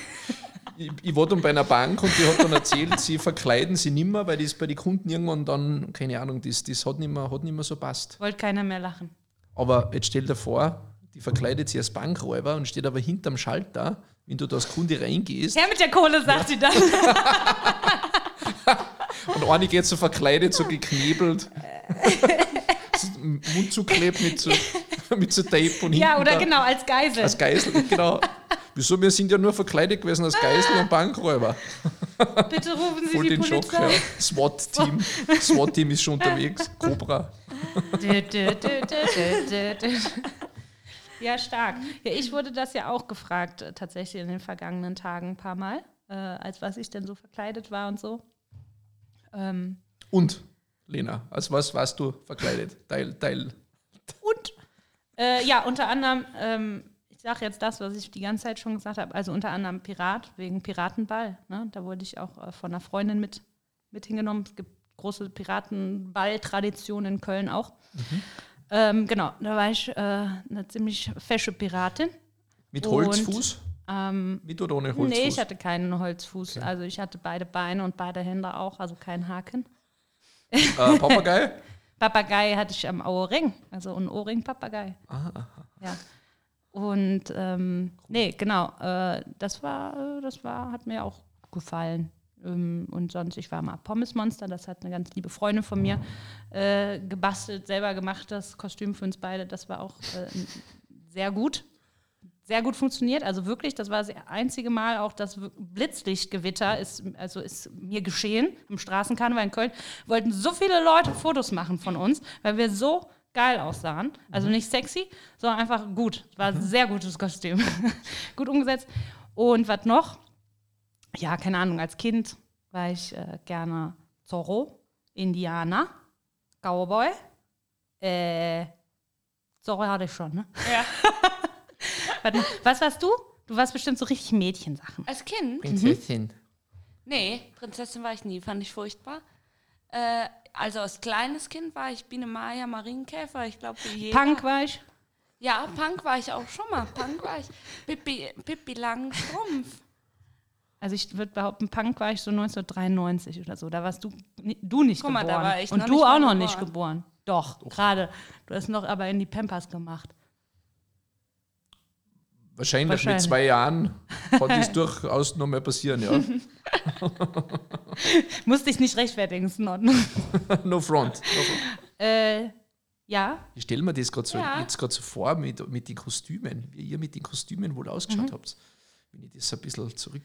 Ich, 0.77 0.91
ich 1.01 1.15
war 1.15 1.27
dann 1.27 1.41
bei 1.41 1.49
einer 1.49 1.63
Bank 1.63 2.03
und 2.03 2.11
die 2.17 2.25
hat 2.25 2.43
dann 2.43 2.53
erzählt, 2.53 2.99
sie 2.99 3.17
verkleiden 3.17 3.75
sie 3.75 3.91
nimmer, 3.91 4.27
weil 4.27 4.37
das 4.37 4.53
bei 4.53 4.67
den 4.67 4.77
Kunden 4.77 5.09
irgendwann 5.09 5.45
dann, 5.45 5.93
keine 5.93 6.19
Ahnung, 6.19 6.41
das, 6.41 6.63
das 6.63 6.85
hat, 6.85 6.99
nicht 6.99 7.11
mehr, 7.11 7.31
hat 7.31 7.43
nicht 7.43 7.53
mehr 7.53 7.63
so 7.63 7.75
passt. 7.75 8.19
Wollte 8.19 8.37
keiner 8.37 8.63
mehr 8.63 8.79
lachen. 8.79 9.09
Aber 9.55 9.91
jetzt 9.93 10.07
stell 10.07 10.25
dir 10.25 10.35
vor, 10.35 10.81
die 11.13 11.21
verkleidet 11.21 11.69
sich 11.69 11.79
als 11.79 11.91
Bankräuber 11.91 12.55
und 12.55 12.67
steht 12.67 12.85
aber 12.85 12.99
hinterm 12.99 13.37
Schalter, 13.37 14.03
wenn 14.25 14.37
du 14.37 14.47
da 14.47 14.55
als 14.55 14.69
Kunde 14.69 14.99
reingehst 14.99 15.57
Her 15.57 15.67
mit 15.69 15.79
der 15.79 15.91
Kohle, 15.91 16.23
sagt 16.23 16.49
sie 16.49 16.57
dann. 16.57 16.73
und 19.35 19.49
eine 19.49 19.67
geht 19.67 19.85
so 19.85 19.97
verkleidet, 19.97 20.53
so 20.53 20.65
geknebelt, 20.65 21.49
Mund 23.21 23.71
zuklebt 23.71 24.21
mit 24.21 24.39
so, 24.39 24.51
mit 25.17 25.31
so 25.33 25.43
Tape 25.43 25.71
und 25.83 25.93
Ja, 25.93 26.19
oder 26.19 26.37
genau, 26.37 26.61
als 26.61 26.85
Geisel. 26.85 27.23
als 27.23 27.37
Geisel, 27.37 27.83
genau. 27.89 28.19
Wieso? 28.75 28.99
Wir 28.99 29.11
sind 29.11 29.31
ja 29.31 29.37
nur 29.37 29.53
verkleidet 29.53 30.01
gewesen 30.01 30.25
als 30.25 30.33
Geisel 30.39 30.75
und 30.79 30.89
Bankräuber. 30.89 31.55
Bitte 32.49 32.71
rufen 32.73 33.05
Sie 33.07 33.15
Voll 33.15 33.23
die 33.23 33.29
den 33.29 33.43
Schock, 33.43 33.69
Polizei. 33.69 33.91
ja. 33.93 33.99
SWAT-Team. 34.19 34.99
SWAT-Team 35.39 35.91
ist 35.91 36.01
schon 36.01 36.15
unterwegs. 36.15 36.71
Cobra. 36.79 37.31
Dö, 38.01 38.21
dö, 38.21 38.51
dö. 38.55 39.87
Ja, 41.19 41.37
stark. 41.37 41.75
Ja, 42.03 42.11
ich 42.13 42.31
wurde 42.31 42.51
das 42.51 42.73
ja 42.73 42.89
auch 42.89 43.07
gefragt, 43.07 43.61
äh, 43.61 43.73
tatsächlich 43.73 44.21
in 44.21 44.27
den 44.27 44.39
vergangenen 44.39 44.95
Tagen 44.95 45.29
ein 45.31 45.37
paar 45.37 45.55
Mal, 45.55 45.81
äh, 46.09 46.13
als 46.15 46.61
was 46.61 46.77
ich 46.77 46.89
denn 46.89 47.05
so 47.05 47.15
verkleidet 47.15 47.71
war 47.71 47.87
und 47.87 47.99
so. 47.99 48.21
Ähm, 49.33 49.77
Und, 50.09 50.43
Lena, 50.87 51.25
als 51.29 51.49
was 51.51 51.73
warst 51.73 51.99
du 51.99 52.11
verkleidet? 52.25 52.77
Teil, 52.89 53.13
Teil. 53.13 53.53
Und 55.17 55.23
äh, 55.23 55.43
ja, 55.43 55.63
unter 55.63 55.87
anderem, 55.87 56.25
ähm, 56.37 56.83
ich 57.09 57.21
sage 57.21 57.45
jetzt 57.45 57.61
das, 57.61 57.79
was 57.79 57.95
ich 57.95 58.11
die 58.11 58.19
ganze 58.21 58.43
Zeit 58.43 58.59
schon 58.59 58.75
gesagt 58.75 58.97
habe, 58.97 59.13
also 59.15 59.31
unter 59.31 59.49
anderem 59.49 59.79
Pirat, 59.81 60.31
wegen 60.37 60.61
Piratenball. 60.61 61.37
Ne? 61.47 61.67
Da 61.71 61.83
wurde 61.83 62.03
ich 62.03 62.17
auch 62.17 62.37
äh, 62.47 62.51
von 62.51 62.71
einer 62.71 62.79
Freundin 62.81 63.19
mit, 63.19 63.41
mit 63.91 64.05
hingenommen. 64.05 64.43
Es 64.45 64.55
gibt 64.55 64.71
große 64.97 65.29
Piratenball-Tradition 65.29 67.05
in 67.05 67.21
Köln 67.21 67.49
auch. 67.49 67.73
Ähm, 68.71 69.05
genau, 69.07 69.33
da 69.39 69.55
war 69.55 69.69
ich 69.69 69.89
äh, 69.89 69.93
eine 70.01 70.67
ziemlich 70.67 71.11
fesche 71.17 71.51
Piratin. 71.51 72.09
Mit 72.71 72.87
Und- 72.87 73.05
Holzfuß? 73.07 73.59
Ähm, 73.85 74.39
Mit 74.45 74.61
oder 74.61 74.75
ohne 74.75 74.95
Holzfuß? 74.95 75.09
nee, 75.09 75.27
ich 75.27 75.37
hatte 75.39 75.57
keinen 75.57 75.99
Holzfuß. 75.99 76.59
Also 76.59 76.83
ich 76.83 76.99
hatte 77.01 77.17
beide 77.17 77.45
Beine 77.45 77.83
und 77.83 77.97
beide 77.97 78.21
Hände 78.21 78.55
auch, 78.55 78.79
also 78.79 78.95
keinen 78.95 79.27
Haken. 79.27 79.65
äh, 80.51 80.61
Papagei? 80.77 81.51
Papagei 82.03 82.55
hatte 82.57 82.73
ich 82.73 82.85
am 82.85 82.99
Ohrring, 82.99 83.53
also 83.71 83.95
ein 83.95 84.09
Ohrring-Papagei. 84.09 84.93
Ah, 85.07 85.31
Ja. 85.81 85.95
Und 86.71 87.31
ähm, 87.33 87.91
nee, 88.09 88.31
genau, 88.31 88.73
äh, 88.81 89.23
das 89.39 89.63
war, 89.63 90.19
das 90.21 90.43
war, 90.43 90.73
hat 90.73 90.85
mir 90.85 91.05
auch 91.05 91.21
gefallen. 91.51 92.11
Ähm, 92.43 92.87
und 92.91 93.13
sonst, 93.13 93.37
ich 93.37 93.49
war 93.53 93.61
mal 93.61 93.77
Pommesmonster, 93.77 94.47
das 94.47 94.67
hat 94.67 94.81
eine 94.83 94.89
ganz 94.91 95.15
liebe 95.15 95.29
Freundin 95.29 95.63
von 95.63 95.81
mir 95.81 95.97
äh, 96.49 96.99
gebastelt, 96.99 97.67
selber 97.67 97.93
gemacht, 97.93 98.31
das 98.31 98.57
Kostüm 98.57 98.95
für 98.95 99.05
uns 99.05 99.15
beide. 99.15 99.45
Das 99.45 99.69
war 99.69 99.79
auch 99.79 99.95
äh, 100.17 100.27
sehr 101.07 101.31
gut. 101.31 101.63
Sehr 102.45 102.61
gut 102.61 102.75
funktioniert, 102.75 103.23
also 103.23 103.45
wirklich, 103.45 103.73
das 103.73 103.89
war 103.89 104.03
das 104.03 104.13
einzige 104.27 104.69
Mal 104.69 104.97
auch 104.97 105.13
das 105.13 105.39
Blitzlichtgewitter 105.57 106.77
ist, 106.77 107.01
also 107.17 107.39
ist 107.39 107.71
mir 107.73 108.01
geschehen 108.01 108.57
im 108.67 108.77
Straßenkarneval 108.77 109.45
in 109.45 109.51
Köln. 109.51 109.71
Wollten 110.07 110.33
so 110.33 110.51
viele 110.51 110.83
Leute 110.83 111.13
Fotos 111.13 111.53
machen 111.53 111.79
von 111.79 111.95
uns, 111.95 112.21
weil 112.41 112.57
wir 112.57 112.69
so 112.69 113.09
geil 113.33 113.59
aussahen. 113.59 114.11
Also 114.29 114.49
nicht 114.49 114.69
sexy, 114.69 115.09
sondern 115.37 115.59
einfach 115.59 115.87
gut. 115.95 116.25
War 116.35 116.47
ein 116.47 116.61
sehr 116.61 116.85
gutes 116.87 117.17
Kostüm. 117.17 117.63
gut 118.35 118.49
umgesetzt. 118.49 118.87
Und 119.35 119.67
was 119.69 119.85
noch? 119.85 120.19
Ja, 121.15 121.37
keine 121.37 121.57
Ahnung, 121.59 121.79
als 121.79 121.95
Kind 121.95 122.35
war 122.71 122.89
ich 122.89 123.15
äh, 123.15 123.39
gerne 123.45 123.95
Zorro, 124.23 124.79
Indianer, 125.13 125.87
Cowboy. 126.61 127.09
Äh, 128.01 128.65
Zorro 129.61 129.83
hatte 129.83 130.03
ich 130.03 130.11
schon, 130.11 130.33
ne? 130.33 130.45
Ja. 130.69 130.83
Warte 132.23 132.37
mal, 132.39 132.45
Was 132.63 132.81
warst 132.81 133.03
du? 133.03 133.09
Du 133.45 133.55
warst 133.55 133.73
bestimmt 133.73 133.97
so 133.99 134.05
richtig 134.05 134.31
Mädchensachen. 134.31 135.05
Als 135.07 135.23
Kind? 135.25 135.61
Prinzessin. 135.61 136.31
Nee, 137.05 137.41
Prinzessin 137.57 138.01
war 138.03 138.13
ich 138.13 138.23
nie, 138.25 138.39
fand 138.41 138.61
ich 138.63 138.71
furchtbar. 138.73 139.21
Äh, 139.89 140.25
also 140.53 140.79
als 140.79 141.01
kleines 141.01 141.49
Kind 141.49 141.75
war 141.75 141.91
ich 141.91 142.05
Biene 142.05 142.25
Maya 142.25 142.65
Marienkäfer, 142.67 143.45
ich 143.45 143.59
glaube 143.59 143.77
wie 143.83 143.97
jeder. 144.05 144.17
Punk 144.17 144.43
war 144.43 144.63
ich. 144.63 144.81
Ja, 145.39 145.67
Punk 145.75 146.05
war 146.05 146.17
ich 146.17 146.31
auch 146.31 146.47
schon 146.47 146.65
mal. 146.71 146.85
Punk 146.93 147.21
war 147.23 147.37
ich. 147.39 147.47
Pippi, 147.85 148.29
Pippi 148.45 148.73
Langstrumpf. 148.75 149.81
Also 150.79 150.95
ich 150.95 151.15
würde 151.17 151.31
behaupten, 151.33 151.67
Punk 151.69 151.99
war 151.99 152.11
ich 152.11 152.21
so 152.21 152.31
1993 152.31 153.39
oder 153.41 153.55
so. 153.57 153.69
Da 153.69 153.83
warst 153.83 154.03
du, 154.03 154.11
du 154.61 154.83
nicht 154.83 155.01
Guck 155.01 155.11
mal, 155.11 155.21
geboren. 155.23 155.41
da 155.43 155.47
war 155.49 155.59
ich 155.61 155.71
Und 155.71 155.79
noch 155.79 155.85
du 155.85 155.93
nicht 155.93 156.03
auch 156.03 156.07
mal 156.07 156.19
noch 156.19 156.33
nicht 156.33 156.59
geboren. 156.59 157.03
geboren. 157.03 157.03
Doch, 157.25 157.59
gerade. 157.69 158.09
Du 158.45 158.55
hast 158.55 158.69
noch 158.69 158.83
aber 158.83 159.07
in 159.07 159.19
die 159.19 159.25
Pampers 159.25 159.69
gemacht. 159.69 160.09
Wahrscheinlich, 162.55 162.89
Wahrscheinlich. 162.91 163.23
mit 163.23 163.29
zwei 163.29 163.45
Jahren 163.45 163.95
kann 164.29 164.47
das 164.49 164.71
durchaus 164.73 165.35
noch 165.35 165.47
mal 165.47 165.61
passieren, 165.61 166.01
ja. 166.03 166.11
Musste 168.45 168.69
ich 168.69 168.79
nicht 168.79 168.95
rechtfertigen, 168.97 169.45
ist 169.45 169.59
in 169.59 169.67
Ordnung. 169.67 169.95
no 170.63 170.79
front. 170.79 171.21
No 171.21 171.41
front. 171.43 171.59
äh, 171.99 172.49
ja, 173.05 173.45
Ich 173.55 173.63
stelle 173.63 173.81
mir 173.81 173.93
das 173.93 174.11
gerade 174.11 174.27
so, 174.27 174.37
Ja. 174.37 174.59
jetzt 174.61 174.77
gerade 174.77 174.93
so 174.93 175.01
vor 175.01 175.35
mit, 175.35 175.67
mit 175.69 175.87
den 175.89 175.95
Kostümen, 175.95 176.67
wie 176.71 176.83
ihr 176.83 176.97
mit 176.97 177.15
den 177.15 177.23
Kostümen 177.23 177.75
wohl 177.75 177.89
ausgeschaut 177.89 178.29
Mhm. 178.29 178.33
habt. 178.33 178.55
Wenn 179.11 179.23
ich 179.25 179.31
das 179.33 179.53
ein 179.53 179.59
bisschen 179.59 179.95
zurück 179.97 180.23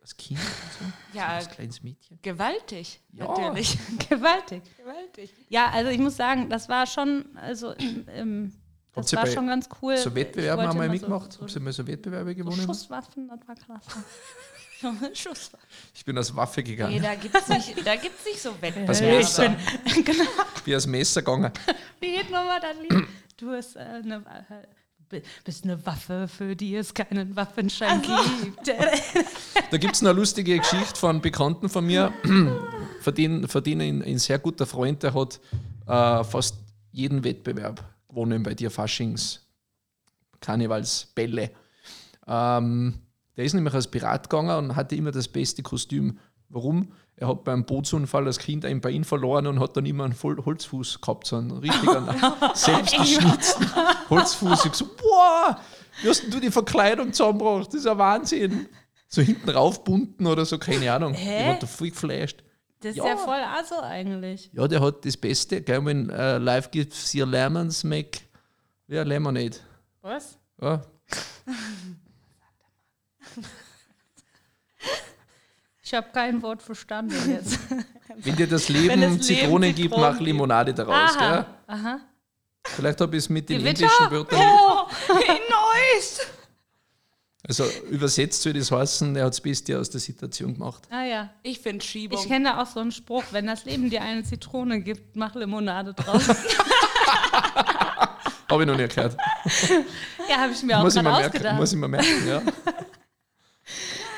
als 0.00 0.16
Kind 0.16 0.40
und 0.40 0.46
so, 1.12 1.18
Ja, 1.18 1.28
als 1.28 1.48
kleines 1.48 1.82
Mädchen. 1.82 2.18
gewaltig. 2.22 3.00
Ja. 3.12 3.26
Natürlich. 3.28 3.78
gewaltig. 4.08 4.62
gewaltig. 4.76 5.32
Ja, 5.48 5.70
also 5.70 5.90
ich 5.90 5.98
muss 5.98 6.16
sagen, 6.16 6.48
das 6.50 6.68
war 6.68 6.86
schon, 6.86 7.24
also 7.36 7.72
ähm, 8.08 8.52
das 8.94 9.12
war 9.14 9.26
schon 9.26 9.46
ganz 9.46 9.68
cool. 9.80 9.96
So 9.96 10.14
Wettbewerben 10.14 10.66
haben 10.66 10.80
wir 10.80 10.88
mitgemacht. 10.88 11.32
So, 11.32 11.46
so, 11.46 11.58
ihr 11.58 11.62
mal 11.62 11.72
so 11.72 11.86
Wettbewerbe 11.86 12.30
so 12.30 12.36
gewonnen? 12.36 12.62
Schusswaffen, 12.62 13.28
das 13.28 13.38
war 13.48 13.54
klasse. 13.56 14.04
Ich 15.94 16.04
bin 16.04 16.18
als 16.18 16.34
Waffe 16.34 16.60
Nee, 16.60 16.70
gegangen. 16.70 17.00
da 17.02 17.14
gibt 17.14 17.36
es 17.36 17.46
nicht, 17.48 17.86
da 17.86 17.94
gibt's 17.94 18.24
nicht 18.24 18.42
so 18.42 18.50
Als 18.50 18.62
Wettbewerbe. 18.62 19.16
Messer. 19.18 19.56
genau. 20.04 20.24
Ich 20.56 20.62
bin 20.64 20.74
als 20.74 20.86
Messer 20.88 21.22
gegangen. 21.22 21.52
Wie 22.00 22.10
geht 22.16 22.30
nochmal 22.32 22.60
das 22.60 22.76
Lied? 22.80 23.06
Du 23.36 23.50
bist, 23.52 23.76
äh, 23.76 23.78
eine, 23.78 24.16
äh, 24.16 24.66
bi- 25.08 25.22
bist 25.44 25.62
eine 25.62 25.86
Waffe, 25.86 26.26
für 26.26 26.56
die 26.56 26.74
es 26.74 26.92
keinen 26.92 27.36
Waffenschein 27.36 28.02
gibt. 28.02 28.74
Da 29.70 29.78
gibt 29.78 29.94
es 29.94 30.02
eine 30.02 30.12
lustige 30.12 30.58
Geschichte 30.58 30.96
von 30.98 31.10
einem 31.10 31.20
Bekannten 31.22 31.68
von 31.68 31.86
mir, 31.86 32.12
von 33.00 33.14
denen, 33.14 33.46
von 33.48 33.62
denen 33.62 33.80
ein, 33.80 34.02
ein 34.02 34.18
sehr 34.18 34.38
guter 34.38 34.66
Freund, 34.66 35.02
der 35.02 35.14
hat 35.14 35.40
äh, 35.86 36.24
fast 36.24 36.56
jeden 36.90 37.22
Wettbewerb 37.24 37.82
gewonnen 38.12 38.42
bei 38.42 38.54
dir 38.54 38.70
Faschings 38.70 39.40
Karnevalsbälle. 40.40 41.50
Ähm, 42.26 42.94
der 43.36 43.44
ist 43.44 43.54
nämlich 43.54 43.74
als 43.74 43.88
Pirat 43.88 44.28
gegangen 44.28 44.56
und 44.56 44.76
hatte 44.76 44.94
immer 44.96 45.10
das 45.10 45.28
beste 45.28 45.62
Kostüm. 45.62 46.18
Warum? 46.48 46.92
Er 47.16 47.28
hat 47.28 47.44
beim 47.44 47.64
Bootsunfall 47.64 48.26
als 48.26 48.38
Kind 48.38 48.64
ein 48.64 48.80
Bein 48.80 49.04
verloren 49.04 49.46
und 49.46 49.60
hat 49.60 49.76
dann 49.76 49.86
immer 49.86 50.04
einen 50.04 50.12
Voll 50.12 50.36
Holzfuß 50.44 51.00
gehabt, 51.00 51.26
so 51.26 51.36
einen 51.36 51.52
richtigen, 51.52 52.08
selbstgeschnitzten 52.54 53.70
Holzfuß. 54.10 54.66
Ich 54.66 54.74
so, 54.74 54.86
boah, 54.86 55.58
wie 56.02 56.08
hast 56.08 56.24
denn 56.24 56.30
du 56.30 56.40
die 56.40 56.50
Verkleidung 56.50 57.12
zusammengebracht? 57.12 57.68
Das 57.68 57.74
ist 57.74 57.86
ein 57.86 57.98
Wahnsinn. 57.98 58.66
So 59.08 59.22
hinten 59.22 59.50
raufbunden 59.50 60.26
oder 60.26 60.44
so, 60.44 60.58
keine 60.58 60.92
Ahnung. 60.92 61.14
Hä? 61.14 61.40
Ich 61.40 61.46
war 61.48 61.58
da 61.58 61.66
voll 61.66 61.90
geflasht. 61.90 62.42
Das 62.82 62.96
ist 62.96 62.96
Ja. 62.96 63.16
voll 63.16 63.40
aso 63.40 63.80
eigentlich. 63.80 64.50
Ja, 64.52 64.66
der 64.68 64.80
hat 64.80 65.04
das 65.04 65.16
Beste, 65.16 65.62
gell, 65.62 65.84
wenn 65.84 66.10
äh, 66.10 66.38
Life 66.38 66.68
gives 66.70 67.12
you 67.12 67.24
lemons, 67.24 67.84
make 67.84 68.20
ja, 68.88 69.02
Lemonade. 69.04 69.56
Was? 70.02 70.36
Ja. 70.60 70.82
Ich 75.84 75.94
habe 75.94 76.08
kein 76.10 76.40
Wort 76.40 76.62
verstanden 76.62 77.14
jetzt. 77.30 77.58
Wenn 78.16 78.34
dir 78.36 78.46
das 78.46 78.68
Leben 78.70 79.00
Leben 79.00 79.20
Zitrone 79.20 79.72
gibt, 79.74 79.94
mach 79.94 80.18
Limonade 80.20 80.72
daraus. 80.72 81.16
Aha, 81.16 81.34
Gell? 81.36 81.46
aha. 81.66 82.00
Vielleicht 82.64 83.00
habe 83.00 83.16
ich 83.16 83.24
es 83.24 83.28
mit 83.28 83.48
den 83.48 83.58
Gewitter? 83.58 83.82
englischen 83.82 84.10
Wörtern. 84.10 84.40
Oh, 84.40 84.86
nice! 85.10 86.20
Also 87.46 87.64
übersetzt 87.90 88.42
soll 88.42 88.52
das 88.52 88.70
heißen, 88.70 89.16
er 89.16 89.24
hat 89.24 89.32
das 89.32 89.40
Beste 89.40 89.76
aus 89.78 89.90
der 89.90 90.00
Situation 90.00 90.54
gemacht. 90.54 90.84
Ah 90.90 91.04
ja. 91.04 91.30
Ich 91.42 91.58
finde 91.58 91.84
Schiebung. 91.84 92.20
Ich 92.20 92.28
kenne 92.28 92.50
da 92.50 92.62
auch 92.62 92.66
so 92.66 92.78
einen 92.78 92.92
Spruch, 92.92 93.24
wenn 93.32 93.48
das 93.48 93.64
Leben 93.64 93.90
dir 93.90 94.00
eine 94.02 94.22
Zitrone 94.22 94.80
gibt, 94.80 95.16
mach 95.16 95.34
Limonade 95.34 95.92
draus. 95.92 96.28
Habe 98.50 98.62
ich 98.62 98.66
noch 98.68 98.76
nicht 98.76 98.94
gehört. 98.94 99.16
ja, 100.28 100.36
habe 100.36 100.52
ich 100.52 100.62
mir 100.62 100.78
auch 100.78 100.82
Muss 100.82 100.94
ich, 100.94 101.02
gerade 101.02 101.10
mal 101.10 101.20
merken, 101.20 101.36
ausgedacht. 101.36 101.56
muss 101.58 101.72
ich 101.72 101.78
mal 101.78 101.88
merken, 101.88 102.28
ja. 102.28 102.42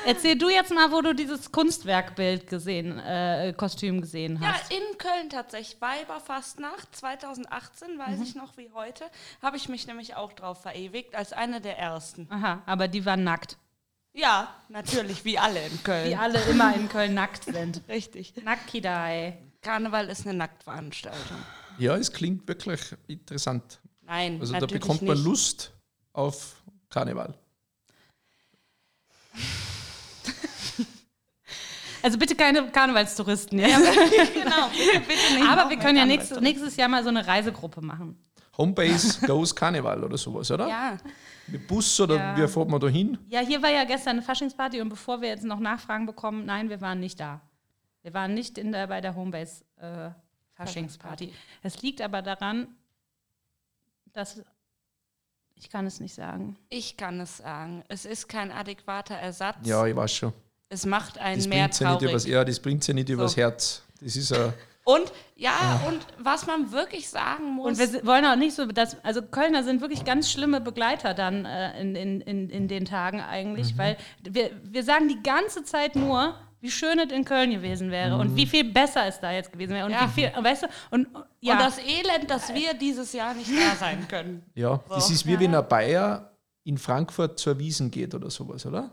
Erzähl 0.05 0.37
du 0.37 0.49
jetzt 0.49 0.71
mal, 0.73 0.91
wo 0.91 1.01
du 1.01 1.13
dieses 1.13 1.51
Kunstwerkbild 1.51 2.47
gesehen, 2.47 2.99
äh, 2.99 3.53
Kostüm 3.57 4.01
gesehen 4.01 4.39
Ja, 4.41 4.53
hast. 4.53 4.71
in 4.71 4.97
Köln 4.97 5.29
tatsächlich. 5.29 5.81
Weiberfastnacht 5.81 6.95
2018, 6.95 7.97
weiß 7.97 8.19
ich 8.21 8.35
noch 8.35 8.55
wie 8.57 8.69
heute, 8.73 9.05
habe 9.41 9.57
ich 9.57 9.67
mich 9.69 9.87
nämlich 9.87 10.15
auch 10.15 10.33
drauf 10.33 10.61
verewigt, 10.61 11.15
als 11.15 11.33
eine 11.33 11.59
der 11.61 11.77
ersten. 11.77 12.27
Aha, 12.29 12.61
aber 12.65 12.87
die 12.87 13.05
waren 13.05 13.23
nackt. 13.23 13.57
Ja, 14.13 14.53
natürlich, 14.69 15.25
wie 15.25 15.37
alle 15.37 15.65
in 15.65 15.83
Köln. 15.83 16.07
Die 16.09 16.15
alle 16.15 16.39
immer 16.43 16.73
in 16.75 16.87
Köln 16.87 17.13
nackt 17.13 17.43
sind. 17.45 17.81
Richtig. 17.89 18.33
Nackidai. 18.43 19.37
Karneval 19.61 20.07
ist 20.09 20.25
eine 20.25 20.37
Nacktveranstaltung. 20.37 21.37
Ja, 21.79 21.97
es 21.97 22.11
klingt 22.13 22.47
wirklich 22.47 22.79
interessant. 23.07 23.79
Nein, 24.03 24.39
Also 24.39 24.53
da 24.53 24.65
bekommt 24.67 25.01
man 25.01 25.15
nicht. 25.17 25.25
Lust 25.25 25.73
auf 26.13 26.55
Karneval. 26.89 27.33
Also 32.05 32.19
bitte 32.19 32.35
keine 32.35 32.67
Karnevalstouristen. 32.69 33.57
Ja? 33.57 33.67
genau, 34.33 34.67
bitte, 34.69 34.99
bitte 35.07 35.33
nicht. 35.39 35.49
Aber 35.49 35.67
wir 35.71 35.77
können 35.77 35.97
ja 35.97 36.05
nächstes, 36.05 36.39
nächstes 36.39 36.75
Jahr 36.75 36.87
mal 36.87 37.01
so 37.01 37.09
eine 37.09 37.25
Reisegruppe 37.25 37.81
machen. 37.81 38.15
Homebase 38.55 39.25
Goes 39.25 39.55
Karneval 39.55 40.03
oder 40.03 40.15
sowas, 40.15 40.51
oder? 40.51 40.67
Ja, 40.67 40.97
Mit 41.47 41.67
Bus 41.67 41.99
oder 41.99 42.15
Ja. 42.15 42.37
wie 42.37 42.47
fährt 42.47 42.69
man 42.69 42.79
da 42.79 42.87
hin? 42.87 43.17
Ja, 43.27 43.39
hier 43.39 43.59
war 43.63 43.71
ja 43.71 43.85
gestern 43.85 44.17
eine 44.17 44.21
Faschingsparty 44.21 44.81
und 44.81 44.89
bevor 44.89 45.19
wir 45.21 45.29
jetzt 45.29 45.45
noch 45.45 45.59
Nachfragen 45.59 46.05
bekommen, 46.05 46.45
nein, 46.45 46.69
wir 46.69 46.79
waren 46.79 46.99
nicht 46.99 47.19
da. 47.19 47.41
Wir 48.03 48.13
waren 48.13 48.35
nicht 48.35 48.59
in 48.59 48.71
der, 48.71 48.85
bei 48.85 49.01
der 49.01 49.15
Homebase 49.15 49.65
äh, 49.77 50.11
Faschingsparty. 50.53 51.33
Es 51.63 51.81
liegt 51.81 52.01
aber 52.03 52.21
daran, 52.21 52.67
dass 54.13 54.43
ich 55.55 55.71
kann 55.71 55.87
es 55.87 55.99
nicht 55.99 56.13
sagen. 56.13 56.55
ich 56.69 56.97
kann 56.97 57.19
es 57.19 57.37
sagen. 57.37 57.83
Es 57.87 58.05
ist 58.05 58.27
kein 58.27 58.51
adäquater 58.51 59.15
Ersatz. 59.15 59.55
Ja, 59.63 59.87
ich 59.87 59.95
weiß 59.95 60.13
schon. 60.13 60.33
Es 60.69 60.85
macht 60.85 61.17
einen 61.19 61.37
Das 61.37 61.47
mehr 61.47 61.67
bringt 61.67 61.79
ja 61.79 61.87
nicht 61.89 61.99
traurig. 61.99 62.09
übers, 62.11 62.25
ja, 62.25 62.43
das 62.43 62.59
bringt 62.59 62.87
ja 62.87 62.93
nicht 62.93 63.09
übers 63.09 63.37
Herz. 63.37 63.83
Das 64.01 64.15
ist 64.15 64.33
ein, 64.33 64.53
Und 64.83 65.11
ja, 65.35 65.81
und 65.87 65.99
was 66.19 66.45
man 66.47 66.71
wirklich 66.71 67.09
sagen 67.09 67.51
muss. 67.51 67.67
Und 67.67 67.93
wir 67.93 68.05
wollen 68.05 68.25
auch 68.25 68.35
nicht 68.35 68.55
so, 68.55 68.65
dass, 68.65 69.03
also 69.03 69.21
Kölner 69.21 69.63
sind 69.63 69.81
wirklich 69.81 70.03
ganz 70.05 70.31
schlimme 70.31 70.61
Begleiter 70.61 71.13
dann 71.13 71.45
äh, 71.45 71.79
in, 71.81 71.95
in, 71.95 72.21
in, 72.21 72.49
in 72.49 72.67
den 72.67 72.85
Tagen 72.85 73.21
eigentlich, 73.21 73.77
weil 73.77 73.97
wir, 74.23 74.51
wir 74.63 74.83
sagen 74.83 75.07
die 75.07 75.21
ganze 75.23 75.63
Zeit 75.63 75.95
nur, 75.95 76.35
wie 76.61 76.71
schön 76.71 76.97
es 76.99 77.11
in 77.11 77.25
Köln 77.25 77.51
gewesen 77.51 77.91
wäre 77.91 78.17
und 78.17 78.35
wie 78.35 78.47
viel 78.47 78.63
besser 78.63 79.05
es 79.05 79.19
da 79.19 79.31
jetzt 79.31 79.51
gewesen 79.51 79.73
wäre. 79.73 79.85
Und 79.85 79.91
Ja. 79.91 80.07
wie 80.07 80.11
viel, 80.21 80.31
weißt 80.39 80.63
du, 80.63 80.67
und 80.91 81.07
ja, 81.41 81.53
Und 81.53 81.59
das 81.61 81.77
Elend, 81.77 82.29
dass 82.29 82.53
wir 82.53 82.73
dieses 82.73 83.13
Jahr 83.13 83.33
nicht 83.35 83.51
da 83.51 83.75
sein 83.75 84.07
können. 84.07 84.43
Ja, 84.55 84.83
das 84.89 85.09
ist 85.11 85.25
wie 85.27 85.39
wenn 85.39 85.53
ein 85.53 85.67
Bayer 85.67 86.31
in 86.63 86.77
Frankfurt 86.79 87.37
zur 87.39 87.57
Wiesen 87.59 87.91
geht 87.91 88.15
oder 88.15 88.29
sowas, 88.31 88.65
oder? 88.65 88.89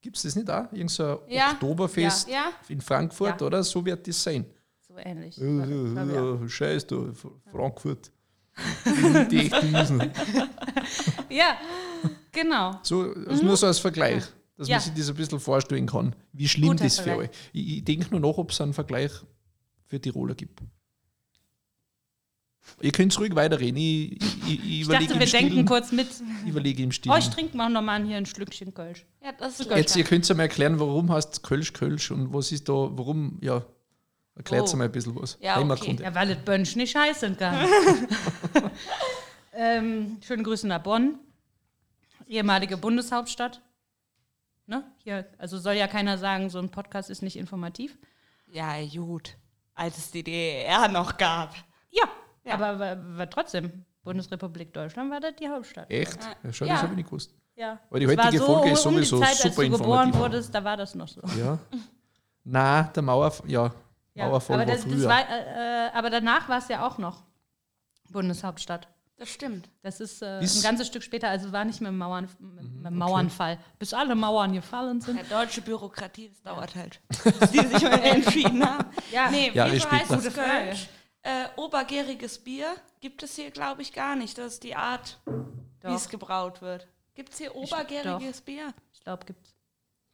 Gibt 0.00 0.16
es 0.16 0.22
das 0.22 0.36
nicht 0.36 0.48
auch? 0.50 0.70
Irgend 0.72 0.90
so 0.90 1.04
ein 1.04 1.18
Ja. 1.28 1.50
Oktoberfest 1.52 2.28
Ja. 2.28 2.50
in 2.68 2.80
Frankfurt, 2.80 3.40
Ja. 3.40 3.46
oder? 3.46 3.62
So 3.64 3.84
wird 3.84 4.06
das 4.06 4.22
sein. 4.22 4.44
so 4.80 4.94
ähnlich. 4.98 5.40
Äh, 5.40 6.48
Scheiß 6.48 6.84
F- 6.84 7.26
Frankfurt. 7.50 8.10
Die 9.30 9.38
echten 9.38 9.72
Wiesen. 9.74 10.10
Ja, 11.28 11.58
genau. 12.32 12.78
So, 12.82 13.12
also 13.26 13.44
nur 13.44 13.56
so 13.56 13.66
als 13.66 13.78
Vergleich, 13.78 14.24
dass 14.56 14.68
Ja. 14.68 14.76
man 14.76 14.84
sich 14.84 14.94
das 14.94 15.08
ein 15.10 15.14
bisschen 15.16 15.40
vorstellen 15.40 15.86
kann, 15.86 16.14
wie 16.32 16.48
schlimm 16.48 16.68
Guter 16.70 16.84
das 16.84 16.98
für 16.98 17.04
Vergleich. 17.04 17.28
euch 17.30 17.36
Ich, 17.52 17.76
ich 17.78 17.84
denke 17.84 18.06
nur 18.10 18.20
nach, 18.20 18.38
ob 18.38 18.50
es 18.52 18.60
einen 18.60 18.72
Vergleich 18.72 19.10
für 19.86 20.00
Tiroler 20.00 20.34
gibt. 20.34 20.60
Ihr 22.80 22.92
könnt 22.92 23.18
ruhig 23.18 23.34
weiterreden. 23.34 23.76
Ich, 23.78 24.12
ich, 24.12 24.36
ich, 24.48 24.64
ich 24.64 24.80
überlege 24.82 25.14
dachte, 25.14 25.20
wir 25.20 25.26
im 25.26 25.32
denken 25.32 25.50
Stillen. 25.50 25.66
kurz 25.66 25.92
mit. 25.92 26.08
Ich 26.44 26.50
überlege 26.50 26.82
im 26.82 26.88
Oh, 26.90 26.92
Stillen. 26.92 27.18
ich 27.18 27.28
trinke 27.30 27.56
mal 27.56 27.68
nochmal 27.70 28.04
hier 28.04 28.16
ein 28.18 28.26
Schlückchen 28.26 28.74
Kölsch. 28.74 29.04
Ja, 29.22 29.32
das 29.32 29.60
ist 29.60 29.70
Jetzt, 29.70 29.96
ihr 29.96 30.04
könnt 30.04 30.28
ja 30.28 30.34
mal 30.34 30.42
erklären, 30.42 30.78
warum 30.78 31.10
heißt 31.12 31.42
Kölsch 31.42 31.72
Kölsch 31.72 32.10
und 32.10 32.32
was 32.34 32.52
ist 32.52 32.68
da, 32.68 32.72
warum, 32.72 33.38
ja, 33.40 33.64
erklärt 34.34 34.68
Oh. 34.72 34.76
mal 34.76 34.84
ein 34.84 34.92
bisschen 34.92 35.16
was. 35.20 35.38
Ja, 35.40 35.58
okay. 35.60 35.96
Ja, 36.00 36.14
weil 36.14 36.30
es 36.30 36.38
Bönsch 36.38 36.76
nicht 36.76 36.94
heißen 36.94 37.36
kann. 37.38 37.66
ähm, 39.54 40.18
schöne 40.26 40.42
Grüße 40.42 40.66
nach 40.66 40.82
Bonn, 40.82 41.18
ehemalige 42.26 42.76
Bundeshauptstadt. 42.76 43.62
Ne? 44.66 44.84
Hier, 44.98 45.26
also 45.38 45.58
soll 45.58 45.74
ja 45.74 45.86
keiner 45.86 46.18
sagen, 46.18 46.50
so 46.50 46.58
ein 46.58 46.70
Podcast 46.70 47.08
ist 47.08 47.22
nicht 47.22 47.36
informativ. 47.36 47.96
Ja, 48.52 48.74
gut. 48.94 49.36
Als 49.74 49.96
es 49.98 50.10
die 50.10 50.24
DDR 50.24 50.88
noch 50.88 51.16
gab. 51.18 51.54
Ja, 51.90 52.04
Ja. 52.46 52.54
aber, 52.54 52.66
aber, 52.68 52.90
aber 52.92 53.30
trotzdem, 53.30 53.84
Bundesrepublik 54.02 54.72
Deutschland 54.72 55.10
war 55.10 55.20
das 55.20 55.34
die 55.36 55.48
Hauptstadt. 55.48 55.90
Echt? 55.90 56.18
Ja, 56.44 56.52
schon, 56.52 56.68
Ja. 56.68 56.74
das 56.74 56.82
habe 56.82 56.92
ich 56.92 56.96
nicht 56.98 57.06
gewusst. 57.06 57.34
Ja. 57.56 57.78
Aber 57.90 57.98
die 58.00 58.08
war 58.16 58.24
heutige 58.26 58.42
Folge 58.44 58.70
ist 58.70 58.86
um 58.86 58.92
die 58.96 59.04
sowieso 59.04 59.18
Zeit, 59.20 59.28
als 59.30 59.42
super 59.42 59.62
du 59.64 59.70
geboren 59.78 60.14
wurdest, 60.14 60.54
da 60.54 60.62
war 60.62 60.76
das 60.76 60.94
noch 60.94 61.08
so. 61.08 61.20
Ja. 61.38 61.58
Na, 62.44 62.82
der 62.84 63.02
Mauer, 63.02 63.32
ja, 63.46 63.72
Ja, 64.14 64.26
Mauerfall 64.28 64.60
aber, 64.60 64.68
war 64.68 64.74
das, 64.76 64.84
das 64.84 64.92
früher. 64.92 65.08
war, 65.08 65.20
äh, 65.28 65.86
äh, 65.86 65.90
aber 65.92 66.10
danach 66.10 66.48
war 66.48 66.58
es 66.58 66.68
ja 66.68 66.86
auch 66.86 66.98
noch 66.98 67.24
Bundeshauptstadt. 68.10 68.88
Das 69.18 69.30
stimmt. 69.30 69.70
Das 69.82 70.00
ist 70.00 70.20
äh, 70.20 70.40
ein 70.40 70.62
ganzes 70.62 70.88
Stück 70.88 71.02
später, 71.02 71.30
also 71.30 71.50
war 71.50 71.64
nicht 71.64 71.80
mit 71.80 71.88
dem, 71.88 71.96
Mauern, 71.96 72.28
mit 72.38 72.84
dem 72.84 72.98
Mauernfall. 72.98 73.58
Bis 73.78 73.94
alle 73.94 74.14
Mauern 74.14 74.52
gefallen 74.52 75.00
sind. 75.00 75.16
Der 75.16 75.24
deutsche 75.24 75.62
Bürokratie, 75.62 76.28
das 76.28 76.42
dauert 76.42 76.74
halt. 76.74 77.00
Bis 77.40 77.50
die 77.50 77.60
sich 77.66 77.82
mal 77.82 77.98
entschieden 78.02 78.62
haben. 78.64 78.84
Ja. 79.10 79.30
Nee, 79.30 79.50
wieso 79.54 79.80
später. 79.88 79.96
heißt 79.96 80.28
Frage. 80.28 80.30
Kölsch? 80.66 80.88
Äh, 81.26 81.48
obergäriges 81.56 82.38
Bier 82.38 82.76
gibt 83.00 83.24
es 83.24 83.34
hier, 83.34 83.50
glaube 83.50 83.82
ich, 83.82 83.92
gar 83.92 84.14
nicht. 84.14 84.38
Das 84.38 84.54
ist 84.54 84.62
die 84.62 84.76
Art, 84.76 85.18
wie 85.82 85.92
es 85.92 86.08
gebraut 86.08 86.62
wird. 86.62 86.86
Gibt 87.14 87.32
es 87.32 87.38
hier 87.38 87.56
obergäriges 87.56 88.42
Bier? 88.42 88.72
Ich 88.94 89.00
glaube, 89.00 89.24
gibt's. 89.26 89.56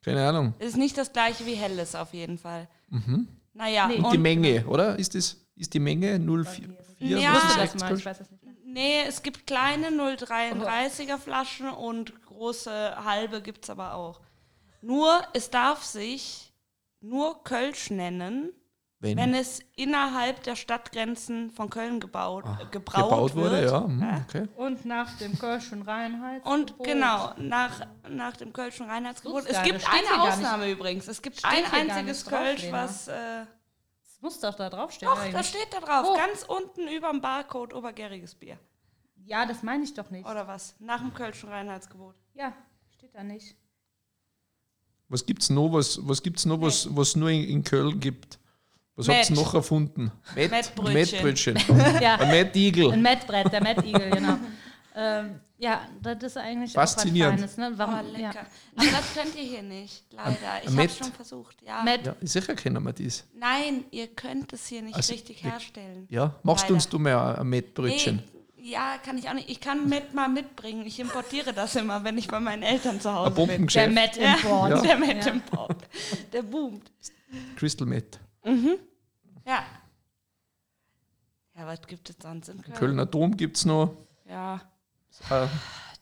Keine 0.02 0.26
Ahnung. 0.26 0.54
Es 0.58 0.68
ist 0.68 0.76
nicht 0.78 0.96
das 0.96 1.12
gleiche 1.12 1.44
wie 1.44 1.54
helles 1.54 1.94
auf 1.94 2.14
jeden 2.14 2.38
Fall. 2.38 2.66
Naja, 3.52 3.88
Nee. 3.88 3.96
Und, 3.96 4.04
und 4.06 4.12
die 4.14 4.18
Menge, 4.18 4.66
oder? 4.66 4.98
Ist, 4.98 5.14
das, 5.14 5.36
ist 5.54 5.74
die 5.74 5.80
Menge 5.80 6.16
0,4 6.16 6.72
Ja. 6.98 7.34
Das 7.58 7.74
ist 7.74 7.80
mal, 7.80 7.94
ich 7.94 8.06
weiß 8.06 8.18
das 8.18 8.30
nicht 8.30 8.42
mehr. 8.42 8.54
nee, 8.64 9.00
es 9.06 9.22
gibt 9.22 9.46
kleine 9.46 9.88
0,33er 9.88 11.18
Flaschen 11.18 11.68
und 11.68 12.24
große 12.24 13.04
halbe 13.04 13.42
gibt 13.42 13.64
es 13.64 13.70
aber 13.70 13.94
auch. 13.94 14.22
Nur, 14.80 15.22
es 15.34 15.50
darf 15.50 15.84
sich 15.84 16.52
nur 17.00 17.44
Kölsch 17.44 17.90
nennen, 17.90 18.50
Wenn, 19.02 19.18
wenn 19.18 19.34
es 19.34 19.60
innerhalb 19.74 20.44
der 20.44 20.54
Stadtgrenzen 20.54 21.50
von 21.50 21.68
Köln 21.70 21.98
gebaut, 21.98 22.44
äh, 22.44 22.66
gebraut, 22.70 23.10
gebaut 23.10 23.34
wurde, 23.34 23.50
wird. 23.62 23.70
ja. 23.70 23.84
hm, 23.84 24.24
Okay. 24.28 24.48
Und 24.56 24.84
nach 24.84 25.18
dem 25.18 25.36
Kölschen 25.38 25.82
Reinheits. 25.82 26.46
Und 26.48 26.78
genau, 26.84 27.34
nach, 27.36 27.84
nach 28.08 28.36
dem 28.36 28.52
Kölschen 28.52 28.86
Reinheitsgebot. 28.86 29.46
Es 29.46 29.60
gibt 29.64 29.84
eine 29.92 30.22
Ausnahme 30.22 30.70
übrigens. 30.70 31.08
Es 31.08 31.20
gibt 31.20 31.44
ein 31.44 31.64
einziges 31.72 32.24
Kölsch, 32.24 32.68
was. 32.70 33.08
Äh, 33.08 33.44
Das 34.04 34.22
muss 34.22 34.38
doch 34.38 34.54
da 34.54 34.70
draufstehen. 34.70 35.10
doch, 35.10 35.18
da 35.18 35.24
eigentlich. 35.24 35.46
steht 35.48 35.72
da 35.72 35.80
drauf. 35.80 36.06
Oh. 36.08 36.16
Ganz 36.16 36.44
unten 36.44 36.86
über 36.86 37.10
dem 37.10 37.20
Barcode 37.20 37.74
obergäriges 37.74 38.36
Bier. 38.36 38.56
Ja, 39.24 39.46
das 39.46 39.64
meine 39.64 39.82
ich 39.82 39.94
doch 39.94 40.10
nicht. 40.10 40.28
Oder 40.28 40.46
was? 40.46 40.76
Nach 40.78 41.00
dem 41.00 41.12
Kölschen 41.12 41.48
Reinheitsgebot. 41.48 42.14
Ja, 42.34 42.52
steht 42.96 43.14
da 43.16 43.24
nicht. 43.24 43.56
Was 45.08 45.26
gibt 45.26 45.42
es 45.42 45.50
noch, 45.50 45.72
was, 45.72 45.98
was, 46.06 46.22
gibt's 46.22 46.44
noch 46.46 46.60
was, 46.60 46.88
was 46.96 47.16
nur 47.16 47.30
in, 47.30 47.42
in 47.44 47.64
Köln 47.64 47.98
gibt? 48.00 48.38
Was 49.08 49.16
habt 49.16 49.30
ihr 49.30 49.36
noch 49.36 49.54
erfunden? 49.54 50.12
Met, 50.34 50.50
Mettbrötchen. 50.50 51.58
Ja, 52.00 52.16
Ein 52.16 52.30
Mettigel. 52.30 52.92
ein 52.92 53.02
Mettbrett, 53.02 53.52
der 53.52 53.62
Mettigel, 53.62 54.10
genau. 54.10 54.36
ähm, 54.96 55.40
ja, 55.58 55.82
das 56.02 56.22
ist 56.22 56.36
eigentlich 56.38 56.72
Faszinierend. 56.72 57.38
auch 57.38 57.44
was 57.44 57.54
Feines. 57.54 57.78
Ne? 57.78 57.84
Oh, 57.84 57.88
Warum? 57.90 58.12
lecker. 58.12 58.22
ja. 58.34 58.46
Aber 58.76 58.90
das 58.90 59.14
könnt 59.14 59.34
ihr 59.36 59.42
hier 59.44 59.62
nicht, 59.62 60.04
leider. 60.10 60.36
Ich 60.64 60.76
habe 60.76 60.88
schon 60.88 61.12
versucht. 61.12 61.56
Ja. 61.64 61.82
Met, 61.84 62.04
Ja, 62.04 62.16
sicher 62.20 62.54
kennen 62.56 62.82
wir 62.82 62.92
das. 62.92 63.24
Nein, 63.38 63.84
ihr 63.92 64.08
könnt 64.08 64.52
es 64.52 64.66
hier 64.66 64.82
nicht 64.82 64.96
Also, 64.96 65.12
richtig 65.12 65.42
wir- 65.44 65.52
herstellen. 65.52 66.06
Ja, 66.10 66.34
machst 66.42 66.64
du 66.64 66.72
Leider. 66.72 66.74
uns 66.74 66.88
du 66.88 66.98
mal 66.98 67.36
ein 67.36 67.46
Mettbrötchen? 67.48 68.16
Nee, 68.16 68.70
ja, 68.72 68.96
kann 69.04 69.18
ich 69.18 69.28
auch 69.28 69.34
nicht. 69.34 69.48
Ich 69.50 69.60
kann 69.60 69.88
Met 69.88 70.14
mal 70.14 70.28
mitbringen. 70.28 70.84
Ich 70.86 70.98
importiere 71.00 71.52
das 71.52 71.74
immer, 71.76 72.02
wenn 72.04 72.16
ich 72.18 72.26
bei 72.28 72.38
meinen 72.40 72.62
Eltern 72.64 73.00
zu 73.00 73.12
Hause 73.12 73.28
Ein 73.30 73.34
bin. 73.34 73.46
der 73.46 73.52
Bombengeschäft. 73.54 73.94
Met 73.94 74.16
Import. 74.16 74.70
Ja. 74.70 74.80
Der 74.82 74.98
Met 74.98 75.26
Import. 75.26 75.76
Der 76.32 76.42
boomt. 76.42 76.90
Crystal 77.56 77.86
Met. 77.86 78.18
Ja. 79.44 79.64
Ja, 81.54 81.66
was 81.66 81.82
gibt 81.86 82.08
es 82.10 82.16
sonst 82.20 82.48
in 82.48 82.62
Köln? 82.62 82.76
Kölner 82.76 83.06
Dom 83.06 83.36
gibt 83.36 83.56
es 83.56 83.64
noch. 83.64 83.94
Ja. 84.28 84.60
Äh, 85.28 85.46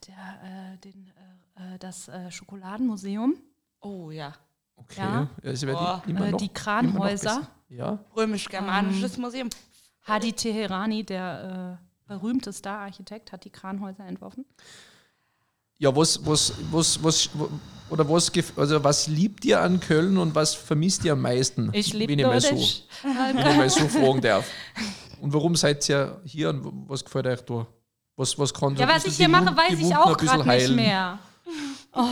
Der, 0.07 0.72
äh, 0.74 0.76
den, 0.79 1.12
äh, 1.59 1.74
äh, 1.74 1.79
das 1.79 2.09
äh, 2.09 2.31
Schokoladenmuseum, 2.31 3.35
Oh 3.81 4.11
ja. 4.11 4.35
okay. 4.76 5.00
Ja. 5.00 5.29
es 5.42 5.62
wird 5.62 5.76
Boah, 5.76 6.03
immer 6.07 6.31
noch, 6.31 6.38
die 6.38 6.48
Kranhäuser. 6.53 7.48
Ja, 7.68 7.98
Römisch-Germanisches 8.16 9.16
Museum. 9.18 9.48
Hadi 10.03 10.33
Teherani, 10.33 11.05
der 11.05 11.79
äh, 11.81 12.09
berühmte 12.09 12.53
Star-Architekt, 12.53 13.33
hat 13.33 13.44
die 13.44 13.50
Kranhäuser 13.50 14.05
entworfen. 14.07 14.44
Ja 15.81 15.97
was, 15.97 16.25
was, 16.25 16.53
was, 16.71 17.03
was, 17.03 17.31
oder 17.88 18.09
was, 18.09 18.31
also 18.57 18.85
was 18.85 19.09
liebt 19.09 19.45
ihr 19.45 19.61
an 19.61 19.81
Köln 19.81 20.16
und 20.19 20.35
was 20.35 20.55
vermisst 20.55 21.05
ihr 21.05 21.14
am 21.14 21.23
meisten? 21.23 21.71
Ich 21.73 21.93
liebe 21.93 22.12
wenn 22.12 22.19
ich 22.21 22.27
mal 22.27 22.40
so, 22.40 22.55
wenn 22.55 23.38
ich 23.38 23.57
mal 23.57 23.71
so 23.71 23.88
fragen 23.88 24.21
darf. 24.21 24.49
Und 25.21 25.33
warum 25.33 25.57
seid 25.57 25.88
ihr 25.88 26.21
hier 26.25 26.51
und 26.51 26.88
was 26.88 27.05
gefällt 27.05 27.27
euch 27.27 27.40
da? 27.40 27.66
Was, 28.16 28.38
was 28.38 28.53
kann 28.55 28.77
Ja, 28.77 28.87
was 28.87 29.07
ich 29.07 29.16
hier 29.16 29.29
mache, 29.29 29.57
weiß 29.57 29.79
ich 29.81 29.97
auch 29.97 30.16
gerade 30.16 30.47
nicht 30.47 30.75
mehr. 30.77 31.19
Oh. 31.93 32.07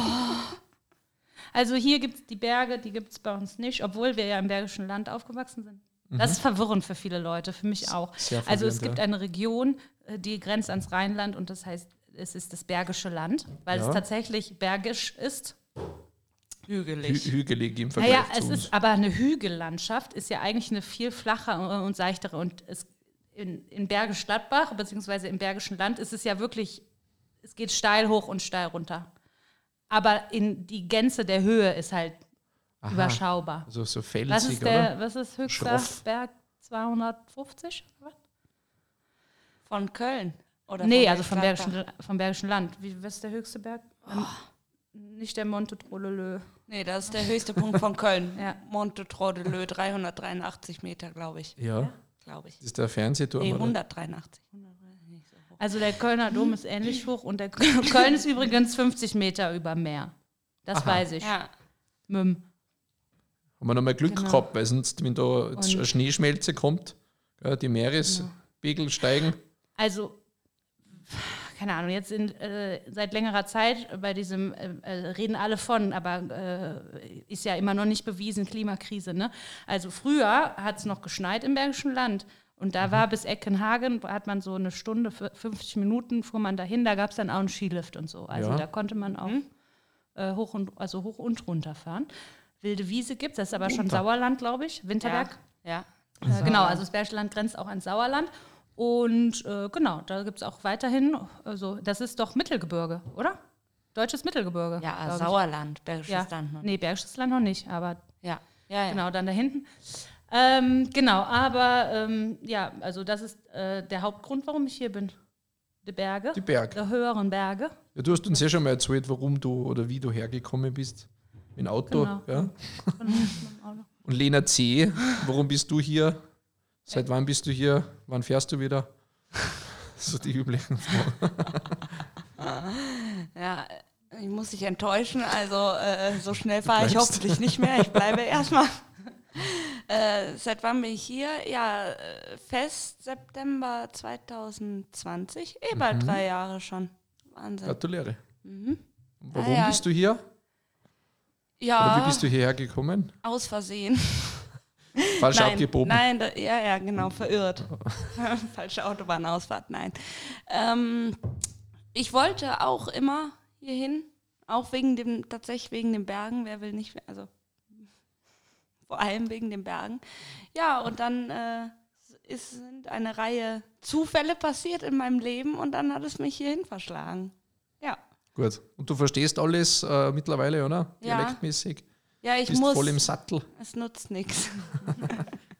Also 1.53 1.75
hier 1.77 1.99
gibt 1.99 2.15
es 2.15 2.27
die 2.27 2.37
Berge, 2.37 2.79
die 2.79 2.91
gibt 2.91 3.13
es 3.13 3.19
bei 3.19 3.35
uns 3.35 3.59
nicht, 3.59 3.85
obwohl 3.85 4.17
wir 4.17 4.27
ja 4.27 4.39
im 4.39 4.49
Bergischen 4.49 4.87
Land 4.87 5.09
aufgewachsen 5.09 5.63
sind. 5.63 5.81
Das 6.11 6.33
ist 6.33 6.41
verwirrend 6.41 6.85
für 6.85 6.95
viele 6.95 7.19
Leute, 7.19 7.53
für 7.53 7.67
mich 7.67 7.91
auch. 7.93 8.13
Mhm. 8.31 8.43
Also 8.47 8.67
es 8.67 8.81
gibt 8.81 8.99
eine 8.99 9.21
Region, 9.21 9.77
äh, 10.07 10.19
die 10.19 10.41
grenzt 10.41 10.71
ans 10.71 10.91
Rheinland 10.91 11.37
und 11.37 11.51
das 11.51 11.67
heißt, 11.67 11.91
es 12.19 12.35
ist 12.35 12.53
das 12.53 12.65
Bergische 12.65 13.09
Land, 13.09 13.47
weil 13.65 13.79
Ja. 13.81 13.87
es 13.89 13.93
tatsächlich 13.95 14.59
bergisch 14.59 15.15
ist. 15.17 15.57
Hügelig. 16.67 17.25
Hü 17.25 17.31
hügelig 17.33 17.79
im 17.79 17.91
Vergleich 17.91 18.13
Naja, 18.13 18.27
zu 18.33 18.39
es 18.41 18.45
uns. 18.51 18.65
ist 18.65 18.75
aber 18.75 18.89
eine 18.91 19.15
Hügellandschaft, 19.15 20.13
ist 20.13 20.29
ja 20.29 20.41
eigentlich 20.41 20.71
eine 20.71 20.83
viel 20.83 21.11
flachere 21.11 21.83
und 21.83 21.97
seichtere. 21.97 22.37
Und 22.37 22.63
es, 22.67 22.87
in, 23.33 23.67
in 23.69 23.89
Bergisch 23.89 24.27
Gladbach, 24.27 24.75
beziehungsweise 24.75 25.29
im 25.29 25.39
Bergischen 25.39 25.79
Land, 25.79 25.99
ist 25.99 26.13
es 26.13 26.25
ja 26.25 26.39
wirklich, 26.39 26.83
es 27.43 27.55
geht 27.55 27.73
steil 27.73 28.09
hoch 28.09 28.29
und 28.29 28.43
steil 28.43 28.67
runter. 28.67 29.11
Aber 29.89 30.31
in 30.33 30.67
die 30.67 30.87
Gänze 30.87 31.25
der 31.25 31.41
Höhe 31.41 31.73
ist 31.73 31.93
halt 31.93 32.13
Aha. 32.83 32.93
überschaubar. 32.93 33.63
Also 33.65 33.85
so 33.85 34.01
Was 34.01 34.07
felsig, 34.09 34.51
ist, 34.55 34.63
der, 34.63 34.93
oder? 34.97 35.01
was 35.01 35.17
ist 35.17 35.39
höchster 35.39 35.79
Schroff. 35.79 36.03
Berg? 36.05 36.31
250? 36.61 37.87
Was? 38.01 38.13
Von 39.65 39.93
Köln? 39.95 40.35
Oder 40.69 40.87
Nee, 40.87 41.09
also 41.09 41.23
vom? 41.23 41.41
Bergischen, 41.41 41.85
vom 42.01 42.19
Bergischen 42.19 42.49
Land. 42.49 42.77
Wie, 42.81 43.03
was 43.03 43.17
ist 43.17 43.25
der 43.25 43.31
höchste 43.31 43.59
Berg? 43.59 43.83
Ähm, 44.11 44.25
Nicht 45.17 45.37
der 45.37 45.45
Monte 45.47 45.77
Trolelö. 45.79 46.41
Nee, 46.67 46.85
das 46.85 47.07
ist 47.07 47.15
der 47.15 47.27
höchste 47.27 47.55
Punkt 47.55 47.79
von 47.81 47.97
Köln. 47.97 48.33
Ja. 48.39 48.55
Monte 48.71 49.07
Trodelö, 49.07 49.67
383 49.67 50.83
Meter, 50.83 51.11
glaube 51.11 51.41
ich. 51.41 51.57
Ja, 51.57 51.91
Glaube 52.23 52.49
ich. 52.49 52.57
das 52.59 52.67
ist 52.67 52.79
der 52.79 52.89
Fernsehturm. 52.89 53.43
Nee, 53.43 53.51
oder? 53.55 53.61
183. 53.61 54.43
Also 55.61 55.79
der 55.81 55.93
Kölner 55.93 56.31
Dom 56.31 56.53
ist 56.53 56.65
ähnlich 56.65 57.05
hoch 57.07 57.25
und 57.25 57.39
der 57.41 57.49
Köln 57.51 58.15
ist 58.15 58.27
übrigens 58.27 58.75
50 58.77 59.15
Meter 59.17 59.53
über 59.55 59.75
Meer. 59.75 60.13
Das 60.65 60.79
Aha. 60.83 60.87
weiß 60.87 61.13
ich. 61.13 61.25
Ja. 61.25 61.49
Müm. 62.07 62.43
Haben 63.59 63.67
wir 63.67 63.75
nochmal 63.75 63.95
Glück 63.95 64.15
Genau. 64.17 64.31
gehabt, 64.31 64.55
weil 64.55 64.67
sonst, 64.67 65.03
wenn 65.03 65.15
da 65.15 65.51
eine 65.51 65.85
Schneeschmelze 65.87 66.55
kommt, 66.55 66.95
ja, 67.43 67.57
die 67.57 67.69
Meerespegel 67.69 68.89
steigen. 68.91 69.33
Also 69.75 70.18
keine 71.59 71.75
Ahnung, 71.75 71.91
jetzt 71.91 72.13
in, 72.13 72.31
äh, 72.37 72.81
seit 72.91 73.13
längerer 73.13 73.47
Zeit 73.47 74.01
bei 74.01 74.15
diesem, 74.15 74.55
äh, 74.55 74.71
äh, 74.83 75.07
reden 75.11 75.35
alle 75.37 75.57
von, 75.57 75.93
aber 75.93 76.23
äh, 76.31 77.23
ist 77.29 77.45
ja 77.45 77.57
immer 77.57 77.75
noch 77.75 77.85
nicht 77.85 78.05
bewiesen, 78.05 78.47
Klimakrise. 78.47 79.13
Ne? 79.15 79.31
Also 79.67 79.91
früher 79.91 80.55
hat 80.57 80.79
es 80.79 80.85
noch 80.85 81.03
geschneit 81.03 81.45
im 81.45 81.55
Bergischen 81.55 81.93
Land. 81.93 82.27
Und 82.57 82.75
da 82.75 82.91
war 82.91 83.09
bis 83.09 83.25
Eckenhagen, 83.25 84.03
hat 84.03 84.27
man 84.27 84.41
so 84.41 84.55
eine 84.55 84.71
Stunde, 84.73 85.11
50 85.13 85.77
Minuten 85.77 86.23
fuhr 86.25 86.41
man 86.41 86.57
dahin, 86.57 86.85
da 86.85 86.97
gab 86.97 87.11
es 87.11 87.17
dann 87.17 87.31
auch 87.31 87.39
einen 87.39 87.49
Skilift 87.49 87.97
und 87.97 88.11
so. 88.11 88.27
Also 88.27 88.51
Ja. 88.51 88.57
da 88.57 88.67
konnte 88.67 88.97
man 88.97 89.17
auch 89.17 89.31
äh, 90.15 90.35
hoch, 90.35 90.55
und, 90.55 90.73
also 90.77 91.05
hoch 91.05 91.19
und 91.19 91.47
runter 91.47 91.77
fahren. 91.77 92.07
Wilde 92.61 92.89
Wiese 92.89 93.15
gibt 93.15 93.33
es, 93.33 93.37
das 93.37 93.49
ist 93.51 93.55
aber 93.55 93.71
schon 93.71 93.83
Runter. 93.83 93.99
Sauerland, 93.99 94.39
glaube 94.39 94.67
ich, 94.67 94.87
Winterberg. 94.87 95.39
Ja. 95.63 95.85
Äh, 96.21 96.43
genau, 96.45 96.65
also 96.65 96.83
das 96.83 96.91
Bergische 96.91 97.15
Land 97.15 97.33
grenzt 97.33 97.57
auch 97.57 97.69
an 97.69 97.81
Sauerland. 97.81 98.29
Und 98.79 99.45
äh, 99.45 99.69
genau, 99.73 100.03
da 100.07 100.23
gibt 100.23 100.37
es 100.37 100.43
auch 100.45 100.63
weiterhin, 100.63 101.17
also 101.43 101.75
das 101.83 102.01
ist 102.01 102.21
doch 102.21 102.37
Mittelgebirge, 102.37 103.01
oder? 103.17 103.37
Deutsches 103.93 104.25
Mittelgebirge. 104.25 104.81
Ja. 104.85 105.17
Sauerland, 105.19 105.85
Bergisches 105.85 106.13
Ja, 106.13 106.27
Land. 106.31 106.53
ne? 106.53 106.61
nee, 106.63 106.77
Bergisches 106.77 107.17
Land 107.17 107.33
noch 107.33 107.41
nicht, 107.41 107.67
aber 107.69 107.97
Ja, 108.23 108.39
ja, 108.69 108.85
ja. 108.85 108.91
genau, 108.93 109.11
dann 109.11 109.27
da 109.27 109.33
hinten. 109.33 109.67
Ähm, 110.31 110.89
genau, 110.95 111.23
aber 111.23 111.91
ähm, 111.93 112.39
ja, 112.43 112.71
also 112.81 113.03
das 113.03 113.21
ist 113.23 113.45
äh, 113.53 113.85
der 113.85 114.03
Hauptgrund, 114.03 114.47
warum 114.47 114.65
ich 114.69 114.75
hier 114.77 114.93
bin. 114.93 115.11
Die 115.83 115.91
Berge, 115.91 116.33
Die 116.37 116.41
Berg. 116.41 116.75
die 116.75 116.87
höheren 116.89 117.31
Berge. 117.31 117.71
Ja, 117.97 118.03
du 118.03 118.13
hast 118.13 118.29
uns 118.29 118.39
ja 118.39 118.49
schon 118.49 118.63
mal 118.63 118.71
erzählt, 118.71 119.09
warum 119.09 119.41
du 119.41 119.63
oder 119.65 119.89
wie 119.89 119.99
du 119.99 120.13
hergekommen 120.13 120.73
bist. 120.73 121.09
Mit 121.57 121.59
dem 121.59 121.67
Auto. 121.67 122.05
Genau. 122.05 122.23
Ja. 122.29 122.49
Auto. 123.65 123.81
Und 124.05 124.13
Lena 124.15 124.45
C., 124.47 124.93
warum 125.27 125.49
bist 125.49 125.69
du 125.69 125.81
hier? 125.81 126.15
Seit 126.85 127.09
wann 127.09 127.25
bist 127.27 127.45
du 127.47 127.51
hier? 127.51 127.85
Wann 128.09 128.23
fährst 128.25 128.51
du 128.53 128.59
wieder? 128.59 128.89
So 130.01 130.17
die 130.17 130.31
üblichen 130.33 130.79
Fragen. 130.79 131.33
Ja, 133.35 133.67
ich 134.21 134.29
muss 134.29 134.51
dich 134.51 134.63
enttäuschen. 134.63 135.23
Also 135.25 135.73
äh, 135.77 136.17
so 136.21 136.35
schnell 136.35 136.63
fahre 136.63 136.87
ich 136.87 136.95
hoffentlich 136.97 137.41
nicht 137.41 137.59
mehr. 137.59 137.81
Ich 137.81 137.89
bleibe 137.91 138.21
erstmal. 138.37 138.67
Äh, 139.89 140.37
seit 140.37 140.63
wann 140.63 140.81
bin 140.83 140.93
ich 140.93 141.03
hier? 141.03 141.29
Ja, 141.49 141.89
äh, 141.89 142.39
fest 142.39 143.03
September 143.03 143.89
2020. 143.93 145.57
Eh 145.61 145.75
Mhm. 145.75 145.79
bald 145.81 146.07
drei 146.07 146.27
Jahre 146.27 146.61
schon. 146.61 146.91
Wahnsinn. 147.35 147.67
Gratuliere. 147.67 148.17
Mhm. 148.45 148.79
Warum 149.21 149.53
Ah, 149.53 149.57
ja. 149.57 149.67
bist 149.67 149.85
du 149.85 149.91
hier? 149.91 150.13
Oder 150.13 150.21
Ja, 151.61 152.01
wie 152.03 152.07
bist 152.07 152.23
du 152.23 152.29
hierher 152.29 152.55
gekommen? 152.55 153.11
aus 153.23 153.49
Versehen. 153.49 153.99
Falsch 155.21 155.39
nein, 155.39 155.53
abgebogen. 155.53 155.89
nein, 155.89 156.19
da, 156.19 156.35
ja, 156.35 156.61
ja, 156.61 156.79
genau, 156.79 157.11
verirrt. 157.11 157.65
Falsche 158.55 158.85
Autobahnausfahrt, 158.85 159.71
nein. 159.71 159.93
Ähm, 160.49 161.17
ich 161.93 162.13
wollte 162.13 162.61
auch 162.61 162.89
immer 162.89 163.33
hierhin, 163.61 164.05
auch 164.47 164.73
wegen 164.73 164.97
dem, 164.97 165.29
tatsächlich 165.29 165.71
wegen 165.71 165.93
den 165.93 166.07
Bergen, 166.07 166.45
wer 166.45 166.61
will 166.61 166.73
nicht, 166.73 166.97
also 167.07 167.29
vor 168.87 169.01
allem 169.01 169.29
wegen 169.29 169.51
den 169.51 169.65
Bergen. 169.65 170.01
Ja, 170.57 170.81
und 170.81 170.99
dann 170.99 171.31
äh, 171.31 171.69
ist, 172.27 172.53
sind 172.53 172.89
eine 172.89 173.19
Reihe 173.19 173.63
Zufälle 173.81 174.35
passiert 174.35 174.83
in 174.83 174.97
meinem 174.97 175.19
Leben 175.19 175.55
und 175.55 175.73
dann 175.73 175.95
hat 175.95 176.05
es 176.05 176.19
mich 176.19 176.37
hierhin 176.37 176.65
verschlagen. 176.65 177.33
Ja. 177.81 177.99
Gut. 178.35 178.61
Und 178.77 178.89
du 178.89 178.95
verstehst 178.95 179.39
alles 179.39 179.83
äh, 179.83 180.13
mittlerweile, 180.13 180.65
oder? 180.65 180.97
Ja. 181.01 181.17
Dialektmäßig. 181.17 181.85
Ja, 182.23 182.37
ich 182.37 182.49
Bist 182.49 182.61
muss. 182.61 182.75
voll 182.75 182.89
im 182.89 182.99
Sattel. 182.99 183.43
Es 183.61 183.75
nutzt 183.77 184.11
nichts. 184.11 184.51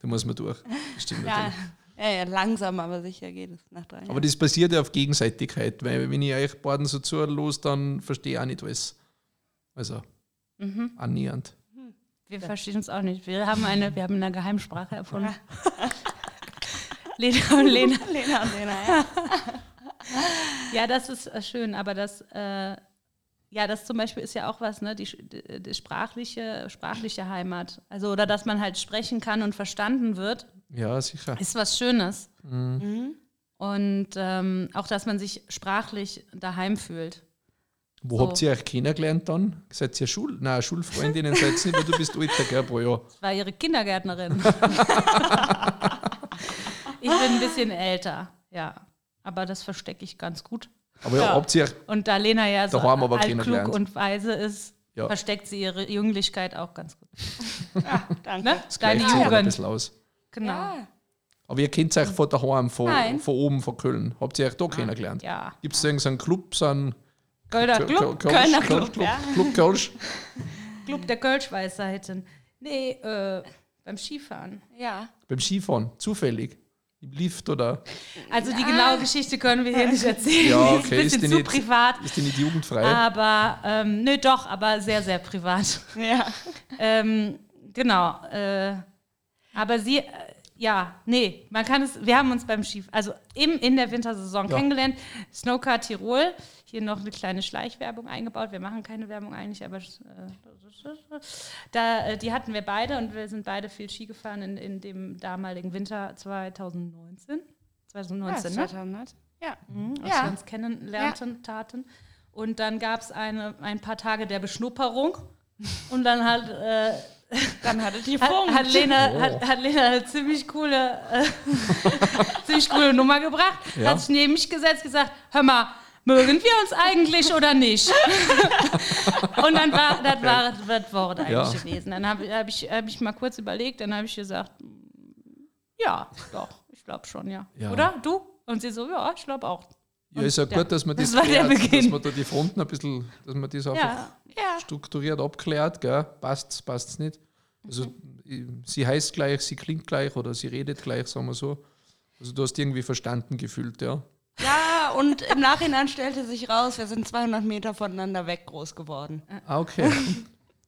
Da 0.01 0.07
muss 0.07 0.25
man 0.25 0.37
durch. 0.37 0.57
Stimmt 0.97 1.25
Ja, 1.27 1.53
ja, 1.97 2.09
ja, 2.11 2.23
langsam, 2.23 2.79
aber 2.79 3.03
sicher 3.03 3.33
geht 3.33 3.51
es 3.53 3.61
nach 3.73 3.85
drei 3.87 3.97
Jahren. 3.99 4.11
Aber 4.11 4.21
das 4.21 4.37
basiert 4.37 4.71
ja 4.73 4.81
auf 4.81 4.93
Gegenseitigkeit, 4.93 5.83
weil 5.83 6.09
wenn 6.09 6.23
ich 6.23 6.33
euch 6.33 6.63
beiden 6.63 6.87
so 6.87 7.01
zuhöre, 7.01 7.51
dann 7.61 8.01
verstehe 8.01 8.35
ich 8.35 8.39
auch 8.39 8.45
nicht 8.45 8.63
alles. 8.63 8.97
Also 9.75 10.03
Mhm. 10.59 10.93
annähernd. 10.97 11.57
Wir 12.29 12.41
verstehen 12.41 12.77
uns 12.77 12.89
auch 12.89 13.03
nicht. 13.03 13.27
Wir 13.27 13.45
haben 13.47 13.65
eine, 13.65 13.95
wir 13.97 14.03
haben 14.05 14.15
eine 14.23 14.31
Geheimsprache 14.31 14.95
erfunden. 14.97 15.35
Lena 17.17 17.39
und 17.59 17.67
Lena. 17.67 17.97
Lena 18.13 18.43
und 18.43 18.53
Lena, 18.53 18.73
ja. 18.87 19.05
Ja, 20.73 20.87
das 20.87 21.09
ist 21.09 21.27
äh, 21.27 21.43
schön, 21.43 21.75
aber 21.75 21.95
das, 21.95 22.21
äh, 22.33 22.77
ja, 23.51 23.67
das 23.67 23.85
zum 23.87 23.97
Beispiel 23.97 24.23
ist 24.23 24.35
ja 24.35 24.51
auch 24.51 24.61
was, 24.61 24.83
ne, 24.83 24.95
die, 24.95 25.05
die, 25.07 25.75
sprachliche, 25.75 26.69
sprachliche 26.69 27.29
Heimat. 27.29 27.81
Also, 27.89 28.11
oder 28.13 28.27
dass 28.27 28.45
man 28.45 28.61
halt 28.61 28.79
sprechen 28.79 29.21
kann 29.21 29.43
und 29.43 29.55
verstanden 29.55 30.17
wird, 30.17 30.47
Ja, 30.69 31.01
sicher. 31.01 31.41
ist 31.41 31.55
was 31.55 31.79
Schönes. 31.79 32.31
Mhm. 32.43 33.15
Und 33.57 34.09
ähm, 34.17 34.69
auch, 34.75 34.87
dass 34.87 35.07
man 35.07 35.19
sich 35.19 35.43
sprachlich 35.49 36.25
daheim 36.33 36.77
fühlt. 36.77 37.25
Wo 38.03 38.19
So. 38.19 38.29
habt 38.29 38.41
ihr 38.43 38.53
euch 38.53 38.65
kennengelernt 38.65 39.29
dann? 39.29 39.65
Seid 39.73 40.01
ihr 40.01 40.07
Schul 40.07 40.37
Nein, 40.41 40.63
Schulfreundinnen 40.63 41.35
seid 41.37 41.65
ihr 41.65 41.73
nicht, 41.73 41.75
weil 41.77 41.85
du 41.85 41.99
bist 41.99 42.15
älter, 42.17 42.45
gell, 42.45 42.63
pro 42.63 42.79
Jahr. 42.79 43.01
Das 43.07 43.21
war 43.21 43.33
ihre 43.33 43.53
Kindergärtnerin. 43.53 44.41
ich 47.01 47.11
bin 47.11 47.19
ein 47.19 47.41
bisschen 47.41 47.71
älter, 47.71 48.31
ja. 48.51 48.75
Aber 49.25 49.47
das 49.47 49.63
verstecke 49.63 50.05
ich 50.05 50.17
ganz 50.19 50.45
gut. 50.45 50.71
Aber 51.05 51.17
ja, 51.17 51.37
euch, 51.37 51.75
Und 51.87 52.09
da 52.09 52.17
Lena 52.17 52.49
ja 52.49 52.69
so 52.69 52.79
aber 53.03 53.17
altklug 53.21 53.45
kennengelernt. 53.45 53.75
und 53.75 53.95
weise 53.95 54.33
ist, 54.33 54.75
Ja. 54.95 55.07
versteckt 55.07 55.47
sie 55.47 55.61
ihre 55.63 55.89
Jünglichkeit 55.89 56.57
auch 56.57 56.75
ganz 56.75 56.99
gut. 56.99 57.09
Ja, 57.85 58.09
danke. 58.25 58.49
Ne? 58.49 58.63
das 58.65 58.79
Deine 58.79 59.05
aber 59.05 59.21
ein 59.21 59.25
Jugend. 59.31 59.45
bisschen 59.45 59.65
aus. 59.65 59.93
Genau. 60.33 60.53
Ja. 60.53 60.89
Aber 61.47 61.61
ihr 61.61 61.71
kennt 61.71 61.97
euch 61.97 62.09
von 62.09 62.29
daheim, 62.29 62.69
von, 62.69 62.87
Nein. 62.87 63.21
von 63.21 63.35
oben, 63.35 63.63
von 63.63 63.77
Köln. 63.77 64.15
Habt 64.21 64.39
ihr 64.39 64.47
euch 64.47 64.57
da 64.57 64.67
kennengelernt? 64.69 65.23
Ja. 65.23 65.53
Gibt 65.63 65.75
es 65.77 65.83
irgendeinen 65.85 66.19
Club, 66.19 66.55
so 66.55 66.67
einen 66.67 66.95
Kölner 67.49 67.79
Kö- 67.79 67.87
Club, 67.87 68.01
Kö- 68.23 68.29
Kölner 68.29 68.59
Kölsch- 68.61 68.93
Club, 68.93 68.97
ja. 69.05 69.19
Club 69.35 69.55
Kölsch? 69.55 69.93
Club 70.87 71.07
der 71.07 71.17
Kölschweisheiten. 71.17 72.27
Nee, 72.61 72.91
äh, 73.03 73.43
beim 73.85 73.97
Skifahren. 73.97 74.61
ja. 74.79 75.09
Beim 75.29 75.39
Skifahren, 75.39 75.91
zufällig. 75.99 76.59
Im 77.01 77.13
Lift 77.13 77.49
oder 77.49 77.83
Also 78.29 78.51
die 78.53 78.65
genaue 78.65 78.99
Geschichte 78.99 79.39
können 79.39 79.65
wir 79.65 79.77
hier 79.77 79.87
nicht 79.89 80.03
erzählen. 80.03 80.51
Ja, 80.51 80.73
Die 80.73 80.79
okay, 80.79 81.03
ist 81.03 81.15
ist 81.15 81.15
ein 81.15 81.21
die 81.21 81.27
bisschen 81.29 81.31
zu 81.31 81.37
nicht- 81.37 81.47
privat. 81.49 81.95
ist 82.05 82.17
die 82.17 82.23
nicht 82.23 82.39
jugendfrei? 82.39 82.85
Aber, 82.85 83.59
ähm, 83.65 84.03
nö, 84.03 84.19
doch, 84.19 84.47
aber 84.47 84.81
sehr, 84.81 85.01
sehr 85.03 85.19
privat. 85.21 85.81
Ja. 85.97 86.27
ähm, 86.79 87.39
genau. 87.73 88.21
Äh, 88.33 88.75
aber 89.55 89.79
sie, 89.79 89.99
äh, 89.99 90.05
ja, 90.57 90.97
nee, 91.07 91.47
man 91.51 91.65
kann 91.65 91.83
es, 91.83 92.05
wir 92.05 92.19
haben 92.19 92.33
uns 92.33 92.45
beim 92.45 92.65
Ski, 92.65 92.83
also 92.91 93.13
im, 93.35 93.53
in 93.61 93.77
der 93.77 93.89
Wintersaison 93.93 94.49
Ja. 94.49 94.57
kennengelernt. 94.57 94.97
Snowcar 95.33 95.81
Tirol, 95.81 96.35
hier 96.71 96.83
noch 96.83 97.01
eine 97.01 97.11
kleine 97.11 97.41
Schleichwerbung 97.43 98.09
eingebaut. 98.09 98.53
Wir 98.53 98.61
machen 98.61 98.83
keine 98.83 99.09
Werbung 99.09 99.35
eigentlich, 99.35 99.65
aber 99.65 99.79
äh, 99.79 99.81
da, 101.73 102.07
äh, 102.07 102.17
die 102.19 102.33
hatten 102.33 102.53
wir 102.55 102.63
beide 102.63 102.99
und 102.99 103.15
wir 103.15 103.29
sind 103.29 103.45
beide 103.45 103.69
viel 103.69 103.89
Ski 103.91 104.07
gefahren 104.07 104.43
in, 104.43 104.57
in 104.57 104.81
dem 104.81 105.19
damaligen 105.19 105.73
Winter 105.73 106.15
2019. 106.17 107.41
2019, 107.89 108.51
ne? 108.55 108.67
2000. 108.69 109.15
Ja. 109.43 109.57
Mhm, 109.69 109.95
als 110.03 110.11
Ja. 110.15 110.25
wir 110.25 110.31
uns 110.31 110.45
kennenlernten, 110.45 111.43
taten. 111.43 111.87
Und 112.33 112.61
dann 112.61 112.79
gab 112.79 113.01
es 113.01 113.11
ein 113.13 113.81
paar 113.81 113.97
Tage 113.97 114.27
der 114.27 114.39
Beschnupperung. 114.39 115.17
Und 115.91 116.05
dann 116.05 116.25
hat, 116.25 116.49
äh, 116.51 116.93
Dann 117.63 117.83
hattet 117.83 118.07
ihr 118.07 118.21
hat, 118.21 118.29
Funk. 118.29 118.55
hat, 118.55 118.73
Lena, 118.73 119.11
Oh. 119.15 119.21
hat, 119.21 119.47
hat 119.49 119.59
Lena 119.61 119.87
eine 119.87 120.05
ziemlich 120.05 120.47
coole, 120.47 121.01
äh, 121.13 121.25
ziemlich 122.45 122.69
coole 122.71 122.93
Nummer 122.93 123.21
gebracht. 123.21 123.59
Ja. 123.77 123.91
Hat 123.91 124.01
sich 124.01 124.11
neben 124.11 124.35
mich 124.35 124.49
gesetzt 124.49 124.83
gesagt, 124.83 125.11
hör 125.31 125.43
mal, 125.43 125.69
mögen 126.09 126.41
wir 126.43 126.53
uns 126.63 126.73
eigentlich 126.73 127.33
oder 127.33 127.55
nicht? 127.55 127.89
Und 129.45 129.55
dann 129.55 129.71
war 129.73 130.03
das, 130.03 130.23
war 130.23 130.81
das 130.81 130.93
Wort 130.93 131.21
eigentlich 131.21 131.33
Ja. 131.33 131.53
gewesen. 131.53 131.91
Dann 131.91 132.07
habe 132.09 132.35
hab 132.35 132.49
ich, 132.49 132.71
hab 132.71 132.89
ich 132.89 133.01
mal 133.01 133.13
kurz 133.13 133.39
überlegt, 133.39 133.81
dann 133.81 133.95
habe 133.95 134.07
ich 134.07 134.17
gesagt, 134.17 134.53
ja, 135.79 136.11
doch, 136.33 136.49
ich 136.71 136.83
glaube 136.85 137.07
schon, 137.07 137.31
ja. 137.31 137.47
Ja. 137.57 137.71
Oder? 137.71 137.95
Du? 138.03 138.21
Und 138.47 138.63
sie 138.63 138.71
so, 138.71 138.89
ja, 138.89 139.13
ich 139.15 139.25
glaube 139.25 139.47
auch. 139.47 139.69
ja, 140.13 140.23
ist 140.23 140.39
ja 140.39 140.45
ja, 140.45 140.57
gut, 140.57 140.73
dass 140.73 140.87
man 140.87 140.97
das, 140.97 141.13
das 141.13 141.23
klärt, 141.23 141.73
dass 141.73 141.89
man 141.89 142.03
da 142.03 142.11
die 142.11 142.25
Fronten 142.25 142.61
ein 142.61 142.67
bisschen, 142.67 143.13
dass 143.27 143.35
man 143.35 143.51
das 143.51 143.67
einfach 143.67 144.09
strukturiert 144.61 145.21
abklärt, 145.21 145.81
gell? 145.81 146.05
Passt's, 146.21 146.63
passt's 146.63 146.99
nicht. 146.99 147.21
Also 147.65 147.95
sie 148.65 148.87
heißt 148.87 149.13
gleich, 149.13 149.43
sie 149.43 149.57
klingt 149.57 149.87
gleich 149.87 150.17
oder 150.17 150.33
sie 150.33 150.47
redet 150.47 150.81
gleich, 150.83 151.07
sagen 151.09 151.27
wir 151.27 151.35
so. 151.35 151.63
Also 152.19 152.33
du 152.33 152.43
hast 152.43 152.59
irgendwie 152.59 152.83
verstanden 152.83 153.37
gefühlt, 153.37 153.83
ja. 153.83 154.03
Ja, 154.89 154.99
und 154.99 155.23
im 155.23 155.41
Nachhinein 155.41 155.89
stellte 155.89 156.25
sich 156.25 156.49
raus, 156.49 156.79
wir 156.79 156.87
sind 156.87 157.07
200 157.07 157.45
Meter 157.45 157.75
voneinander 157.75 158.27
weg 158.27 158.47
groß 158.47 158.75
geworden. 158.75 159.23
Ah, 159.47 159.61
okay. 159.61 159.91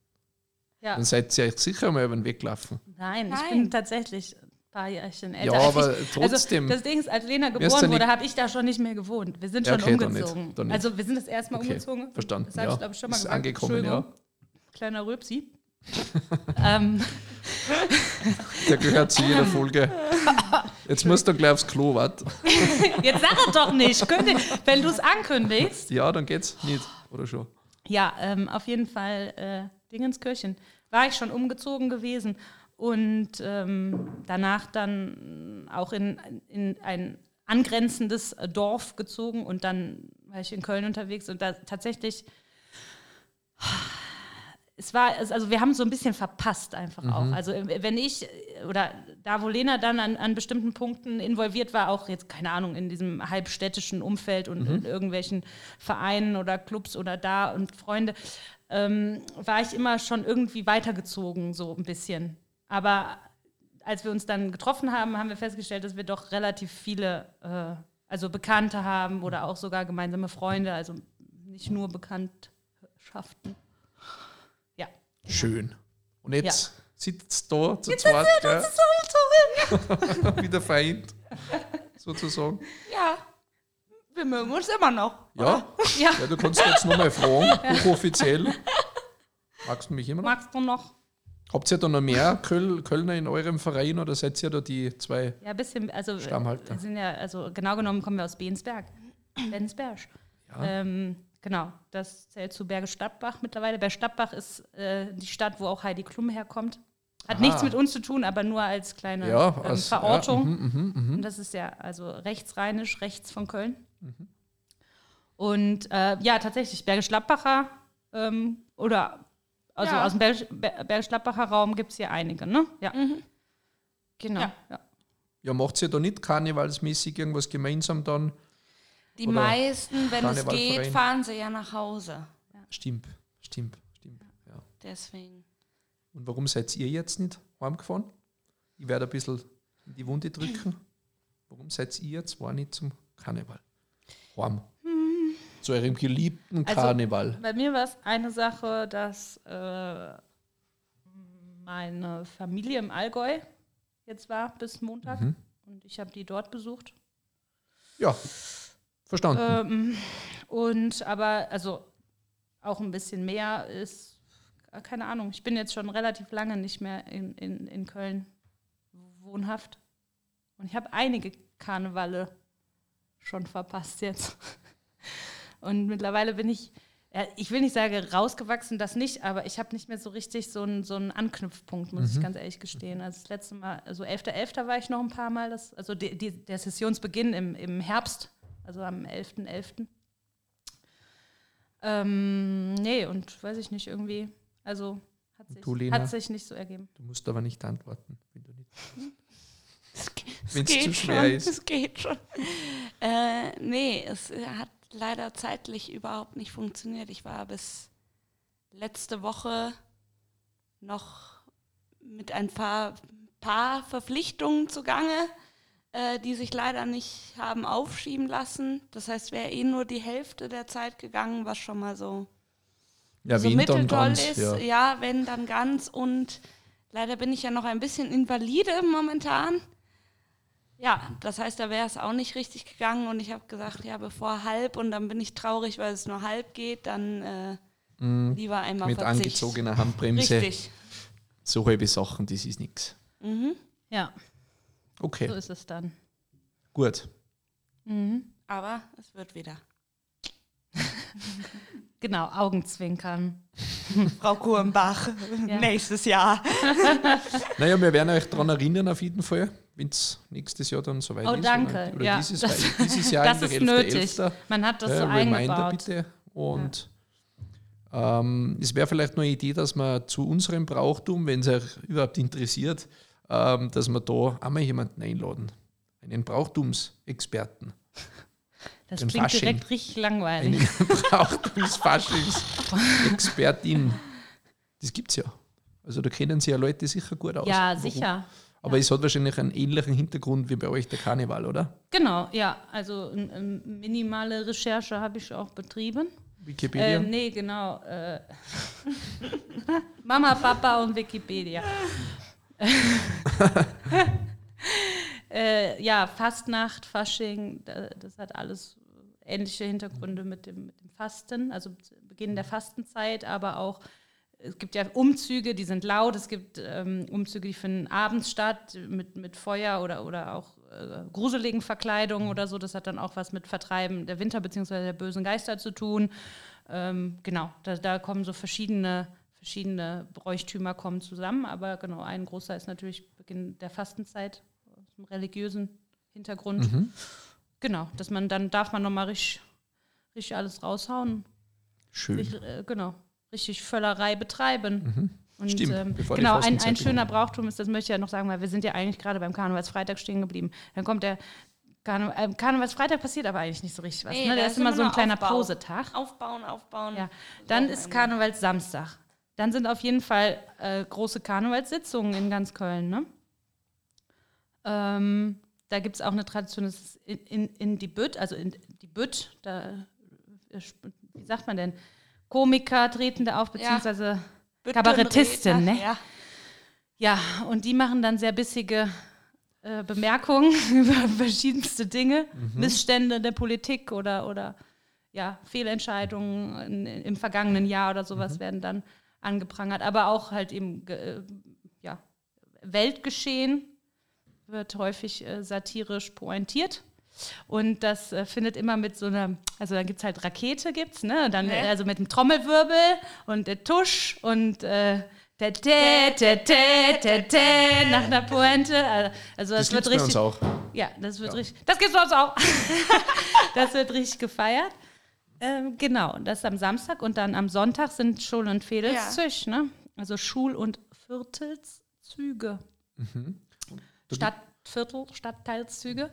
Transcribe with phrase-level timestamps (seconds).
[0.81, 0.95] ja.
[0.95, 2.79] Dann seid ihr euch sicher mal über den Weg gelaufen.
[2.97, 3.49] Nein, ich Nein.
[3.49, 5.53] bin tatsächlich ein paar Jährchen älter.
[5.53, 6.63] Ja, als aber ich, trotzdem.
[6.65, 9.41] Also das Ding ist, als Lena geboren wurde, habe ich da schon nicht mehr gewohnt.
[9.41, 10.55] Wir sind schon okay, dann nicht, umgezogen.
[10.55, 10.75] dann nicht.
[10.75, 12.11] Also wir sind das erste Mal Okay, umgezogen.
[12.13, 12.47] verstanden.
[12.47, 12.73] Das habe ja.
[12.73, 13.35] ich, glaube ich, schon mal Ist gesagt.
[13.35, 14.05] angekommen, ja.
[14.73, 15.51] Kleiner Röpsi.
[16.63, 17.01] ähm,
[18.69, 19.91] Der gehört zu jeder Folge.
[20.87, 22.25] Jetzt musst du gleich aufs Klo, warte.
[23.03, 24.05] Jetzt sag es doch nicht.
[24.65, 25.91] Wenn du es ankündigst.
[25.91, 26.87] Ja, dann geht's nicht.
[27.11, 27.47] Oder schon?
[27.87, 30.55] Ja, ähm, auf jeden Fall äh, Dingenskirchen.
[30.89, 32.37] War ich schon umgezogen gewesen
[32.77, 40.53] und ähm, danach dann auch in, in ein angrenzendes Dorf gezogen und dann war ich
[40.53, 42.25] in Köln unterwegs und da tatsächlich
[44.81, 47.31] es war, also wir haben so ein bisschen verpasst einfach auch.
[47.31, 48.27] Also wenn ich
[48.67, 48.91] oder
[49.23, 52.89] da, wo Lena dann an, an bestimmten Punkten involviert war, auch jetzt, keine Ahnung, in
[52.89, 55.43] diesem halbstädtischen Umfeld und in irgendwelchen
[55.77, 58.15] Vereinen oder Clubs oder da und Freunde,
[58.69, 62.37] ähm, war ich immer schon irgendwie weitergezogen, so ein bisschen.
[62.67, 63.19] Aber
[63.85, 67.75] als wir uns dann getroffen haben, haben wir festgestellt, dass wir doch relativ viele, äh,
[68.07, 70.95] also Bekannte haben oder auch sogar gemeinsame Freunde, also
[71.45, 73.55] nicht nur Bekanntschaften.
[75.23, 75.31] Ja.
[75.31, 75.75] Schön.
[76.23, 76.83] Und jetzt Ja.
[76.95, 78.63] sitzt da zu zweit, gell?
[80.43, 81.13] wieder vereint,
[81.97, 82.59] sozusagen.
[82.91, 83.17] Ja,
[84.13, 85.27] wir mögen uns immer noch.
[85.35, 85.65] Ja?
[85.99, 86.11] Ja.
[86.19, 88.53] ja, du kannst jetzt nochmal fragen, hochoffiziell.
[89.67, 90.29] Magst du mich immer noch?
[90.29, 90.95] Magst du noch?
[91.53, 94.97] Habt ihr da noch mehr Köl Kölner in eurem Verein oder seid ihr da die
[94.97, 95.33] zwei?
[95.41, 96.75] Ja, ein bisschen, also Stammhalter.
[96.75, 98.85] wir sind ja, also genau genommen kommen wir aus Bensberg.
[99.51, 99.99] Bensberg.
[100.59, 103.77] Ähm, genau, das zählt zu Bergisch Stadtbach mittlerweile.
[103.79, 106.79] Bergisch Stadtbach ist äh, die Stadt, wo auch Heidi Klum herkommt.
[107.27, 107.41] Hat Aha.
[107.45, 110.39] nichts mit uns zu tun, aber nur als kleine Ja, ähm, als- Verortung.
[110.49, 113.75] ja, mhm, mhm, Und das ist ja also rechtsrheinisch, rechts von Köln.
[113.99, 114.27] Mhm.
[115.35, 117.69] Und äh, ja, tatsächlich, Bergisch Gladbacher
[118.13, 119.25] ähm, oder
[119.73, 120.05] also Ja.
[120.05, 122.65] aus dem Bergisch, Ber- Bergisch Gladbacher Raum gibt es hier einige, ne?
[122.79, 122.91] Ja.
[124.19, 124.41] Genau.
[124.41, 124.51] Ja.
[124.69, 124.79] Ja.
[125.43, 128.31] Ja, macht ihr da nicht karnevalsmäßig irgendwas gemeinsam dann?
[129.17, 132.25] Die Oder meisten, wenn es geht, fahren sie ja nach Hause.
[132.69, 133.05] Stimmt,
[133.41, 134.23] stimmt, stimmt.
[134.47, 134.61] Ja.
[134.81, 135.43] Deswegen.
[136.13, 138.05] Und warum seid ihr jetzt nicht heimgefahren?
[138.77, 139.41] Ich werde ein bisschen
[139.85, 140.75] in die Wunde drücken.
[141.49, 143.59] Warum seid ihr zwar nicht zum Karneval?
[144.37, 144.61] Heim.
[145.61, 147.37] Zu eurem geliebten Also- Karneval.
[147.41, 150.13] Bei mir war es eine Sache, dass äh,
[151.63, 153.39] meine Familie im Allgäu
[154.05, 155.35] jetzt war bis Montag Mhm.
[155.67, 156.93] und ich habe die dort besucht.
[157.97, 158.15] Ja,
[159.11, 159.71] verstanden.
[159.71, 159.97] Ähm,
[160.47, 161.85] und aber, also
[162.61, 164.19] auch ein bisschen mehr ist,
[164.71, 168.25] äh, keine Ahnung, ich bin jetzt schon relativ lange nicht mehr in, in, in Köln
[169.19, 169.77] wohnhaft.
[170.57, 172.29] Und ich habe einige Karnevalle
[173.19, 174.37] schon verpasst jetzt.
[175.61, 176.71] Und mittlerweile bin ich,
[177.13, 180.51] ja, ich will nicht sagen rausgewachsen, das nicht, aber ich habe nicht mehr so richtig
[180.51, 183.01] so einen so einen Anknüpfpunkt, muss ich ganz ehrlich gestehen.
[183.01, 184.67] Also das letzte Mal, also 11.11.
[184.67, 188.31] war ich noch ein paar Mal, das, also die, die, der Sessionsbeginn im, im Herbst,
[188.63, 189.87] also am 11.11.
[191.83, 194.29] Ähm, nee, und weiß ich nicht, irgendwie,
[194.63, 195.01] also
[195.39, 195.97] hat sich, du, Lena?
[195.99, 196.87] hat sich nicht so ergeben.
[196.95, 198.71] Du musst aber nicht antworten, wenn du nicht.
[199.93, 201.47] Es, ge- es zu schwer schon, ist.
[201.47, 202.17] Es geht schon.
[203.01, 207.09] Äh, nee, es hat leider zeitlich überhaupt nicht funktioniert.
[207.09, 207.89] Ich war bis
[208.71, 209.73] letzte Woche
[210.79, 211.41] noch
[211.99, 212.95] mit ein paar,
[213.41, 215.27] paar Verpflichtungen zugange,
[215.93, 218.81] äh, die sich leider nicht haben aufschieben lassen.
[218.91, 222.27] Das heißt, wäre eh nur die Hälfte der Zeit gegangen, was schon mal so
[223.23, 224.37] Ja, so mitteltoll ganz, ist.
[224.37, 224.57] ja.
[224.57, 224.97] Ja.
[224.99, 225.87] wenn dann ganz.
[225.87, 226.39] Und
[226.91, 229.61] leider bin ich ja noch ein bisschen invalide momentan.
[230.77, 233.07] Ja, das heißt, da wäre es auch nicht richtig gegangen.
[233.07, 236.21] Und ich habe gesagt, ja, bevor halb und dann bin ich traurig, weil es nur
[236.23, 237.57] halb geht, dann äh,
[237.99, 239.25] lieber einmal Mit Verzicht.
[239.25, 240.41] angezogener Handbremse.
[240.41, 240.71] Richtig.
[241.43, 242.95] So halbe Sachen, das ist nichts.
[243.19, 243.55] Mhm.
[243.89, 244.11] Ja,
[245.01, 245.91] Okay, so ist es dann.
[246.73, 247.07] gut.
[248.47, 249.57] Aber es wird wieder.
[251.99, 253.43] Genau, Augenzwinkern.
[254.19, 255.09] Frau Kurmbach,
[255.47, 255.59] Ja.
[255.59, 256.41] nächstes Jahr.
[257.59, 261.27] Naja, wir werden euch daran erinnern auf jeden Fall, wenn es nächstes Jahr dann soweit
[261.27, 261.45] Oh, ist.
[261.45, 261.91] danke.
[261.95, 263.65] Oder, Ja, dieses, das- dieses Jahr das ist der 11.11.
[263.65, 264.17] nötig.
[264.49, 265.71] Man hat das Ja, so Reminder eingebaut.
[265.71, 266.05] bitte.
[266.33, 266.89] Und
[267.93, 271.77] ähm, es wäre vielleicht noch eine Idee, dass man zu unserem Brauchtum, wenn es euch
[271.87, 272.87] überhaupt interessiert,
[273.31, 275.51] ähm, dass wir da einmal jemanden einladen.
[276.01, 277.73] Einen Brauchtumsexperten.
[278.89, 279.39] Das Den klingt Fasching.
[279.39, 280.67] direkt richtig langweilig.
[280.79, 283.93] Eine Brauchtumsfaschingsexpertin.
[284.81, 285.23] Das gibt es ja.
[285.85, 287.47] Also da kennen sich ja Leute sicher gut aus.
[287.47, 287.81] Ja, Warum?
[287.81, 288.25] sicher.
[288.63, 291.73] Aber es hat wahrscheinlich einen ähnlichen Hintergrund wie bei euch der Karneval, oder?
[291.89, 292.57] Genau, ja.
[292.71, 296.07] Also eine ähm, minimale Recherche habe ich auch betrieben.
[296.39, 296.97] Wikipedia?
[296.97, 297.81] Äh, nee, genau.
[297.83, 298.19] Äh,
[300.03, 301.63] Mama, Papa und Wikipedia.
[305.29, 308.77] äh, ja, Fastnacht, Fasching, da- das hat alles
[309.25, 311.71] ähnliche Hintergründe mit dem, mit dem Fasten, also
[312.07, 313.79] Beginn der Fastenzeit, aber auch
[314.43, 318.75] es gibt ja Umzüge, die sind laut, es gibt ähm, Umzüge, die finden abends statt
[318.87, 322.57] mit, mit Feuer oder, oder auch äh, gruseligen Verkleidungen oder so.
[322.57, 324.83] Das hat dann auch was mit Vertreiben der Winter bzw.
[324.83, 326.09] der bösen Geister zu tun.
[326.69, 329.07] Ähm, genau, da, da kommen so verschiedene,
[329.41, 334.43] verschiedene Bräuchtümer kommen zusammen, aber genau, ein großer ist natürlich Beginn der Fastenzeit
[334.77, 335.67] aus dem religiösen
[336.13, 336.71] Hintergrund.
[336.71, 336.93] Mhm.
[337.59, 339.41] Genau, dass man dann darf man nochmal richtig,
[340.15, 341.25] richtig alles raushauen.
[341.91, 342.17] Schön.
[342.17, 342.93] Sich, äh, genau,
[343.31, 344.75] richtig Völlerei betreiben.
[345.39, 345.49] Und, Mhm.
[345.49, 347.07] Stimmt, ähm, genau, ein, ein schöner.
[347.07, 349.33] Brauchtum ist, das möchte ich ja noch sagen, weil wir sind ja eigentlich gerade beim
[349.33, 350.51] Karnevalsfreitag stehen geblieben.
[350.75, 351.17] Dann kommt der
[351.83, 354.11] Karne äh, Karnevalsfreitag passiert aber eigentlich nicht so richtig was.
[354.13, 354.29] Nee, ne?
[354.29, 355.29] da Der ist ist immer so ein kleiner Aufbau.
[355.29, 355.95] Pausetag.
[355.95, 356.95] Aufbauen, aufbauen.
[356.95, 357.09] Ja.
[357.47, 357.89] Dann ist.
[357.89, 358.99] Karnevalssamstag.
[359.41, 362.91] Dann sind auf jeden Fall äh, große Karnevalssitzungen in ganz Köln.
[362.91, 363.07] Ne?
[364.63, 368.35] Ähm, da gibt es auch eine Tradition, das ist in, in, in die Bütt, also
[368.35, 369.69] in die Bütt, da,
[370.51, 370.59] äh,
[371.13, 371.73] wie sagt man denn,
[372.29, 374.19] Komiker treten da auf, beziehungsweise
[374.61, 375.81] Büttenredner, Kabarettistin, ne?
[375.81, 375.97] Ja.
[376.97, 377.19] Ja,
[377.49, 378.91] und die machen dann sehr bissige
[379.63, 384.55] äh, Bemerkungen über verschiedenste Dinge, Missstände der Politik oder, oder
[385.13, 388.83] ja, Fehlentscheidungen in, im vergangenen Jahr oder sowas werden dann
[389.21, 389.81] angeprangert.
[389.81, 391.21] Aber auch halt eben äh,
[391.81, 391.97] ja,
[392.61, 393.63] Weltgeschehen
[394.47, 396.83] wird häufig äh, satirisch pointiert.
[397.47, 401.03] Und das äh, findet immer mit so einer, also dann gibt es halt Rakete, gibt's,
[401.03, 401.29] ne?
[401.29, 401.57] Dann, Ne?
[401.57, 402.75] äh, also mit dem Trommelwirbel
[403.25, 405.03] und der Tusch und äh,
[405.39, 408.75] der Tä, Tä, Tä, Tä, Tä, nach einer Pointe.
[408.77, 410.15] Äh, Also das, Das wird gibt's bei uns richtig.
[410.17, 410.37] auch.
[410.73, 411.65] Ja, das wird richtig.
[411.65, 412.35] Das gibt's bei uns auch.
[413.55, 414.71] das wird richtig gefeiert.
[415.41, 419.65] Ähm, genau, das ist am Samstag und dann am Sonntag sind Schul- und Fädelszüch, ne?
[419.97, 422.59] Also Schul- und Viertelszüge.
[424.11, 426.11] Stadtviertel, Stadtteilszüge.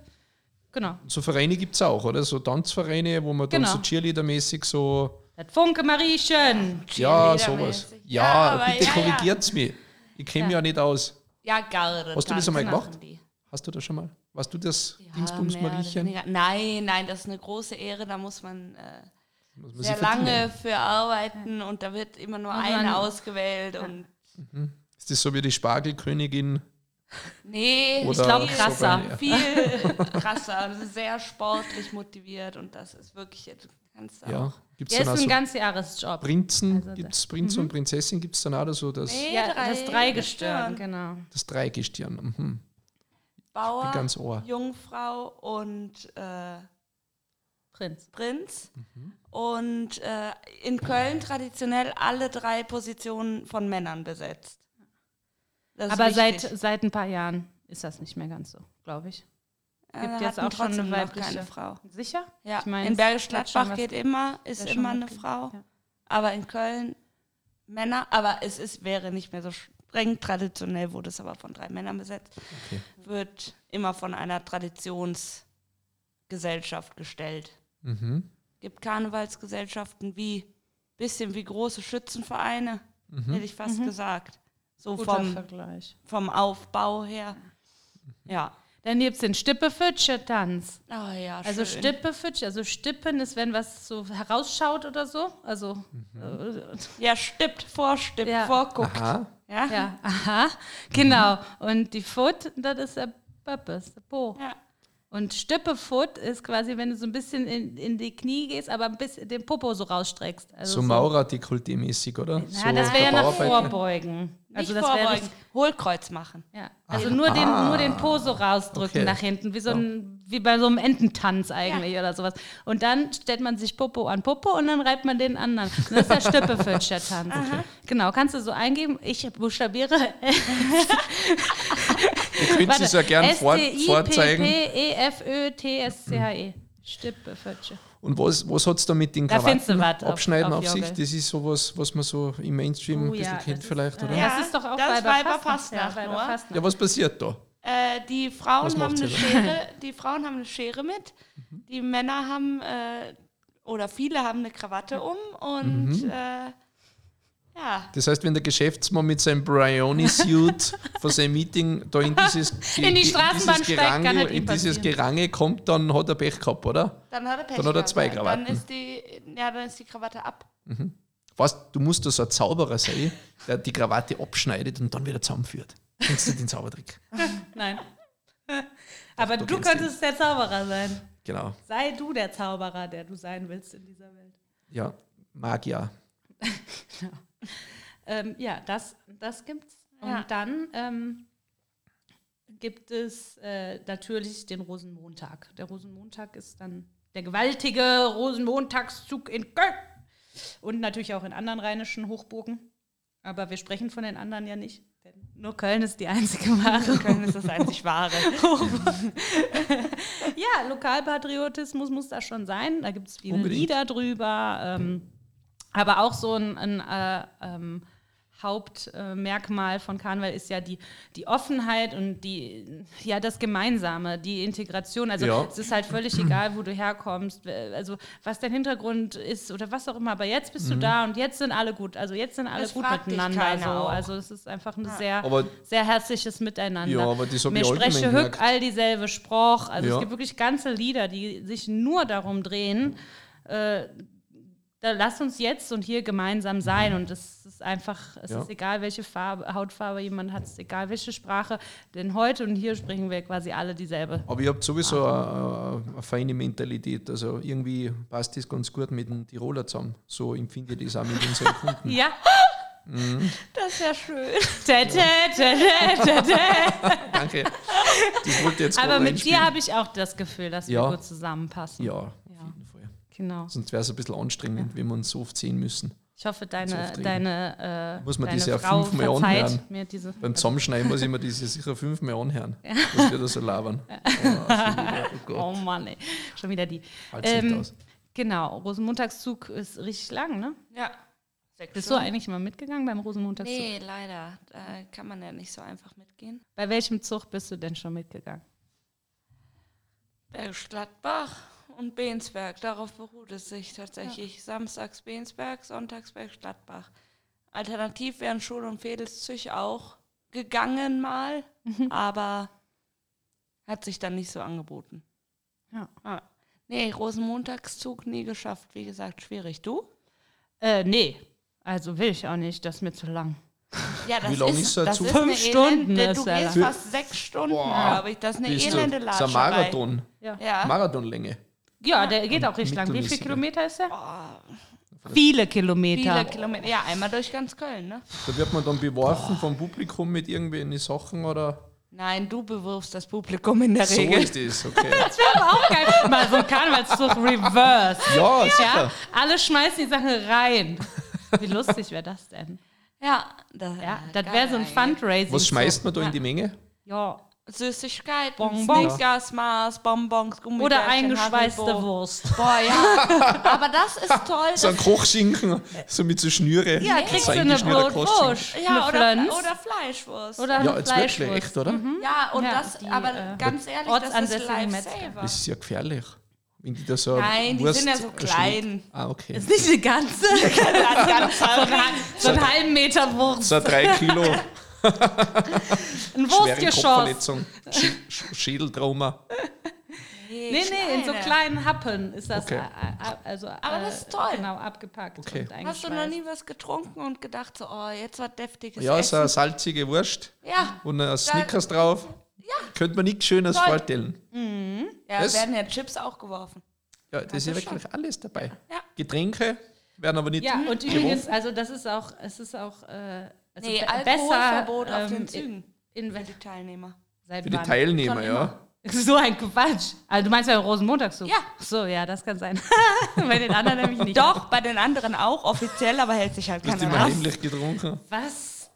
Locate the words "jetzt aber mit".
268.64-269.22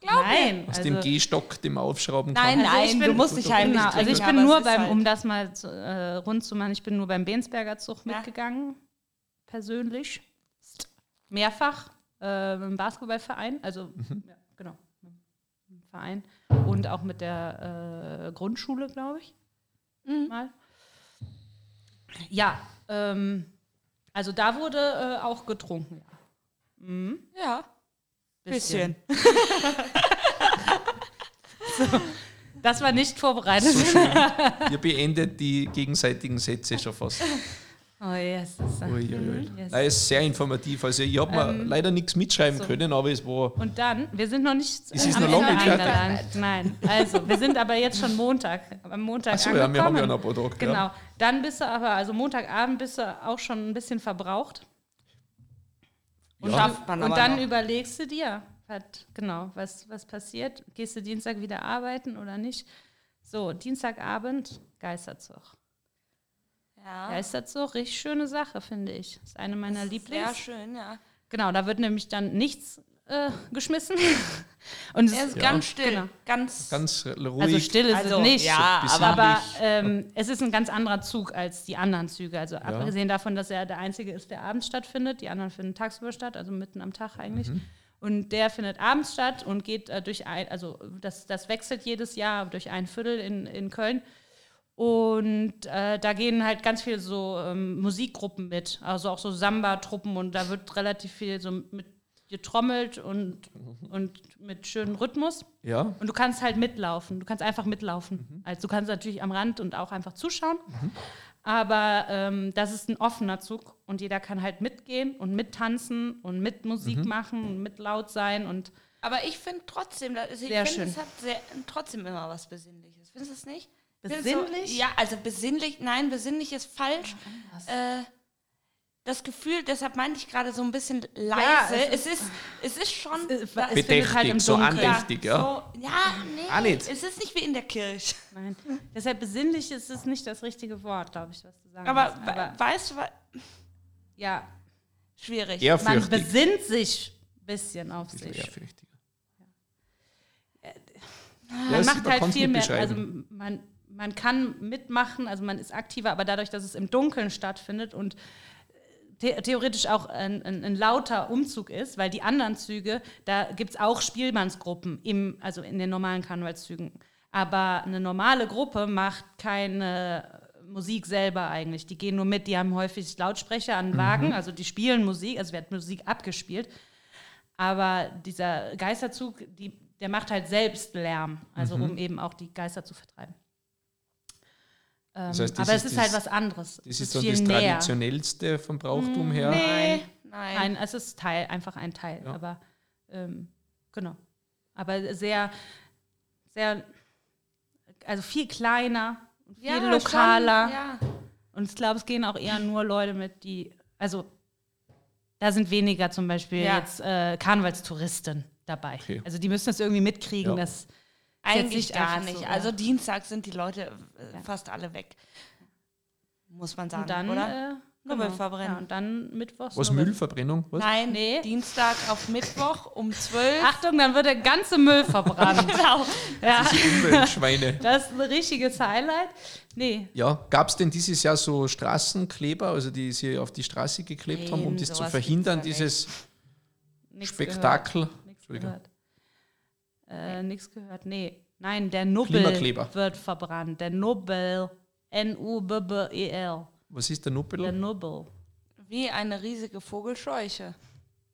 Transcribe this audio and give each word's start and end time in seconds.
Glaub 0.00 0.24
Nein. 0.24 0.62
Aus 0.68 0.78
also, 0.78 0.88
dem 0.88 1.00
Gehstock, 1.00 1.60
dem 1.60 1.76
aufschrauben 1.78 2.32
kann. 2.34 2.44
Nein, 2.44 2.66
Also 2.66 2.84
ich 2.84 2.90
nein, 2.92 2.98
bin- 3.00 3.08
du 3.08 3.14
musst 3.14 3.36
dich 3.36 3.52
heimlich 3.52 3.80
Genau, 3.82 3.90
also 3.92 4.10
ich 4.10 4.22
bin 4.24 4.36
nur 4.44 4.60
beim, 4.62 4.80
halt- 4.82 4.90
um 4.90 5.04
das 5.04 5.24
mal 5.24 5.52
zu, 5.54 5.68
äh, 5.68 6.14
rund 6.16 6.42
zu 6.44 6.54
machen, 6.56 6.72
ich 6.72 6.82
bin 6.82 6.96
nur 6.96 7.06
beim 7.08 7.24
Bensberger 7.24 7.76
Zug 7.78 7.98
Ja. 8.06 8.16
mitgegangen, 8.16 8.76
persönlich. 9.46 10.22
Mehrfach 11.28 11.90
äh, 12.22 12.54
im 12.54 12.76
Basketballverein, 12.76 13.58
also 13.62 13.92
Mhm. 13.96 14.22
ja, 14.26 14.34
genau, 14.56 14.78
im 15.68 15.82
Verein. 15.90 16.22
Und 16.66 16.86
auch 16.86 17.02
mit 17.02 17.20
der 17.20 18.28
äh, 18.28 18.32
Grundschule, 18.32 18.86
glaube 18.88 19.18
ich. 19.20 19.34
Mhm. 20.04 20.28
Mal. 20.28 20.48
Ja, 22.30 22.58
ähm, 22.88 23.46
also 24.12 24.32
da 24.32 24.56
wurde 24.58 24.78
äh, 24.78 25.22
auch 25.22 25.44
getrunken, 25.46 26.02
ja. 26.04 26.12
Ja, 27.36 27.64
bisschen. 28.44 28.96
Das 32.62 32.80
war 32.80 32.92
nicht 32.92 33.18
vorbereitet. 33.18 33.72
So. 33.72 33.98
Ihr 34.70 34.78
beendet 34.78 35.40
die 35.40 35.66
gegenseitigen 35.72 36.38
Sätze 36.38 36.78
schon 36.78 36.92
fast. 36.92 37.20
Oh, 38.04 38.14
yes. 38.14 38.56
das 38.56 38.72
ist- 38.72 38.82
Ui, 38.82 39.14
ui, 39.14 39.28
ui. 39.28 39.50
Yes. 39.56 39.70
Nein, 39.70 39.86
es 39.86 39.96
ist 39.96 40.08
sehr 40.08 40.20
informativ. 40.22 40.82
Also 40.84 41.04
ich 41.04 41.16
habe 41.18 41.30
mir 41.30 41.64
leider 41.64 41.90
nichts 41.92 42.16
mitschreiben 42.16 42.58
so. 42.58 42.64
können, 42.64 42.92
aber 42.92 43.12
es 43.12 43.24
war. 43.24 43.56
Und 43.56 43.78
dann, 43.78 44.08
wir 44.12 44.26
sind 44.28 44.42
noch 44.42 44.54
nicht 44.54 44.82
Es 44.90 45.06
ist 45.06 45.16
am 45.16 45.30
noch 45.30 45.40
lange 45.40 45.50
Ende 45.50 45.72
angelangt. 45.84 46.34
Nein, 46.34 46.76
also 46.88 47.28
wir 47.28 47.38
sind 47.38 47.56
aber 47.56 47.74
jetzt 47.76 48.00
schon 48.00 48.16
Montag. 48.16 48.62
Am 48.90 49.00
Montag 49.02 49.34
Achso, 49.34 49.50
ja, 49.50 49.66
angekommen. 49.66 49.74
wir 49.74 49.82
haben 49.84 49.96
ja 49.98 50.06
noch 50.06 50.16
ein 50.16 50.20
paar 50.20 50.34
Tage. 50.34 50.56
Genau. 50.58 50.72
Ja. 50.72 50.94
Dann 51.18 51.42
bist 51.42 51.60
du 51.60 51.64
aber, 51.68 51.90
also 51.90 52.12
Montagabend 52.12 52.78
bist 52.80 52.98
du 52.98 53.22
auch 53.24 53.38
schon 53.38 53.68
ein 53.70 53.74
bisschen 53.74 54.00
verbraucht. 54.00 54.66
Und, 56.40 56.50
Schafft 56.50 56.88
man 56.88 57.04
und 57.04 57.16
dann 57.16 57.36
noch. 57.36 57.42
überlegst 57.44 58.00
du 58.00 58.06
dir, 58.08 58.42
was, 58.66 58.82
genau, 59.14 59.52
was, 59.54 59.88
was 59.88 60.04
passiert. 60.06 60.64
Gehst 60.74 60.96
du 60.96 61.02
Dienstag 61.02 61.40
wieder 61.40 61.62
arbeiten 61.62 62.16
oder 62.16 62.36
nicht? 62.36 62.66
So, 63.22 63.52
Dienstagabend, 63.52 64.60
Geisterzug. 64.80 65.40
Ja, 66.84 67.08
Geisterzug, 67.10 67.74
richtig 67.74 68.00
schöne 68.00 68.26
Sache, 68.26 68.60
finde 68.60 68.92
ich. 68.92 69.20
Ist 69.22 69.38
eine 69.38 69.56
meiner 69.56 69.84
Lieblings. 69.84 70.24
sehr 70.26 70.34
schön, 70.34 70.74
ja. 70.76 70.98
Genau, 71.28 71.52
da 71.52 71.66
wird 71.66 71.78
nämlich 71.78 72.08
dann 72.08 72.32
nichts 72.34 72.80
äh, 73.06 73.30
geschmissen. 73.52 73.96
Und 74.94 75.06
es 75.06 75.12
Er 75.12 75.24
ist 75.26 75.36
Ja. 75.36 75.42
ganz 75.42 75.66
still, 75.66 75.90
Genau. 75.90 76.08
ganz, 76.24 76.70
Ganz 76.70 77.04
ruhig. 77.06 77.42
also 77.42 77.58
still 77.58 77.86
ist 77.86 77.96
Also, 77.96 78.16
es 78.18 78.22
nicht. 78.22 78.44
ja, 78.44 78.82
aber 78.90 79.06
Aber 79.06 79.40
ähm, 79.60 80.06
es 80.14 80.28
ist 80.28 80.42
ein 80.42 80.52
ganz 80.52 80.68
anderer 80.68 81.00
Zug 81.00 81.34
als 81.34 81.64
die 81.64 81.76
anderen 81.76 82.08
Züge. 82.08 82.38
Also 82.38 82.56
abgesehen 82.56 83.08
davon, 83.08 83.34
dass 83.34 83.50
er 83.50 83.66
der 83.66 83.78
einzige 83.78 84.12
ist, 84.12 84.30
der 84.30 84.42
abends 84.42 84.66
stattfindet. 84.66 85.20
Die 85.20 85.28
anderen 85.28 85.50
finden 85.50 85.74
tagsüber 85.74 86.12
statt, 86.12 86.36
also 86.36 86.52
mitten 86.52 86.80
am 86.80 86.92
Tag 86.92 87.18
eigentlich. 87.18 87.50
Und 88.00 88.30
der 88.30 88.50
findet 88.50 88.80
abends 88.80 89.12
statt 89.12 89.44
und 89.46 89.64
geht 89.64 89.88
äh, 89.88 90.00
durch 90.02 90.26
ein, 90.26 90.48
also 90.48 90.78
das, 91.00 91.26
das 91.26 91.48
wechselt 91.48 91.82
jedes 91.82 92.16
Jahr 92.16 92.46
durch 92.46 92.70
ein 92.70 92.86
Viertel 92.86 93.18
in, 93.18 93.46
in 93.46 93.70
Köln. 93.70 94.02
Und 94.74 95.66
äh, 95.66 95.98
da 95.98 96.12
gehen 96.14 96.44
halt 96.44 96.62
ganz 96.62 96.82
viele 96.82 96.98
so 96.98 97.38
ähm, 97.38 97.80
Musikgruppen 97.80 98.48
mit, 98.48 98.80
also 98.82 99.10
auch 99.10 99.18
so 99.18 99.30
Samba-Truppen 99.30 100.16
und 100.16 100.34
da 100.34 100.48
wird 100.48 100.74
relativ 100.76 101.12
viel 101.12 101.40
so 101.40 101.50
mit 101.50 101.86
getrommelt 102.28 102.96
und, 102.96 103.50
und 103.90 104.18
mit 104.40 104.66
schönem 104.66 104.94
Rhythmus. 104.94 105.44
ja, 105.62 105.82
Und 106.00 106.06
du 106.06 106.14
kannst 106.14 106.40
halt 106.40 106.56
mitlaufen. 106.56 107.20
Du 107.20 107.26
kannst 107.26 107.42
einfach 107.42 107.66
mitlaufen. 107.66 108.26
Mhm. 108.30 108.42
Also 108.46 108.62
du 108.62 108.68
kannst 108.68 108.88
natürlich 108.88 109.22
am 109.22 109.32
Rand 109.32 109.60
und 109.60 109.74
auch 109.74 109.92
einfach 109.92 110.14
zuschauen. 110.14 110.56
Aber 111.42 112.06
ähm, 112.08 112.54
das 112.54 112.72
ist 112.72 112.88
ein 112.88 112.96
offener 112.96 113.40
Zug 113.40 113.76
und 113.84 114.00
jeder 114.00 114.20
kann 114.20 114.40
halt 114.42 114.60
mitgehen 114.62 115.16
und 115.16 115.34
mittanzen 115.34 116.20
und 116.22 116.40
mit 116.40 116.64
Musik 116.64 116.98
Mhm. 116.98 117.08
machen 117.08 117.44
und 117.44 117.58
mit 117.62 117.78
laut 117.78 118.10
sein 118.10 118.46
und 118.46 118.72
aber 119.04 119.24
ich 119.24 119.36
finde 119.36 119.62
trotzdem, 119.66 120.14
das 120.14 120.30
ist, 120.30 120.42
ich 120.42 120.48
Sehr 120.48 120.64
finde, 120.64 120.82
schön. 120.84 120.88
es 120.90 120.96
hat 120.96 121.08
sehr, 121.20 121.40
trotzdem 121.66 122.06
immer 122.06 122.28
was 122.28 122.48
Besinnliches. 122.48 123.10
Findest 123.10 123.32
du 123.32 123.34
es 123.34 123.46
nicht? 123.46 123.68
Besinnlich? 124.02 124.70
So, 124.70 124.76
ja, 124.78 124.88
also 124.96 125.16
besinnlich, 125.16 125.78
nein, 125.80 126.10
besinnlich 126.10 126.52
ist 126.52 126.66
falsch. 126.76 127.14
Äh, 127.66 128.02
das 129.04 129.24
Gefühl, 129.24 129.64
deshalb 129.64 129.96
meinte 129.96 130.18
ich 130.18 130.28
gerade 130.28 130.52
so 130.52 130.62
ein 130.62 130.70
bisschen 130.70 131.04
leise. 131.14 131.74
es 131.90 132.06
es, 132.06 132.20
ist, 132.20 132.22
es 132.62 132.76
ist 132.76 132.92
schon. 132.92 133.28
es, 133.28 133.42
es 133.42 133.54
da- 133.54 133.66
findet 133.68 133.88
halt 134.14 134.26
im 134.26 134.38
Bedächtig, 134.38 134.42
so 134.42 134.54
andächtig. 134.54 135.24
ja. 135.24 135.38
So, 135.74 135.80
ja, 135.80 136.60
nee. 136.62 136.70
Nicht. 136.74 136.88
Es 136.88 137.02
ist 137.02 137.18
nicht 137.18 137.34
wie 137.34 137.40
in 137.44 137.52
der 137.52 137.62
Kirche. 137.62 138.14
Nein. 138.32 138.54
Deshalb 138.94 139.18
besinnlich 139.20 139.70
ist 139.72 139.90
es 139.90 140.04
nicht 140.04 140.24
das 140.26 140.42
richtige 140.42 140.82
Wort, 140.84 141.10
glaube 141.12 141.32
ich, 141.32 141.42
was 141.44 141.60
du 141.62 141.70
sagen 141.70 141.88
Aber, 141.88 142.14
willst. 142.24 142.26
we- 142.36 142.58
weißt 142.60 142.90
du, 142.92 142.96
was? 142.96 143.08
ja, 144.16 144.46
Schwierig. 145.16 145.62
man 145.84 146.08
besinnt 146.08 146.62
sich 146.62 147.12
ein 147.40 147.46
bisschen 147.46 147.90
auf 147.92 148.08
bisschen 148.10 148.32
sich. 148.32 148.38
ehrfürchtiger. 148.44 148.88
man 151.48 151.72
das 151.72 151.86
macht 151.86 152.04
halt 152.06 152.32
viel 152.32 152.48
mehr, 152.48 152.68
also 152.70 152.94
man, 153.30 153.62
man 153.94 154.14
kann 154.14 154.54
mitmachen, 154.60 155.28
also 155.28 155.44
man 155.44 155.58
ist 155.58 155.72
aktiver, 155.74 156.10
aber 156.10 156.24
dadurch, 156.24 156.50
dass 156.50 156.64
es 156.64 156.74
im 156.74 156.90
Dunkeln 156.90 157.30
stattfindet 157.30 157.94
und 157.94 158.16
the 159.20 159.34
theoretisch 159.42 159.86
auch 159.86 160.06
ein, 160.06 160.42
ein, 160.42 160.64
ein 160.64 160.76
lauter 160.76 161.30
Umzug 161.30 161.70
ist, 161.70 161.98
weil 161.98 162.10
die 162.10 162.22
anderen 162.22 162.56
Züge, 162.56 163.00
da 163.24 163.44
gibt 163.52 163.70
es 163.70 163.76
auch 163.80 164.00
Spielmannsgruppen, 164.00 165.00
im, 165.02 165.36
also 165.40 165.62
in 165.62 165.78
den 165.78 165.90
normalen 165.90 166.22
Karnevalszügen. 166.22 166.92
Aber 167.30 167.84
eine 167.84 168.00
normale 168.00 168.46
Gruppe 168.46 168.86
macht 168.86 169.24
keine 169.38 170.40
Musik 170.66 171.06
selber 171.06 171.48
eigentlich. 171.48 171.86
Die 171.86 171.96
gehen 171.98 172.16
nur 172.16 172.24
mit, 172.24 172.46
die 172.46 172.58
haben 172.58 172.74
häufig 172.74 173.16
Lautsprecher 173.16 173.76
an 173.76 173.96
Wagen, 173.96 174.32
also 174.32 174.52
die 174.52 174.64
spielen 174.64 175.04
Musik, 175.04 175.38
also 175.38 175.52
wird 175.52 175.70
Musik 175.70 176.02
abgespielt. 176.06 176.68
Aber 177.56 178.10
dieser 178.24 178.74
Geisterzug, 178.76 179.38
die, 179.56 179.72
der 180.00 180.08
macht 180.08 180.30
halt 180.30 180.48
selbst 180.48 180.94
Lärm, 180.94 181.40
also 181.54 181.76
Mhm. 181.76 181.82
um 181.84 181.96
eben 181.98 182.18
auch 182.18 182.34
die 182.34 182.52
Geister 182.52 182.84
zu 182.84 182.94
vertreiben. 182.94 183.34
Ähm, 185.14 185.28
Das 185.28 185.40
heißt, 185.40 185.58
das 185.58 185.68
aber 185.68 185.76
es 185.76 185.84
ist 185.84 185.92
ist 185.92 185.98
halt 185.98 186.08
das- 186.08 186.14
was 186.26 186.28
anderes. 186.28 186.76
Das 186.76 186.86
es 186.86 187.00
ist 187.00 187.14
dann 187.14 187.26
das 187.26 187.40
näher. 187.40 187.72
Traditionellste 187.72 188.58
vom 188.58 188.78
Brauchtum 188.78 189.30
her. 189.30 189.50
Nee, 189.50 190.02
nein. 190.24 190.56
Ein, 190.58 190.76
es 190.76 190.94
ist 190.94 191.18
Teil, 191.18 191.46
einfach 191.48 191.76
ein 191.76 191.92
Teil. 191.92 192.22
Ja. 192.24 192.32
Aber 192.34 192.60
ähm, 193.10 193.48
genau. 193.92 194.16
Aber 194.74 195.14
sehr, 195.14 195.50
sehr, 196.54 196.82
also 198.06 198.22
viel 198.22 198.48
kleiner, 198.48 199.18
und 199.46 199.56
viel 199.58 199.66
Ja, 199.66 199.76
lokaler. 199.90 200.64
Schon, 200.68 200.72
ja. 200.74 200.98
Und 201.54 201.68
ich 201.68 201.74
glaube, 201.76 201.98
es 201.98 202.06
gehen 202.06 202.24
auch 202.24 202.36
eher 202.36 202.58
nur 202.58 202.82
Leute 202.84 203.12
mit, 203.12 203.44
die, 203.44 203.70
also 203.98 204.24
da 205.38 205.52
sind 205.52 205.70
weniger 205.70 206.10
zum 206.10 206.26
Beispiel 206.26 206.62
Ja. 206.62 206.78
jetzt 206.78 207.00
äh, 207.00 207.36
Karnevalstouristen 207.36 208.44
dabei. 208.64 208.94
Okay. 208.94 209.20
Also 209.26 209.36
die 209.38 209.50
müssen 209.50 209.66
das 209.66 209.78
irgendwie 209.80 210.00
mitkriegen, 210.00 210.52
Ja. 210.56 210.62
dass 210.64 210.86
Eigentlich 211.42 211.92
gar 211.92 212.20
nicht. 212.20 212.38
so, 212.38 212.44
also 212.44 212.68
ja. 212.68 212.72
Dienstag 212.72 213.24
sind 213.24 213.46
die 213.46 213.50
Leute 213.50 213.82
äh, 214.18 214.34
Ja. 214.34 214.42
fast 214.42 214.68
alle 214.68 214.92
weg. 214.92 215.16
Muss 216.48 216.76
man 216.76 216.88
sagen, 216.90 217.02
und 217.02 217.10
dann 217.10 217.30
oder? 217.30 217.70
Äh, 217.70 217.74
Nubbel 218.04 218.26
genau. 218.26 218.36
verbrennen. 218.36 218.72
Ja, 218.72 218.78
und 218.78 218.90
dann 218.90 219.30
Mittwochs. 219.32 219.76
Was. 219.76 219.92
Müllverbrennung? 219.92 220.64
Was? 220.70 220.80
Nein, 220.80 221.12
Nee. 221.12 221.40
Dienstag 221.42 221.94
auf 222.08 222.28
Mittwoch 222.28 222.86
um 222.96 223.12
12. 223.12 223.62
Achtung, 223.64 223.96
dann 223.96 224.12
wird 224.12 224.26
der 224.26 224.36
ganze 224.36 224.76
Müll 224.76 225.04
verbrannt. 225.04 225.68
genau. 225.68 226.04
ja, 226.42 226.66
Umweltschweine. 226.98 227.74
das 227.82 228.06
ist 228.06 228.12
ein 228.12 228.20
richtiges 228.22 228.80
Highlight. 228.80 229.28
Nee, 229.76 230.08
Ja, 230.14 230.44
gab 230.50 230.68
es 230.68 230.76
denn 230.76 230.90
dieses 230.90 231.22
Jahr 231.22 231.36
so 231.36 231.68
Straßenkleber, 231.68 232.68
also 232.70 232.90
die 232.90 233.12
sie 233.12 233.38
auf 233.38 233.52
die 233.52 233.62
Straße 233.62 234.02
geklebt 234.02 234.50
haben, 234.50 234.64
um 234.66 234.74
Nein, 234.74 234.84
das 234.84 234.92
zu 234.92 235.04
verhindern, 235.04 235.62
dieses 235.62 236.08
nichts 237.12 237.32
Spektakel? 237.34 238.02
Gehört. 238.06 238.26
Nichts 238.26 238.40
Entschuldigung. 238.42 238.70
gehört. 238.70 238.90
Äh, 240.12 240.42
nichts 240.42 240.70
gehört. 240.70 241.06
Nee. 241.06 241.44
Nein, 241.58 241.90
der 241.90 242.04
Nubbel 242.04 242.42
Klimakleber. 242.42 242.94
wird 242.94 243.16
verbrannt. 243.16 243.80
Der 243.80 243.90
Nubbel. 243.90 244.70
N-U-B-B-E-L. 245.10 246.66
Was 246.88 247.10
ist 247.10 247.24
der 247.24 247.30
Der 247.30 247.34
Nuppel? 247.36 247.72
Nubbel. 247.72 248.26
Wie 248.88 249.08
eine 249.08 249.40
riesige 249.42 249.80
Vogelscheuche 249.80 250.74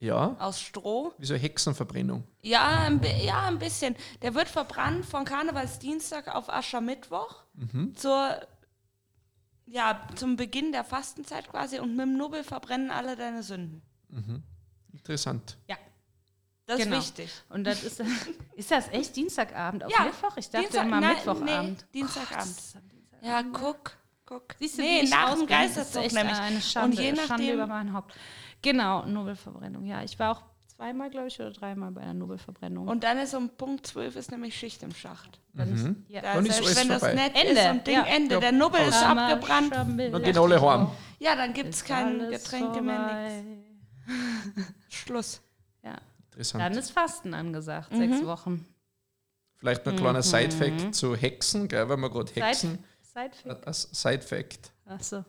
Ja, 0.00 0.36
aus 0.38 0.60
Stroh. 0.60 1.12
wie 1.18 1.26
so 1.26 1.34
eine 1.34 1.42
Hexenverbrennung. 1.42 2.24
Ja 2.42 2.86
ein, 2.86 3.00
ja, 3.24 3.46
ein 3.46 3.58
bisschen. 3.58 3.96
Der 4.22 4.34
wird 4.34 4.48
verbrannt 4.48 5.04
von 5.06 5.24
Karnevalsdienstag 5.24 6.34
auf 6.34 6.48
Aschermittwoch 6.52 7.42
zur, 7.96 8.40
ja, 9.66 10.06
zum 10.14 10.36
Beginn 10.36 10.70
der 10.72 10.84
Fastenzeit 10.84 11.48
quasi 11.48 11.78
und 11.80 11.96
mit 11.96 12.06
dem 12.06 12.16
Nubbel 12.16 12.44
verbrennen 12.44 12.90
alle 12.90 13.16
deine 13.16 13.42
Sünden. 13.42 13.82
Interessant. 14.92 15.56
Ja. 15.68 15.76
Das 16.68 16.78
Genau. 16.80 16.98
ist 16.98 17.18
wichtig. 17.18 17.32
Und 17.48 17.64
das 17.64 17.82
ist, 17.82 18.00
ist 18.56 18.70
das 18.70 18.88
echt 18.90 19.16
Dienstagabend 19.16 19.84
auf 19.84 19.90
Ja, 19.90 20.04
Mittwoch? 20.04 20.36
Ich 20.36 20.50
dachte 20.50 20.66
Dienstag- 20.66 20.84
immer 20.86 21.00
nein, 21.00 21.14
Mittwochabend. 21.16 21.78
nee, 21.80 22.00
Dienstagabend. 22.00 22.36
Gott, 22.46 22.46
ist. 22.48 22.76
Ja, 23.22 23.42
guck, 23.42 23.92
guck. 24.26 24.54
Siehst 24.60 24.76
du, 24.78 24.82
nee, 24.82 25.00
wie 25.00 25.04
ich 25.04 25.10
nach 25.10 25.32
dem 25.32 25.40
ist 25.42 25.48
Geisterzug 25.48 26.12
nämlich. 26.12 26.36
Eine 26.38 26.60
Schande, 26.60 26.96
und 26.98 27.02
je 27.02 27.16
Schande 27.16 27.52
über 27.52 27.66
nachdem, 27.66 27.68
mein 27.86 27.92
Haupt. 27.94 28.14
Genau, 28.62 29.04
Nobelverbrennung. 29.06 29.84
Ja, 29.86 30.02
ich 30.02 30.18
war 30.18 30.32
auch 30.36 30.42
zweimal, 30.76 31.08
glaube 31.10 31.28
ich, 31.28 31.40
oder 31.40 31.50
dreimal 31.52 31.90
bei 31.90 32.02
der 32.02 32.12
Nobelverbrennung. 32.14 32.86
und 32.86 33.02
dann 33.02 33.16
ist 33.18 33.34
um 33.34 33.48
Punkt 33.48 33.86
12 33.86 34.14
ist 34.16 34.30
nämlich 34.30 34.54
Schicht 34.56 34.82
im 34.82 34.94
Schacht. 34.94 35.40
ist, 35.54 35.88
ja, 36.08 36.20
Da 36.20 36.34
Dann 36.34 36.44
ist 36.46 36.52
selbst 36.54 36.66
alles 36.66 36.76
wenn 36.80 36.88
das 36.88 37.02
nett 37.14 37.34
Ende, 37.34 37.60
ist 37.60 37.70
und 37.70 37.86
Ding 37.86 37.94
ja. 37.94 38.04
Ende, 38.04 38.34
Ja, 38.34 38.40
der 38.40 38.52
Nubbel 38.52 38.80
ist 38.82 38.94
aus. 38.94 39.02
abgebrannt, 39.04 39.74
Dann 39.74 39.96
gehen 40.22 40.36
alle 40.38 40.60
heim. 40.60 40.88
ja, 41.18 41.34
dann 41.34 41.54
gibt 41.54 41.70
es 41.70 41.76
Ist 41.76 41.86
kein 41.86 42.28
Getränke 42.30 42.82
mehr. 42.82 43.30
Schluss. 44.88 45.40
Interessant. 46.38 46.62
Dann 46.62 46.72
ist 46.78 46.92
Fasten 46.92 47.34
angesagt, 47.34 47.90
Mhm. 47.92 47.98
sechs 47.98 48.24
Wochen. 48.24 48.64
Vielleicht 49.56 49.84
noch 49.84 49.92
ein 49.92 49.98
kleiner 49.98 50.22
Side-Fact 50.22 50.94
zu 50.94 51.16
Hexen, 51.16 51.66
gell, 51.66 51.88
weil 51.88 51.96
wir 51.96 52.08
gerade 52.10 52.30
Hexen. 52.32 52.78
Seit, 53.02 53.34
Seit 53.44 53.66
Ein 53.66 53.72
Side-Fact 53.72 54.70
Achso. 54.86 55.24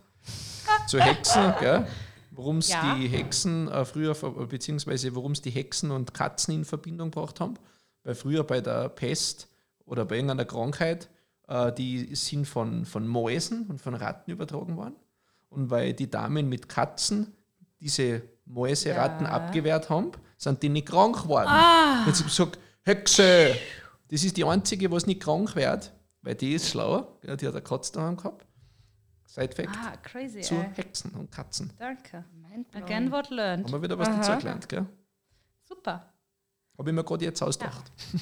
zu 0.87 0.99
Hexen, 0.99 1.53
gell? 1.59 1.87
Warum 2.31 2.59
es 2.59 2.69
Ja. 2.69 2.95
die 2.95 3.07
Hexen 3.07 3.67
äh, 3.69 3.83
früher, 3.85 4.13
beziehungsweise 4.45 5.15
warum 5.15 5.31
es 5.31 5.41
die 5.41 5.49
Hexen 5.49 5.89
und 5.89 6.13
Katzen 6.13 6.53
in 6.53 6.63
Verbindung 6.65 7.09
gebracht 7.09 7.39
haben. 7.39 7.55
Weil 8.03 8.13
früher 8.13 8.43
bei 8.43 8.61
der 8.61 8.89
Pest 8.89 9.47
oder 9.85 10.05
bei 10.05 10.15
irgendeiner 10.17 10.45
Krankheit, 10.45 11.09
äh, 11.47 11.73
die 11.73 12.13
sind 12.15 12.45
von, 12.47 12.85
von 12.85 13.07
Mäusen 13.07 13.65
und 13.65 13.81
von 13.81 13.95
Ratten 13.95 14.29
übertragen 14.29 14.77
worden. 14.77 14.95
Und 15.49 15.71
weil 15.71 15.93
die 15.93 16.07
Damen 16.09 16.47
mit 16.47 16.69
Katzen 16.69 17.33
diese 17.79 18.21
Mäuse, 18.45 18.89
Ja. 18.89 19.01
Ratten 19.01 19.25
abgewehrt 19.25 19.89
haben, 19.89 20.11
sind 20.39 20.63
die 20.63 20.69
nicht 20.69 20.87
krank 20.87 21.21
geworden. 21.21 21.47
Ah. 21.49 22.03
Jetzt 22.07 22.19
habe 22.19 22.29
ich 22.29 22.35
gesagt, 22.35 22.57
Hexe, 22.83 23.55
das 24.09 24.23
ist 24.23 24.37
die 24.37 24.45
einzige, 24.45 24.89
was 24.91 25.05
nicht 25.05 25.21
krank 25.21 25.55
wird, 25.55 25.91
weil 26.21 26.35
die 26.35 26.53
ist 26.53 26.69
schlauer. 26.69 27.15
Ja, 27.23 27.35
die 27.35 27.45
hat 27.45 27.53
eine 27.53 27.61
Katze 27.61 27.91
daheim 27.93 28.17
gehabt. 28.17 28.45
Side-Fact 29.27 29.69
Ah, 29.85 29.95
crazy, 30.01 30.41
zu 30.41 30.55
ey. 30.55 30.69
Hexen 30.75 31.11
und 31.11 31.29
Katzen. 31.31 31.71
Danke. 31.77 32.23
Again 32.73 33.11
what 33.11 33.29
learned. 33.29 33.65
Haben 33.65 33.73
wir 33.73 33.81
wieder 33.83 33.99
was 33.99 34.07
dazu 34.07 34.37
gelernt, 34.39 34.67
gell? 34.67 34.85
Super. 35.67 36.11
Habe 36.77 36.89
ich 36.89 36.95
mir 36.95 37.03
gerade 37.03 37.25
jetzt 37.25 37.41
ausgedacht. 37.43 37.91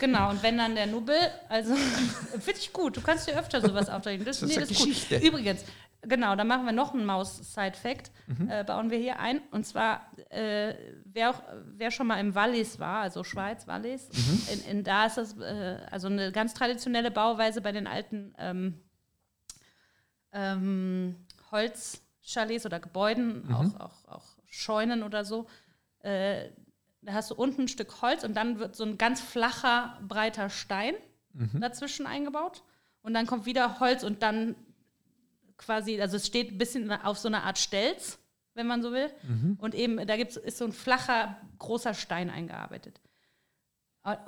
Genau, 0.00 0.30
und 0.30 0.42
wenn 0.42 0.58
dann 0.58 0.74
der 0.74 0.86
Nubbel, 0.86 1.16
also 1.48 1.74
finde 2.38 2.58
ich 2.60 2.72
gut, 2.72 2.96
du 2.96 3.00
kannst 3.00 3.26
dir 3.26 3.38
öfter 3.38 3.60
sowas 3.60 3.88
auftreten. 3.90 4.24
Das, 4.24 4.40
Das 4.40 4.50
ist 4.50 4.56
nee, 4.56 4.56
eine 4.62 4.66
das 4.66 4.70
ist 4.70 4.78
gut. 4.78 4.88
Geschichte. 4.88 5.16
Übrigens, 5.26 5.64
genau, 6.06 6.36
dann 6.36 6.46
machen 6.46 6.64
wir 6.66 6.72
noch 6.72 6.92
einen 6.94 7.04
Maus-Side-Fact, 7.04 8.10
Mhm. 8.26 8.48
äh, 8.50 8.64
bauen 8.64 8.90
wir 8.90 8.98
hier 8.98 9.18
ein. 9.20 9.40
Und 9.50 9.64
zwar 9.66 10.10
äh, 10.30 10.74
wer, 11.04 11.30
auch, 11.30 11.42
wer 11.76 11.90
schon 11.90 12.06
mal 12.06 12.18
im 12.20 12.34
Wallis 12.34 12.78
war, 12.78 13.00
also 13.02 13.22
Schweiz, 13.24 13.66
Wallis, 13.66 14.08
Mhm. 14.12 14.42
in, 14.52 14.64
in, 14.78 14.84
da 14.84 15.06
ist 15.06 15.16
das 15.16 15.38
äh, 15.38 15.78
also 15.90 16.06
eine 16.08 16.32
ganz 16.32 16.54
traditionelle 16.54 17.10
Bauweise 17.10 17.60
bei 17.60 17.72
den 17.72 17.86
alten 17.86 18.34
ähm, 18.38 18.80
ähm, 20.32 21.16
Holzchalets 21.50 22.66
oder 22.66 22.80
Gebäuden, 22.80 23.46
Mhm. 23.46 23.54
auch, 23.54 23.80
auch, 23.80 24.04
auch 24.08 24.24
Scheunen 24.50 25.02
oder 25.02 25.24
so. 25.24 25.46
Äh, 26.00 26.50
da 27.02 27.12
hast 27.12 27.30
du 27.30 27.34
unten 27.34 27.62
ein 27.62 27.68
Stück 27.68 28.00
Holz 28.02 28.24
und 28.24 28.34
dann 28.34 28.58
wird 28.58 28.76
so 28.76 28.84
ein 28.84 28.98
ganz 28.98 29.20
flacher, 29.20 29.98
breiter 30.06 30.48
Stein 30.50 30.94
Mhm. 31.34 31.60
dazwischen 31.60 32.06
eingebaut. 32.06 32.62
Und 33.02 33.12
dann 33.12 33.26
kommt 33.26 33.44
wieder 33.44 33.80
Holz 33.80 34.02
und 34.02 34.22
dann 34.22 34.54
quasi, 35.56 36.00
also 36.00 36.16
es 36.16 36.26
steht 36.26 36.52
ein 36.52 36.58
bisschen 36.58 36.90
auf 36.90 37.18
so 37.18 37.28
einer 37.28 37.44
Art 37.44 37.58
Stelz, 37.58 38.18
wenn 38.54 38.66
man 38.66 38.82
so 38.82 38.92
will. 38.92 39.10
Mhm. 39.22 39.56
Und 39.60 39.74
eben, 39.74 40.06
da 40.06 40.16
gibt's, 40.16 40.36
ist 40.36 40.58
so 40.58 40.64
ein 40.64 40.72
flacher, 40.72 41.36
großer 41.58 41.94
Stein 41.94 42.30
eingearbeitet. 42.30 43.00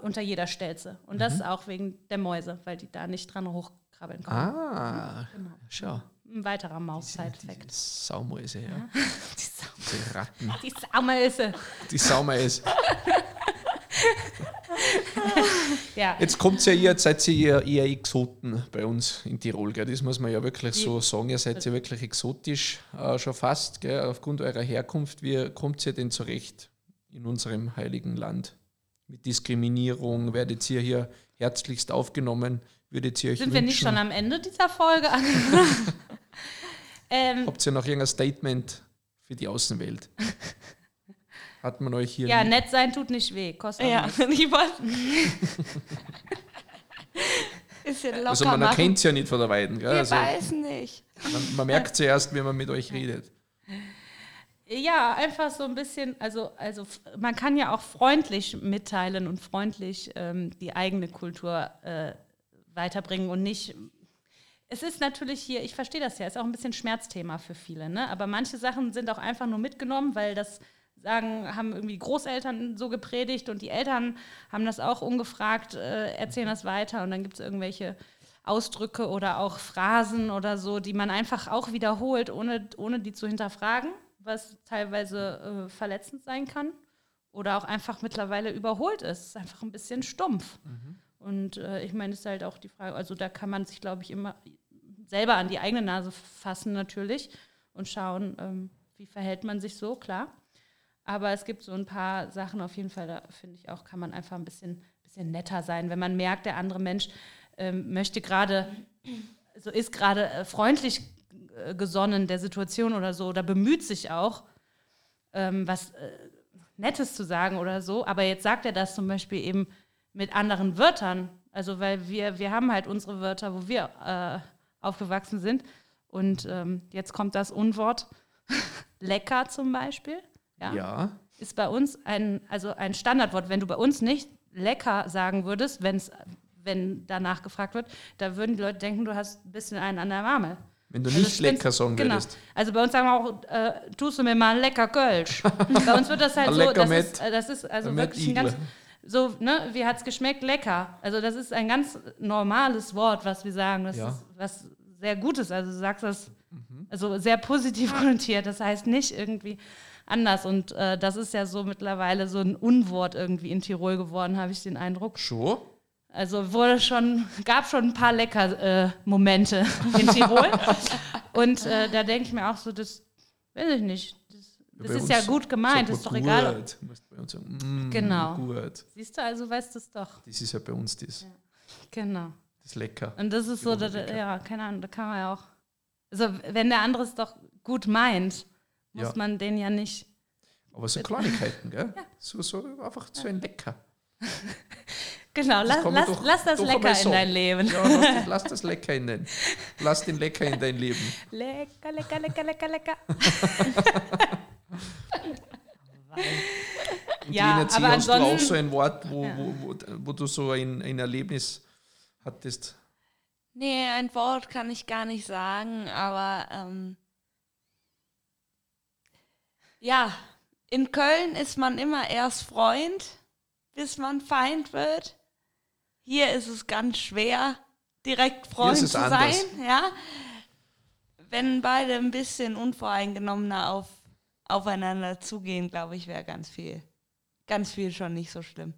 Unter 0.03 0.22
jeder 0.22 0.47
Stelze. 0.47 0.99
Und 1.07 1.20
das 1.20 1.43
auch 1.43 1.66
wegen 1.66 1.99
der 2.09 2.16
Mäuse, 2.16 2.59
weil 2.64 2.79
die 2.79 2.91
da 2.91 3.07
nicht 3.07 3.27
dran 3.35 3.47
hochkrabbeln 3.47 4.22
können. 4.22 4.37
Ah, 4.37 5.29
Genau. 5.33 5.51
schau. 5.68 6.03
Ein 6.29 6.45
weiterer 6.45 6.79
Die 6.79 6.83
Maus-Side-Fact. 6.85 7.70
Saumäuse, 7.70 8.61
ja. 8.61 8.89
Die, 9.39 9.43
Sau 9.43 9.66
Die 9.79 10.12
Ratten. 10.16 10.53
die 10.62 10.70
Saumäuse. 10.70 11.53
Die 11.91 11.99
Saumäuse. 11.99 12.62
Ja. 15.95 16.17
Jetzt 16.21 16.39
kommt 16.39 16.65
ja, 16.67 16.73
ihr 16.75 16.99
seid 16.99 17.27
ihr 17.29 17.63
eher, 17.63 17.67
eher 17.67 17.85
Exoten 17.85 18.63
bei 18.71 18.85
uns 18.85 19.23
in 19.25 19.41
Tirol, 19.41 19.73
gell? 19.73 19.87
das 19.87 20.03
muss 20.03 20.19
man 20.19 20.31
ja 20.31 20.43
wirklich 20.43 20.75
so 20.75 21.01
sagen. 21.01 21.31
Ihr 21.31 21.39
seid 21.39 21.65
ja 21.65 21.73
wirklich 21.73 22.03
exotisch 22.03 22.81
äh, 22.99 23.19
schon 23.19 23.33
fast, 23.33 23.81
gell? 23.81 24.01
aufgrund 24.01 24.43
eurer 24.43 24.61
Herkunft. 24.63 25.23
Wie 25.23 25.49
kommt 25.51 25.85
ihr 25.87 25.95
denn 25.95 26.11
zurecht 26.11 26.69
in 27.11 27.25
unserem 27.25 27.75
heiligen 27.77 28.17
Land? 28.17 28.57
Mit 29.09 29.25
Diskriminierung 29.25 30.35
werdet 30.35 30.69
ihr 30.69 30.81
hier 30.81 31.09
herzlichst 31.39 31.91
aufgenommen? 31.91 32.61
Würdet 32.91 33.23
ihr 33.25 33.33
euch 33.33 33.39
Sind 33.39 33.49
wünschen? 33.49 33.55
wir 33.55 33.63
nicht 33.63 33.81
schon 33.81 33.97
am 33.97 34.11
Ende 34.11 34.41
dieser 34.41 34.69
Folge 34.69 35.11
angekommen? 35.11 35.93
ähm, 37.11 37.47
Habt 37.47 37.65
ihr 37.65 37.73
noch 37.73 37.87
irgendein 37.87 38.07
Statement 38.07 38.83
für 39.25 39.35
die 39.35 39.49
Außenwelt? 39.49 40.11
Hat 41.63 41.81
man 41.81 41.95
euch 41.95 42.13
hier 42.15 42.29
ja, 42.29 42.43
lieb? 42.43 42.51
nett 42.51 42.71
sein 42.71 42.93
tut 42.93 43.11
nicht 43.11 43.35
weh. 43.35 43.53
Kostet 43.55 43.87
Ja, 43.89 44.03
nichts. 44.07 44.19
ich 44.41 44.51
wollte. 44.51 44.83
Bisschen 47.85 48.17
locker 48.17 48.29
Also 48.31 48.45
man 48.47 48.63
erkennt 48.63 48.99
es 48.99 49.05
ja 49.05 49.13
nicht 49.13 49.29
von 49.29 49.39
der 49.39 49.49
Weiden. 49.49 49.79
Gell? 49.79 49.91
Wir 49.93 49.99
Also 49.99 50.15
weiß 50.17 50.51
nicht. 50.53 51.05
man, 51.33 51.57
man 51.57 51.67
merkt 51.69 51.95
zuerst, 51.97 52.35
wenn 52.35 52.45
man 52.45 52.57
mit 52.57 52.69
euch 52.69 52.93
redet. 52.93 53.31
Ja, 54.69 55.15
einfach 55.15 55.51
so 55.53 55.63
ein 55.63 55.77
bisschen, 55.77 56.17
also, 56.21 56.51
also 56.57 56.85
man 57.17 57.37
kann 57.37 57.57
ja 57.57 57.73
auch 57.73 57.81
freundlich 57.81 58.61
mitteilen 58.61 59.29
und 59.29 59.41
freundlich 59.41 60.11
ähm, 60.17 60.51
die 60.59 60.75
eigene 60.75 61.07
Kultur 61.07 61.71
äh, 61.83 62.15
weiterbringen 62.75 63.31
und 63.31 63.45
nicht. 63.45 63.77
Es 64.69 64.83
ist 64.83 65.01
natürlich 65.01 65.41
hier, 65.41 65.63
ich 65.63 65.77
verstehe 65.77 66.01
das 66.01 66.19
ja, 66.19 66.27
ist 66.27 66.37
auch 66.37 66.43
ein 66.45 66.51
bisschen 66.51 66.73
Schmerzthema 66.73 67.39
für 67.39 67.55
viele, 67.55 67.89
ne? 67.89 68.09
Aber 68.09 68.27
manche 68.27 68.59
Sachen 68.59 68.93
sind 68.93 69.09
auch 69.09 69.19
einfach 69.19 69.47
nur 69.47 69.61
mitgenommen, 69.61 70.17
weil 70.17 70.35
das 70.35 70.59
sagen, 71.07 71.55
haben 71.55 71.73
irgendwie 71.73 71.99
Großeltern 71.99 72.77
so 72.77 72.89
gepredigt 72.89 73.49
und 73.49 73.63
die 73.63 73.69
Eltern 73.69 74.17
haben 74.51 74.67
das 74.67 74.81
auch 74.81 75.03
ungefragt, 75.03 75.77
äh, 75.77 76.17
erzählen 76.17 76.49
das 76.49 76.65
weiter 76.65 77.05
und 77.05 77.13
dann 77.13 77.23
gibt 77.23 77.35
es 77.35 77.41
irgendwelche 77.41 77.97
Ausdrücke 78.43 79.09
oder 79.09 79.39
auch 79.39 79.59
Phrasen 79.59 80.33
oder 80.33 80.59
so, 80.59 80.81
die 80.81 80.95
man 80.95 81.11
einfach 81.11 81.47
auch 81.47 81.71
wiederholt, 81.71 82.29
ohne, 82.29 82.69
ohne 82.77 82.99
die 82.99 83.13
zu 83.13 83.29
hinterfragen, 83.29 83.91
was 84.19 84.57
teilweise 84.65 85.67
äh, 85.67 85.69
verletzend 85.69 86.25
sein 86.25 86.45
kann 86.45 86.73
oder 87.31 87.57
auch 87.57 87.65
einfach 87.65 88.03
mittlerweile 88.03 88.51
überholt 88.51 89.03
ist. 89.03 89.21
Es 89.21 89.27
ist 89.29 89.37
einfach 89.37 89.63
ein 89.63 89.71
bisschen 89.71 90.03
stumpf. 90.03 90.59
Und 91.21 91.57
äh, 91.59 91.85
ich 91.85 91.93
meine, 91.93 92.15
es 92.15 92.21
ist 92.21 92.27
halt 92.27 92.43
auch 92.43 92.59
die 92.59 92.69
Frage, 92.69 92.97
also 92.97 93.15
da 93.15 93.29
kann 93.29 93.51
man 93.51 93.65
sich, 93.65 93.81
glaube 93.81 94.03
ich, 94.03 94.11
immer 94.11 94.35
selber 95.07 95.35
an 95.35 95.47
die 95.47 95.61
eigene 95.61 95.83
Nase 95.83 96.11
fassen 96.11 96.73
natürlich 96.73 97.31
und 97.75 97.87
schauen, 97.87 98.37
ähm, 98.41 98.71
wie 98.97 99.07
verhält 99.07 99.45
man 99.45 99.61
sich 99.61 99.77
so, 99.77 99.95
klar. 99.95 100.33
Aber 101.07 101.31
es 101.31 101.45
gibt 101.45 101.63
so 101.63 101.73
ein 101.73 101.87
paar 101.87 102.31
Sachen 102.33 102.61
auf 102.61 102.77
jeden 102.77 102.91
Fall, 102.91 103.07
da 103.07 103.23
finde 103.31 103.55
ich 103.55 103.69
auch, 103.69 103.85
kann 103.85 104.01
man 104.01 104.13
einfach 104.13 104.37
ein 104.37 104.45
bisschen, 104.45 104.83
bisschen 105.05 105.31
netter 105.31 105.63
sein, 105.63 105.89
wenn 105.89 106.01
man 106.01 106.17
merkt, 106.17 106.47
der 106.47 106.57
andere 106.57 106.81
Mensch 106.81 107.09
ähm, 107.57 107.93
möchte 107.93 108.21
gerade, 108.21 108.69
so 109.59 109.71
ist 109.71 109.93
gerade 109.93 110.29
äh, 110.29 110.45
freundlich 110.45 111.01
äh, 111.65 111.75
gesonnen 111.75 112.27
der 112.27 112.41
Situation 112.41 112.93
oder 112.93 113.15
so, 113.15 113.29
oder 113.29 113.45
bemüht 113.45 113.85
sich 113.85 114.11
auch, 114.11 114.43
ähm, 115.33 115.67
was 115.69 115.91
äh, 115.91 116.11
Nettes 116.77 117.15
zu 117.15 117.25
sagen 117.25 117.57
oder 117.57 117.81
so. 117.81 118.05
Aber 118.05 118.23
jetzt 118.23 118.43
sagt 118.43 118.67
er 118.67 118.73
das 118.73 118.95
zum 118.95 119.07
Beispiel 119.09 119.39
eben 119.39 119.69
mit 120.13 120.35
anderen 120.35 120.77
Wörtern. 120.77 121.31
Also, 121.53 121.79
weil 121.79 122.09
wir, 122.09 122.39
wir 122.39 122.51
haben 122.51 122.71
halt 122.73 122.87
unsere 122.87 123.21
Wörter, 123.21 123.55
wo 123.55 123.69
wir 123.69 123.91
äh, 124.05 124.85
aufgewachsen 124.85 125.41
sind. 125.41 125.63
Und 126.09 126.47
ähm, 126.51 126.83
jetzt 126.93 127.13
kommt 127.13 127.35
das 127.35 127.51
Unwort 127.51 128.09
lecker 129.01 129.47
zum 129.49 129.73
Beispiel. 129.73 130.19
Ja. 130.61 130.73
Ja. 130.75 131.11
Ist 131.39 131.55
bei 131.57 131.69
uns 131.69 131.99
ein, 132.07 132.41
also 132.49 132.75
ein 132.75 132.95
Standardwort. 132.95 133.49
Wenn 133.49 133.61
du 133.61 133.67
bei 133.67 133.77
uns 133.77 134.01
nicht 134.01 134.29
lecker 134.53 135.09
sagen 135.09 135.45
würdest, 135.45 135.83
wenn's, 135.83 136.11
wenn 136.65 137.07
danach 137.07 137.43
gefragt 137.43 137.75
wird, 137.75 137.87
da 138.19 138.37
würden 138.37 138.57
die 138.57 138.63
Leute 138.63 138.79
denken, 138.79 139.05
du 139.05 139.15
hast 139.15 139.45
ein 139.45 139.53
bisschen 139.53 139.77
einen 139.79 139.99
an 139.99 140.09
der 140.09 140.23
Marmel. 140.23 140.57
Wenn 140.89 141.03
du 141.03 141.11
Also 141.11 141.21
nicht 141.21 141.41
lecker 141.41 141.71
sagen 141.73 141.97
genau. 141.97 142.15
würdest. 142.15 142.39
Also 142.55 142.73
bei 142.73 142.83
uns 142.83 142.93
sagen 142.93 143.07
wir 143.07 143.15
auch, 143.15 143.43
äh, 143.51 143.91
tust 143.97 144.19
du 144.19 144.23
mir 144.23 144.35
mal 144.35 144.59
lecker 144.59 144.89
Kölsch. 144.89 145.43
bei 145.87 145.95
uns 145.95 146.09
wird 146.09 146.21
das 146.23 146.37
halt 146.37 146.55
so, 146.55 146.73
das 146.73 146.91
ist, 146.91 147.21
äh, 147.21 147.31
das 147.31 147.49
ist 147.51 147.71
also 147.71 147.95
wirklich 147.97 148.29
ein 148.29 148.35
ganz, 148.35 148.57
so, 149.05 149.35
ne, 149.41 149.69
wie 149.73 149.85
hat's 149.85 150.05
geschmeckt? 150.05 150.43
Lecker. 150.43 150.99
Also 151.03 151.21
das 151.21 151.35
ist 151.35 151.53
ein 151.53 151.69
ganz 151.69 151.99
normales 152.19 152.95
Wort, 152.95 153.25
was 153.25 153.45
wir 153.45 153.53
sagen. 153.53 153.85
Das 153.85 153.97
Ja. 153.97 154.09
ist 154.09 154.25
was 154.37 154.65
sehr 155.01 155.17
Gutes. 155.17 155.51
Also 155.53 155.71
du 155.71 155.77
sagst 155.77 156.03
das, 156.03 156.31
Mhm. 156.51 156.87
also 156.89 157.19
sehr 157.19 157.37
positiv 157.37 157.93
konnotiert. 157.99 158.47
Das 158.47 158.61
heißt 158.61 158.87
nicht 158.87 159.11
irgendwie 159.19 159.59
anders. 160.07 160.47
Und 160.47 160.73
äh, 160.73 160.97
das 160.97 161.17
ist 161.17 161.35
ja 161.35 161.45
so 161.47 161.65
mittlerweile 161.65 162.29
so 162.29 162.39
ein 162.39 162.57
Unwort 162.57 163.15
irgendwie 163.15 163.51
in 163.51 163.61
Tirol 163.61 163.97
geworden, 163.97 164.37
habe 164.39 164.53
ich 164.53 164.63
den 164.63 164.77
Eindruck. 164.77 165.19
Schon? 165.19 165.59
Also 166.09 166.53
wurde 166.53 166.81
schon, 166.81 167.27
gab 167.45 167.69
schon 167.69 167.89
ein 167.89 167.95
paar 167.95 168.13
lecker 168.13 168.85
äh, 168.87 168.91
Momente 169.05 169.67
in 169.99 170.07
Tirol. 170.07 170.51
Und 171.35 171.67
äh, 171.67 171.91
da 171.91 172.03
denke 172.03 172.23
ich 172.23 172.33
mir 172.33 172.49
auch 172.49 172.57
so, 172.57 172.73
das 172.73 173.03
weiß 173.55 173.77
ich 173.77 173.83
nicht. 173.83 174.17
Das, 174.79 174.93
das 174.93 175.03
ist 175.03 175.09
ja 175.09 175.21
gut 175.23 175.49
gemeint, 175.49 175.89
ist 175.89 176.05
doch 176.05 176.15
egal. 176.15 176.57
Gut. 176.57 176.77
Uns 177.19 177.33
sagen, 177.33 177.59
mm, 177.63 177.91
Genau. 177.91 178.37
Gut. 178.37 178.85
Siehst 178.95 179.17
du, 179.17 179.23
also 179.23 179.49
weißt 179.49 179.75
du 179.75 179.79
es 179.79 179.91
doch. 179.91 180.23
Das 180.25 180.41
ist 180.41 180.53
ja 180.53 180.59
bei 180.59 180.73
uns 180.73 180.97
das. 180.97 181.27
Genau. 181.91 182.33
Das 182.63 182.73
ist 182.73 182.75
lecker. 182.77 183.15
Und 183.17 183.33
das 183.33 183.47
ist 183.47 183.63
so, 183.63 183.75
da, 183.75 183.89
ja, 183.89 184.39
keine 184.39 184.65
Ahnung, 184.65 184.81
da 184.81 184.89
kann 184.89 185.09
man 185.09 185.19
ja 185.19 185.33
auch. 185.33 185.43
Also, 186.11 186.29
wenn 186.51 186.69
der 186.69 186.81
andere 186.81 187.03
es 187.03 187.15
doch 187.15 187.37
gut 187.63 187.87
meint, 187.87 188.47
muss 188.97 189.09
Ja. 189.09 189.13
man 189.17 189.39
den 189.39 189.59
ja 189.59 189.71
nicht. 189.71 190.07
Aber 190.73 190.89
so 190.89 191.01
Kleinigkeiten, 191.03 191.71
gell? 191.71 191.95
So, 192.19 192.43
so 192.43 192.65
einfach 192.83 193.09
so 193.13 193.29
ein 193.29 193.41
Lecker. 193.41 193.75
Genau, 195.35 195.63
lass, 195.63 195.85
man 195.85 195.95
lass, 195.95 196.07
doch- 196.07 196.25
lass 196.25 196.45
das 196.45 196.61
lecker 196.61 196.99
in 197.03 197.11
dein 197.13 197.29
Leben. 197.31 197.67
Ja, 197.69 197.83
lass 197.87 198.01
das, 198.01 198.27
lass 198.27 198.45
das 198.45 198.63
lecker 198.63 198.95
in 198.95 199.07
dein, 199.07 199.27
lass 199.81 200.03
den 200.05 200.19
lecker 200.19 200.47
in 200.47 200.59
dein 200.59 200.77
Leben. 200.79 201.13
Lecker, 201.31 201.93
lecker, 201.93 202.19
lecker, 202.21 202.43
lecker, 202.45 202.69
lecker. 202.69 202.97
Und 207.27 207.35
Ja, 207.35 207.59
Lena, 207.59 207.77
aber 207.77 207.89
hast 207.89 208.09
du 208.09 208.13
auch 208.13 208.39
so 208.39 208.55
ein 208.55 208.71
Wort, 208.71 209.09
wo, 209.11 209.25
Ja. 209.25 209.37
wo, 209.37 209.55
wo, 209.61 209.75
wo 209.99 210.13
du 210.13 210.27
so 210.27 210.53
ein, 210.53 210.81
ein 210.83 210.99
Erlebnis 210.99 211.63
hattest? 212.25 212.77
Nee, 213.55 213.87
ein 213.89 214.15
Wort 214.15 214.49
kann 214.49 214.71
ich 214.71 214.87
gar 214.87 215.05
nicht 215.05 215.27
sagen, 215.27 215.89
aber 215.89 216.47
ähm, 216.53 216.97
ja, 219.87 220.12
in 220.68 220.91
Köln 220.91 221.37
ist 221.37 221.57
man 221.59 221.78
immer 221.78 222.11
erst 222.11 222.43
Freund, 222.43 223.05
bis 223.72 223.99
man 223.99 224.20
Feind 224.20 224.72
wird. 224.72 225.16
Hier 226.03 226.32
ist 226.32 226.49
es 226.49 226.66
ganz 226.66 226.99
schwer, 226.99 227.57
direkt 228.05 228.49
Freund 228.49 228.76
zu 228.76 228.99
anders. 228.99 229.43
sein, 229.43 229.64
ja. 229.64 229.93
Wenn 231.30 231.62
beide 231.62 231.95
ein 231.95 232.11
bisschen 232.11 232.57
unvoreingenommener 232.57 233.70
auf, 233.70 233.87
aufeinander 234.49 235.20
zugehen, 235.20 235.70
glaube 235.70 235.95
ich, 235.95 236.09
wäre 236.09 236.24
ganz 236.24 236.49
viel, 236.49 236.82
ganz 237.47 237.70
viel 237.70 237.93
schon 237.93 238.12
nicht 238.12 238.32
so 238.32 238.43
schlimm. 238.43 238.74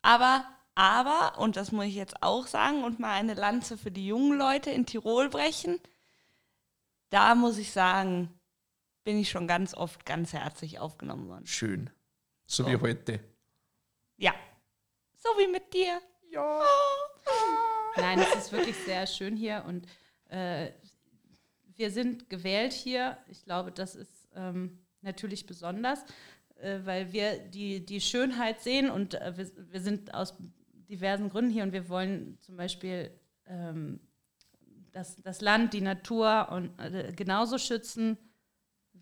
Aber, 0.00 0.46
aber, 0.74 1.38
und 1.38 1.56
das 1.56 1.70
muss 1.70 1.84
ich 1.84 1.96
jetzt 1.96 2.22
auch 2.22 2.46
sagen 2.46 2.82
und 2.82 2.98
mal 2.98 3.12
eine 3.12 3.34
Lanze 3.34 3.76
für 3.76 3.90
die 3.90 4.06
jungen 4.06 4.38
Leute 4.38 4.70
in 4.70 4.86
Tirol 4.86 5.28
brechen, 5.28 5.78
da 7.10 7.34
muss 7.34 7.58
ich 7.58 7.72
sagen, 7.72 8.32
bin 9.04 9.18
ich 9.18 9.30
schon 9.30 9.46
ganz 9.46 9.74
oft 9.74 10.06
ganz 10.06 10.32
herzlich 10.32 10.78
aufgenommen 10.78 11.28
worden. 11.28 11.46
Schön. 11.46 11.90
So 12.46 12.64
So. 12.64 12.70
wie 12.70 12.76
heute. 12.76 13.20
Ja. 14.16 14.34
So 15.14 15.28
wie 15.38 15.48
mit 15.48 15.72
dir. 15.72 16.00
Ja. 16.30 16.62
Nein, 17.96 18.20
es 18.20 18.34
ist 18.34 18.52
wirklich 18.52 18.76
sehr 18.76 19.06
schön 19.06 19.36
hier 19.36 19.64
und 19.66 19.86
äh, 20.28 20.72
wir 21.76 21.90
sind 21.90 22.28
gewählt 22.30 22.72
hier. 22.72 23.18
Ich 23.28 23.44
glaube, 23.44 23.72
das 23.72 23.94
ist, 23.94 24.28
ähm, 24.34 24.78
natürlich 25.02 25.46
besonders, 25.46 26.04
äh, 26.56 26.80
weil 26.84 27.12
wir 27.12 27.38
die, 27.38 27.84
die 27.84 28.00
Schönheit 28.00 28.60
sehen 28.60 28.90
und 28.90 29.14
äh, 29.14 29.36
wir, 29.36 29.50
wir 29.72 29.80
sind 29.80 30.14
aus 30.14 30.34
diversen 30.88 31.28
Gründen 31.28 31.50
hier 31.50 31.64
und 31.64 31.72
wir 31.72 31.88
wollen 31.88 32.38
zum 32.40 32.56
Beispiel 32.56 33.10
ähm, 33.46 34.00
das, 34.92 35.16
das 35.22 35.40
Land, 35.40 35.74
die 35.74 35.80
Natur 35.80 36.48
und, 36.50 36.78
äh, 36.78 37.12
genauso 37.14 37.58
schützen 37.58 38.16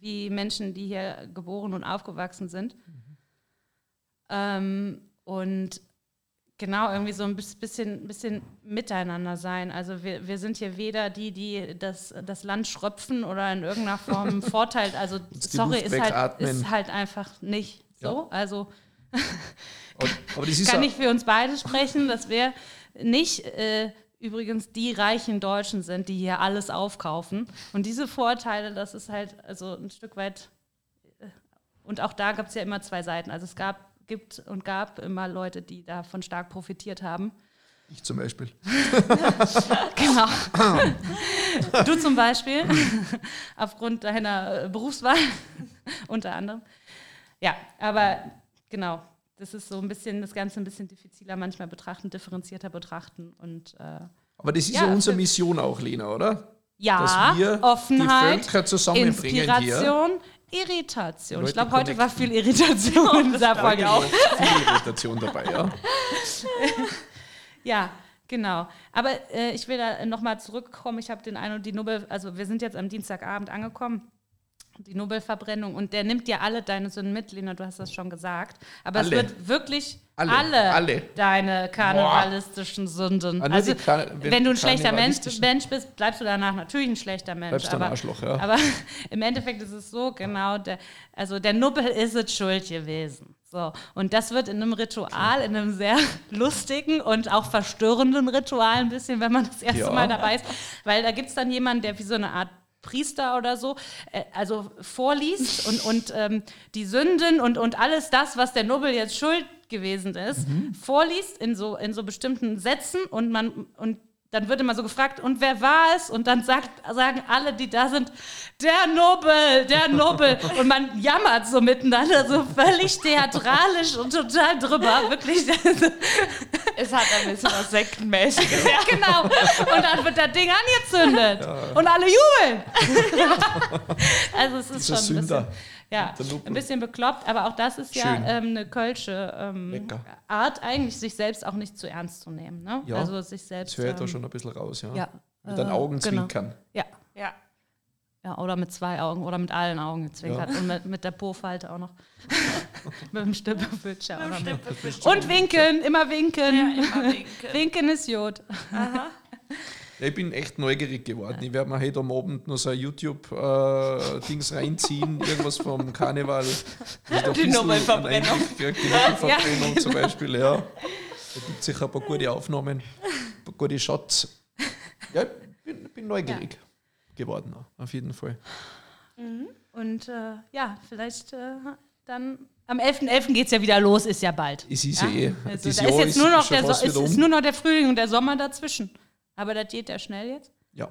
wie 0.01 0.31
Menschen, 0.31 0.75
die 0.75 0.87
hier 0.87 1.29
geboren 1.35 1.75
und 1.75 1.85
aufgewachsen 1.85 2.49
sind. 2.49 2.77
Mhm. 2.77 3.17
Ähm, 4.31 5.01
und 5.25 5.81
genau 6.61 6.93
irgendwie 6.93 7.13
so 7.13 7.25
ein 7.25 7.35
bisschen, 7.35 8.07
bisschen 8.07 8.43
miteinander 8.63 9.37
sein. 9.37 9.73
Also 9.73 10.05
wir, 10.05 10.29
wir 10.29 10.39
sind 10.39 10.59
hier 10.59 10.77
weder 10.77 11.11
die, 11.11 11.33
die 11.33 11.77
das, 11.77 12.15
das 12.25 12.45
Land 12.45 12.69
schröpfen 12.69 13.25
oder 13.25 13.53
in 13.53 13.65
irgendeiner 13.65 13.99
Form 13.99 14.43
Vorteil. 14.43 14.95
Also 14.95 15.19
sorry, 15.39 15.81
ist 15.81 15.99
halt, 15.99 16.41
ist 16.41 16.71
halt 16.71 16.91
einfach 16.91 17.41
nicht 17.41 17.85
so. 17.97 18.07
Ja. 18.07 18.27
Also 18.31 18.71
kann 20.67 20.83
ich 20.83 20.95
für 20.95 21.11
uns 21.11 21.25
beide 21.25 21.57
sprechen, 21.57 22.09
dass 22.09 22.29
wir 22.29 22.53
nicht 22.95 23.45
äh, 23.47 23.91
übrigens 24.21 24.71
die 24.71 24.93
reichen 24.93 25.41
Deutschen 25.41 25.83
sind, 25.83 26.09
die 26.09 26.16
hier 26.16 26.41
alles 26.41 26.71
aufkaufen. 26.71 27.49
Und 27.73 27.87
diese 27.87 28.07
Vorteile, 28.07 28.75
das 28.75 28.95
ist 28.95 29.09
halt 29.09 29.35
also 29.45 29.75
ein 29.75 29.91
Stück 29.91 30.16
weit, 30.16 30.51
äh, 31.18 31.27
und 31.83 32.01
auch 32.01 32.12
da 32.12 32.33
gab 32.33 32.47
es 32.47 32.55
ja 32.55 32.62
immer 32.62 32.81
zwei 32.83 33.03
Seiten. 33.03 33.31
Also 33.31 33.45
es 33.45 33.57
gab, 33.57 33.91
gibt 34.07 34.39
und 34.41 34.64
gab 34.64 34.99
immer 34.99 35.27
Leute, 35.27 35.62
die 35.62 35.85
davon 35.85 36.23
stark 36.23 36.51
profitiert 36.51 37.03
haben. 37.03 37.33
Ich 37.89 38.05
zum 38.05 38.18
Beispiel. 38.18 38.49
genau. 39.97 40.27
du 41.85 41.99
zum 41.99 42.14
Beispiel, 42.14 42.64
aufgrund 43.57 44.05
deiner 44.05 44.64
äh, 44.64 44.68
Berufswahl 44.68 45.16
unter 46.07 46.35
anderem. 46.35 46.62
Ja, 47.41 47.57
aber 47.81 48.18
genau, 48.68 49.03
das 49.41 49.55
ist 49.55 49.68
so 49.68 49.78
ein 49.78 49.88
bisschen 49.88 50.20
das 50.20 50.34
Ganze 50.34 50.61
ein 50.61 50.64
bisschen 50.64 50.86
diffiziler 50.86 51.34
manchmal 51.36 51.66
betrachten, 51.66 52.11
differenzierter 52.11 52.68
betrachten 52.68 53.34
und 53.38 53.74
äh, 53.80 54.01
aber 54.36 54.53
das 54.53 54.64
ist 54.64 54.74
ja, 54.74 54.86
ja 54.86 54.93
unsere 54.93 55.16
Mission 55.16 55.59
auch, 55.59 55.80
Lena, 55.80 56.09
oder? 56.14 56.55
Ja, 56.78 57.03
Dass 57.03 57.38
wir 57.38 57.59
Offenheit, 57.61 58.38
die 58.38 58.49
Völker 58.49 58.64
zusammenbringen 58.64 59.45
Inspiration, 59.45 60.11
hier. 60.49 60.62
Irritation. 60.62 61.45
Ich 61.45 61.53
glaube, 61.53 61.72
heute 61.72 61.97
war 61.99 62.09
viel 62.09 62.32
Irritation 62.32 63.20
in 63.20 63.32
dieser 63.32 63.55
Folge 63.55 63.88
auch. 63.88 64.03
Viel 64.03 64.66
Irritation 64.66 65.20
dabei, 65.20 65.45
ja. 65.45 65.68
ja, 67.64 67.91
genau. 68.26 68.66
Aber 68.93 69.11
äh, 69.30 69.51
ich 69.53 69.68
will 69.68 69.76
da 69.76 70.07
nochmal 70.07 70.41
zurückkommen. 70.41 70.99
Ich 70.99 71.11
habe 71.11 71.22
den 71.22 71.36
einen 71.36 71.57
und 71.57 71.66
die 71.66 71.72
Nobel, 71.72 72.07
also 72.09 72.38
wir 72.38 72.47
sind 72.47 72.62
jetzt 72.62 72.76
am 72.76 72.88
Dienstagabend 72.88 73.51
angekommen 73.51 74.11
die 74.87 74.95
Nobelverbrennung. 74.95 75.74
Und 75.74 75.93
der 75.93 76.05
nimmt 76.05 76.28
ja 76.28 76.39
alle 76.41 76.62
deine 76.62 76.91
Sünden 76.91 77.12
mit, 77.12 77.33
Lena, 77.33 77.55
du 77.55 77.64
hast 77.64 77.78
das 77.78 77.93
schon 77.93 78.11
gesagt. 78.11 78.64
Aber 78.85 79.01
alle. 79.01 79.09
es 79.09 79.12
wird 79.12 79.49
wirklich 79.49 79.99
alle, 80.16 80.33
alle, 80.33 80.74
alle. 80.74 81.03
deine 81.14 81.68
karnevalistischen 81.70 82.85
Boah. 82.85 82.91
Sünden. 82.91 83.43
Alle 83.43 83.55
also, 83.55 83.72
wenn 84.20 84.45
du 84.45 84.51
ein 84.51 84.57
schlechter 84.57 84.93
Mensch, 84.93 85.18
Mensch, 85.41 85.66
bist, 85.66 85.97
bleibst 85.97 86.20
du 86.20 86.24
danach 86.24 86.55
natürlich 86.55 86.89
ein 86.89 86.97
schlechter 86.97 87.35
Mensch. 87.35 87.51
Bleibst 87.51 87.72
aber, 87.72 87.87
ein 87.87 87.91
Arschloch, 87.93 88.22
ja. 88.22 88.39
aber 88.39 88.57
im 89.11 89.22
Endeffekt 89.22 89.62
ist 89.62 89.72
es 89.72 89.91
so, 89.91 90.12
genau, 90.12 90.59
der, 90.59 90.78
also 91.14 91.39
der 91.39 91.55
Nubbel 91.55 91.87
ist 91.87 92.14
es 92.14 92.35
schuld 92.35 92.68
gewesen. 92.68 93.35
So, 93.51 93.72
und 93.95 94.12
das 94.12 94.31
wird 94.31 94.49
in 94.49 94.62
einem 94.62 94.74
Ritual, 94.74 95.41
in 95.41 95.57
einem 95.57 95.72
sehr 95.74 95.97
lustigen 96.31 97.01
und 97.01 97.33
auch 97.33 97.51
verstörenden 97.51 98.28
Ritual 98.28 98.76
ein 98.76 98.91
bisschen, 98.91 99.20
wenn 99.20 99.33
man 99.33 99.47
das 99.47 99.62
erste 99.62 99.81
ja. 99.81 99.91
Mal 99.91 100.07
dabei 100.07 100.37
ist, 100.37 100.45
weil 100.85 101.03
da 101.03 101.11
gibt 101.11 101.31
es 101.31 101.35
dann 101.35 101.51
jemanden, 101.51 101.83
der 101.83 101.99
wie 101.99 102.05
so 102.05 102.14
eine 102.14 102.31
Art 102.31 102.49
Priester 102.83 103.37
oder 103.37 103.57
so, 103.57 103.76
äh, 104.12 104.24
also 104.35 104.70
vorliest 104.81 105.66
und, 105.68 105.85
und 105.85 106.12
ähm, 106.16 106.43
die 106.74 106.85
Sünden 106.85 107.41
und, 107.41 107.59
und 107.59 107.78
alles 107.78 108.11
das, 108.11 108.37
was 108.37 108.53
der 108.53 108.64
Nobel 108.64 108.93
jetzt 108.93 109.16
schuld 109.16 109.45
gewesen 109.68 110.14
ist, 110.14 110.49
mhm. 110.49 110.74
vorliest 110.74 111.39
in 111.39 111.55
so, 111.55 111.76
in 111.76 111.95
so 111.95 112.03
bestimmten 112.03 112.59
Sätzen 112.59 113.01
und 113.11 113.31
man 113.31 113.66
und 113.76 113.99
dann 114.33 114.49
wird 114.49 114.61
immer 114.61 114.76
so 114.76 114.85
gefragt, 114.85 115.18
und 115.18 115.41
wer 115.41 115.61
war 115.61 115.97
es? 115.97 116.09
Und 116.09 116.28
dann 116.28 116.45
sagt, 116.45 116.70
sagen 116.95 117.20
alle, 117.26 117.53
die 117.53 117.68
da 117.68 117.89
sind, 117.89 118.12
der 118.62 118.87
Nobel, 118.87 119.64
der 119.66 119.89
Nobel. 119.89 120.39
Und 120.57 120.68
man 120.68 121.01
jammert 121.01 121.49
so 121.49 121.61
miteinander, 121.61 122.24
so 122.28 122.45
völlig 122.45 122.97
theatralisch 123.01 123.97
und 123.97 124.12
total 124.12 124.59
drüber. 124.59 125.11
Wirklich. 125.11 125.47
Es 126.76 126.91
hat 126.95 127.03
ein 127.20 127.33
bisschen 127.33 127.51
was 127.51 127.70
Sektenmäßiges. 127.70 128.64
Ja, 128.64 128.78
genau. 128.89 129.22
Und 129.24 129.85
dann 129.85 130.03
wird 130.03 130.16
das 130.16 130.33
Ding 130.33 130.49
angezündet. 130.49 131.45
Ja. 131.45 131.78
Und 131.78 131.87
alle 131.87 132.07
jubeln. 132.07 132.62
also 134.39 134.57
es 134.57 134.70
ist 134.70 134.87
schon 134.87 135.16
ein 135.16 135.20
bisschen 135.20 135.47
ja, 135.91 136.14
ein 136.45 136.55
bisschen 136.55 136.78
bekloppt, 136.78 137.28
aber 137.28 137.47
auch 137.47 137.57
das 137.57 137.78
ist 137.78 137.95
ja 137.97 138.14
ähm, 138.14 138.49
eine 138.49 138.66
kölsche 138.68 139.34
ähm, 139.36 139.88
Art, 140.28 140.62
eigentlich 140.62 140.97
sich 140.97 141.14
selbst 141.14 141.45
auch 141.45 141.55
nicht 141.55 141.76
zu 141.76 141.91
ernst 141.91 142.22
zu 142.22 142.30
nehmen. 142.30 142.62
Ne? 142.62 142.82
Ja, 142.86 142.97
also 142.97 143.20
sich 143.22 143.43
selbst. 143.43 143.76
Das 143.76 143.84
hört 143.84 143.99
ähm, 143.99 144.07
da 144.07 144.09
schon 144.09 144.24
ein 144.24 144.30
bisschen 144.30 144.53
raus, 144.53 144.82
ja. 144.82 144.95
ja 144.95 145.09
mit 145.43 145.59
den 145.59 145.68
Augenzwinkern. 145.68 146.51
Genau. 146.51 146.55
Ja. 146.72 146.84
ja. 147.14 147.32
Ja, 148.22 148.36
oder 148.36 148.55
mit 148.57 148.70
zwei 148.70 149.01
Augen 149.01 149.22
oder 149.22 149.38
mit 149.38 149.51
allen 149.51 149.78
Augen 149.78 150.03
gezwinkert. 150.05 150.51
Ja. 150.51 150.59
Und 150.59 150.66
mit, 150.66 150.84
mit 150.84 151.05
der 151.05 151.11
Po-Falte 151.11 151.72
auch 151.72 151.78
noch. 151.78 151.91
mit 153.12 153.24
dem 153.24 153.32
Stippefitscher. 153.32 154.18
Und 155.05 155.26
winken, 155.26 155.82
immer 155.82 156.11
winken. 156.11 156.55
Ja, 156.55 156.84
immer 156.84 157.12
winken. 157.12 157.26
winken 157.53 157.88
ist 157.88 158.09
Jod. 158.09 158.43
Aha. 158.72 159.07
Ich 160.03 160.15
bin 160.15 160.33
echt 160.33 160.59
neugierig 160.59 161.05
geworden. 161.05 161.39
Ich 161.43 161.53
werde 161.53 161.69
mir 161.69 161.79
heute 161.79 162.01
am 162.01 162.11
Abend 162.11 162.49
noch 162.49 162.57
so 162.57 162.71
ein 162.71 162.79
YouTube-Dings 162.79 164.51
äh, 164.51 164.55
reinziehen, 164.57 165.21
irgendwas 165.21 165.59
vom 165.59 165.93
Karneval. 165.93 166.45
Die 167.37 167.47
Nobelverbrennung 167.47 168.41
ja. 169.29 169.77
zum 169.79 169.93
Beispiel, 169.93 170.37
ja. 170.37 170.57
Da 170.57 171.41
gibt 171.47 171.61
es 171.61 171.67
sicher 171.67 171.85
ein 171.85 171.91
paar 171.91 172.01
gute 172.01 172.31
Aufnahmen, 172.33 172.79
ein 172.79 173.45
paar 173.45 173.55
gute 173.59 173.79
Shots. 173.79 174.43
Ja, 175.13 175.23
ich 175.23 175.65
bin, 175.65 175.85
bin 175.91 176.07
neugierig 176.07 176.55
ja. 176.55 177.15
geworden, 177.15 177.55
auf 177.77 177.93
jeden 177.93 178.15
Fall. 178.15 178.39
Mhm. 179.19 179.49
Und 179.73 180.09
äh, 180.09 180.37
ja, 180.53 180.79
vielleicht 180.89 181.35
äh, 181.35 181.57
dann 182.07 182.39
am 182.67 182.79
11.11. 182.81 183.09
.11. 183.09 183.33
geht 183.35 183.47
es 183.47 183.53
ja 183.53 183.61
wieder 183.61 183.81
los, 183.81 184.07
ist 184.07 184.23
ja 184.23 184.33
bald. 184.33 184.67
Es 184.71 184.85
ist 184.85 185.03
ja, 185.03 185.09
eh. 185.09 185.35
Also, 185.45 185.71
da 185.71 185.89
ist 185.89 185.99
jetzt 185.99 186.17
nur 186.17 186.31
noch, 186.31 186.49
der 186.49 186.65
so 186.65 186.87
ist, 186.87 186.97
ist 186.97 187.19
nur 187.19 187.29
noch 187.29 187.43
der 187.43 187.53
Frühling 187.53 187.89
und 187.89 187.97
der 187.97 188.09
Sommer 188.09 188.37
dazwischen. 188.37 188.91
Aber 189.41 189.55
das 189.55 189.68
geht 189.68 189.88
ja 189.88 189.99
schnell 189.99 190.28
jetzt? 190.28 190.53
Ja. 190.72 190.84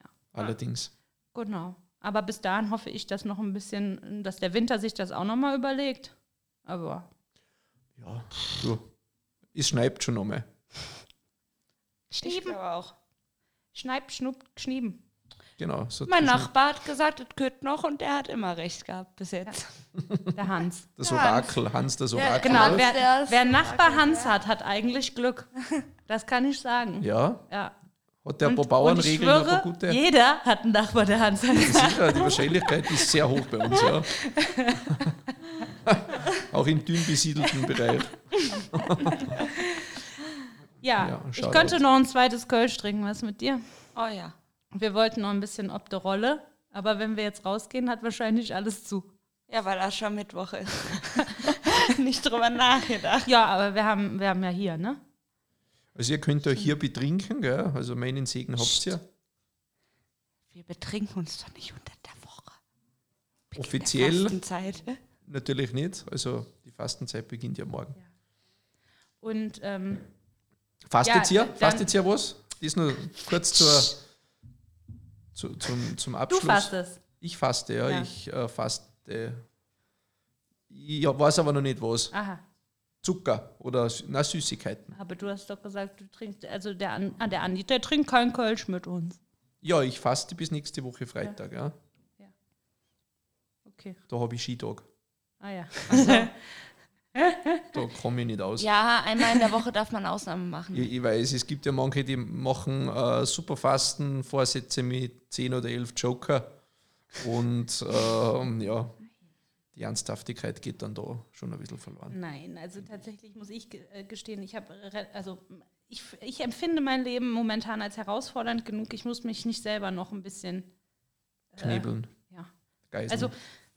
ja. 0.00 0.10
Allerdings. 0.32 0.96
Genau. 1.34 1.74
Aber 1.98 2.22
bis 2.22 2.40
dahin 2.40 2.70
hoffe 2.70 2.88
ich, 2.88 3.08
dass 3.08 3.24
noch 3.24 3.40
ein 3.40 3.52
bisschen, 3.52 4.22
dass 4.22 4.36
der 4.36 4.54
Winter 4.54 4.78
sich 4.78 4.94
das 4.94 5.10
auch 5.10 5.24
nochmal 5.24 5.58
überlegt. 5.58 6.16
Aber. 6.62 7.10
Ja, 7.96 8.24
du. 8.62 8.78
Es 9.52 9.70
schneibt 9.70 10.04
schon 10.04 10.14
nochmal. 10.14 10.44
Schnieben. 12.12 12.52
Ich 12.52 12.56
auch. 12.56 12.94
Schneib, 13.72 14.12
schnupp, 14.12 14.44
schnieben. 14.56 15.02
Genau. 15.58 15.86
So 15.88 16.06
mein 16.06 16.24
Nachbar 16.24 16.68
hat 16.68 16.84
gesagt, 16.84 17.18
es 17.18 17.26
könnte 17.34 17.64
noch 17.64 17.82
und 17.82 18.00
der 18.00 18.18
hat 18.18 18.28
immer 18.28 18.56
recht 18.56 18.84
gehabt 18.86 19.16
bis 19.16 19.32
jetzt. 19.32 19.66
Ja. 20.08 20.16
Der 20.36 20.46
Hans. 20.46 20.88
Das 20.96 21.10
Orakel, 21.10 21.72
Hans, 21.72 21.96
das 21.96 22.14
Orakel. 22.14 22.52
Ja, 22.52 22.68
genau, 22.68 22.78
wer, 22.78 23.26
wer 23.28 23.44
Nachbar 23.44 23.96
Hans 23.96 24.24
hat, 24.24 24.46
hat 24.46 24.62
eigentlich 24.62 25.16
Glück. 25.16 25.48
Das 26.06 26.26
kann 26.26 26.44
ich 26.44 26.60
sagen. 26.60 27.02
Ja? 27.02 27.40
Ja. 27.50 27.72
Hat 28.26 28.40
der 28.40 28.48
ein 28.48 28.54
paar 28.54 28.66
Bauernregeln 28.66 29.42
und 29.42 29.48
ein 29.48 29.62
gute? 29.62 29.90
Jeder 29.90 30.40
hat 30.40 30.62
einen 30.62 30.72
Nachbar, 30.72 31.06
der 31.06 31.20
Hans 31.20 31.40
Sicher, 31.40 32.12
die 32.12 32.20
Wahrscheinlichkeit 32.20 32.90
ist 32.90 33.10
sehr 33.10 33.26
hoch 33.28 33.46
bei 33.50 33.58
uns, 33.58 33.80
ja. 33.80 34.02
Auch 36.52 36.66
im 36.66 36.84
dünn 36.84 37.02
besiedelten 37.06 37.62
Bereich. 37.66 38.02
ja, 40.82 41.08
ja 41.08 41.24
ich 41.34 41.50
könnte 41.50 41.80
noch 41.80 41.96
ein 41.96 42.04
zweites 42.04 42.46
Kölsch 42.46 42.76
trinken, 42.76 43.04
was 43.04 43.22
mit 43.22 43.40
dir? 43.40 43.58
Oh 43.96 44.06
ja. 44.14 44.34
Wir 44.72 44.92
wollten 44.92 45.22
noch 45.22 45.30
ein 45.30 45.40
bisschen 45.40 45.70
ob 45.70 45.88
der 45.88 46.00
Rolle, 46.00 46.42
aber 46.72 46.98
wenn 46.98 47.16
wir 47.16 47.24
jetzt 47.24 47.46
rausgehen, 47.46 47.88
hat 47.88 48.02
wahrscheinlich 48.02 48.54
alles 48.54 48.84
zu. 48.84 49.02
Ja, 49.48 49.64
weil 49.64 49.78
Aschermittwoch 49.78 50.52
ist. 50.52 50.70
Nicht 51.98 52.22
drüber 52.30 52.50
nachgedacht. 52.50 53.26
Ja, 53.26 53.46
aber 53.46 53.74
wir 53.74 53.84
haben, 53.84 54.20
wir 54.20 54.28
haben 54.28 54.44
ja 54.44 54.50
hier, 54.50 54.76
ne? 54.76 55.00
Also 55.94 56.12
ihr 56.12 56.20
könnt 56.20 56.46
euch 56.46 56.60
hier 56.60 56.78
betrinken, 56.78 57.42
gell? 57.42 57.72
also 57.74 57.96
meinen 57.96 58.26
Segen 58.26 58.58
habt 58.58 58.86
ihr. 58.86 59.00
Wir 60.52 60.64
betrinken 60.64 61.18
uns 61.18 61.38
doch 61.38 61.52
nicht 61.54 61.72
unter 61.72 61.92
der 62.04 62.24
Woche. 62.24 62.52
Beginn 63.50 63.64
Offiziell 63.64 64.10
der 64.10 64.22
Fastenzeit. 64.22 64.82
natürlich 65.26 65.72
nicht. 65.72 66.04
Also 66.10 66.46
die 66.64 66.70
Fastenzeit 66.70 67.28
beginnt 67.28 67.58
ja 67.58 67.64
morgen. 67.64 67.94
Ja. 67.96 68.02
Und 69.20 69.60
ähm, 69.62 70.00
fastet 70.88 71.30
ja, 71.30 71.44
ihr? 71.44 71.54
Fastet 71.54 71.92
ihr 71.94 72.04
was? 72.04 72.36
Das 72.48 72.62
ist 72.62 72.76
nur 72.76 72.94
kurz 73.26 73.52
zur, 73.52 73.82
zu, 75.32 75.54
zum, 75.56 75.98
zum 75.98 76.14
Abschluss. 76.14 76.40
Du 76.40 76.46
fastest. 76.46 77.00
Ich 77.20 77.36
faste, 77.36 77.74
ja. 77.74 77.90
ja. 77.90 78.02
Ich 78.02 78.32
äh, 78.32 78.48
faste. 78.48 79.34
Ich 80.68 81.04
weiß 81.04 81.38
aber 81.38 81.52
noch 81.52 81.60
nicht 81.60 81.80
was. 81.80 82.12
Aha. 82.12 82.38
Zucker 83.02 83.54
oder 83.58 83.90
na, 84.08 84.22
Süßigkeiten. 84.22 84.94
Aber 84.98 85.16
du 85.16 85.28
hast 85.28 85.48
doch 85.48 85.62
gesagt, 85.62 86.00
du 86.00 86.10
trinkst, 86.10 86.44
also 86.44 86.74
der, 86.74 86.92
An 86.92 87.14
ah, 87.18 87.26
der 87.26 87.42
Andi, 87.42 87.64
der 87.64 87.80
trinkt 87.80 88.08
kein 88.08 88.32
Kölsch 88.32 88.68
mit 88.68 88.86
uns. 88.86 89.18
Ja, 89.62 89.82
ich 89.82 89.98
faste 89.98 90.34
bis 90.34 90.50
nächste 90.50 90.84
Woche 90.84 91.06
Freitag, 91.06 91.52
ja. 91.52 91.58
ja. 91.58 91.72
ja. 92.18 92.26
Okay. 93.64 93.96
Da 94.08 94.18
habe 94.18 94.34
ich 94.34 94.42
Skitag. 94.42 94.82
Ah 95.38 95.50
ja. 95.50 95.68
Da 97.12 97.88
komme 98.00 98.20
ich 98.20 98.26
nicht 98.28 98.40
aus. 98.40 98.62
Ja, 98.62 99.02
einmal 99.04 99.32
in 99.32 99.40
der 99.40 99.50
Woche 99.50 99.72
darf 99.72 99.90
man 99.90 100.06
Ausnahmen 100.06 100.48
machen. 100.48 100.76
Ich, 100.76 100.92
ich 100.92 101.02
weiß, 101.02 101.32
es 101.32 101.44
gibt 101.44 101.66
ja 101.66 101.72
manche, 101.72 102.04
die 102.04 102.16
machen 102.16 102.88
äh, 102.88 103.26
Superfasten, 103.26 104.22
Vorsätze 104.22 104.82
mit 104.82 105.32
10 105.32 105.54
oder 105.54 105.68
11 105.68 105.92
Joker. 105.96 106.52
Und 107.24 107.84
ähm, 107.92 108.60
ja, 108.60 108.88
die 109.80 109.84
Ernsthaftigkeit 109.84 110.60
geht 110.60 110.82
dann 110.82 110.94
da 110.94 111.24
schon 111.32 111.54
ein 111.54 111.58
bisschen 111.58 111.78
verloren. 111.78 112.20
Nein, 112.20 112.58
also 112.58 112.82
tatsächlich 112.82 113.34
muss 113.34 113.48
ich 113.48 113.66
äh, 113.94 114.04
gestehen, 114.04 114.42
ich 114.42 114.54
habe, 114.54 114.74
also 115.14 115.38
ich, 115.88 116.02
ich 116.20 116.42
empfinde 116.42 116.82
mein 116.82 117.02
Leben 117.02 117.30
momentan 117.30 117.80
als 117.80 117.96
herausfordernd 117.96 118.66
genug. 118.66 118.92
Ich 118.92 119.06
muss 119.06 119.24
mich 119.24 119.46
nicht 119.46 119.62
selber 119.62 119.90
noch 119.90 120.12
ein 120.12 120.22
bisschen, 120.22 120.64
Knebeln, 121.56 122.06
ja. 122.28 122.46
geiseln. 122.90 123.10
Also 123.10 123.30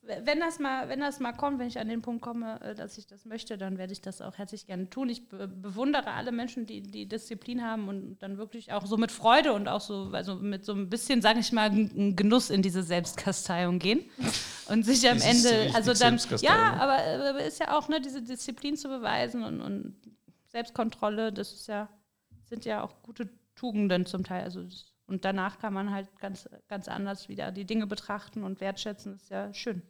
wenn 0.06 0.40
das 0.40 0.60
mal, 0.60 0.90
wenn 0.90 1.00
das 1.00 1.20
mal 1.20 1.32
kommt, 1.32 1.60
wenn 1.60 1.68
ich 1.68 1.80
an 1.80 1.88
den 1.88 2.02
Punkt 2.02 2.22
komme, 2.22 2.60
äh, 2.62 2.76
dass 2.76 2.98
ich 2.98 3.08
das 3.08 3.26
möchte, 3.26 3.58
dann 3.58 3.78
werde 3.78 3.94
ich 3.94 4.02
das 4.02 4.22
auch 4.22 4.38
herzlich 4.38 4.68
gerne 4.68 4.90
tun. 4.90 5.08
Ich 5.08 5.30
be 5.30 5.48
bewundere 5.48 6.12
alle 6.12 6.32
Menschen, 6.32 6.66
die 6.66 6.82
die 6.82 7.08
Disziplin 7.08 7.64
haben 7.64 7.88
und 7.88 8.18
dann 8.20 8.38
wirklich 8.38 8.74
auch 8.74 8.86
so 8.86 8.98
mit 8.98 9.12
Freude 9.12 9.54
und 9.54 9.70
auch 9.70 9.80
so, 9.80 10.10
also 10.12 10.36
mit 10.36 10.66
so 10.66 10.74
ein 10.74 10.90
bisschen, 10.90 11.22
sage 11.22 11.40
ich 11.40 11.52
mal, 11.54 11.70
Genuss 11.72 12.50
in 12.50 12.62
diese 12.62 12.84
Selbstkasteiung 12.84 13.80
gehen 13.80 14.04
und 14.68 14.84
sich 14.86 15.10
am 15.10 15.22
Ende, 15.22 15.72
also 15.74 15.94
dann, 15.94 16.20
ja, 16.42 16.74
aber 16.74 17.40
äh, 17.40 17.48
ist 17.48 17.60
ja 17.60 17.78
auch 17.78 17.88
ne, 17.88 18.02
diese 18.02 18.22
Disziplin 18.22 18.76
zu 18.76 18.90
beweisen 18.90 19.44
und, 19.44 19.62
und 19.62 19.96
Selbstkontrolle, 20.48 21.32
das 21.32 21.54
ist 21.54 21.68
ja, 21.68 21.88
sind 22.46 22.66
ja 22.66 22.84
auch 22.84 23.02
gute 23.04 23.30
Tugenden 23.56 24.06
zum 24.06 24.26
Teil. 24.26 24.44
Also 24.44 24.64
das, 24.64 24.94
und 25.06 25.24
danach 25.24 25.60
kann 25.60 25.74
man 25.74 25.92
halt 25.92 26.10
ganz, 26.20 26.50
ganz 26.68 26.88
anders 26.88 27.30
wieder 27.30 27.52
die 27.52 27.66
Dinge 27.66 27.88
betrachten 27.88 28.44
und 28.44 28.60
wertschätzen. 28.62 29.14
Das 29.14 29.24
ist 29.24 29.30
ja 29.30 29.54
schön. 29.54 29.82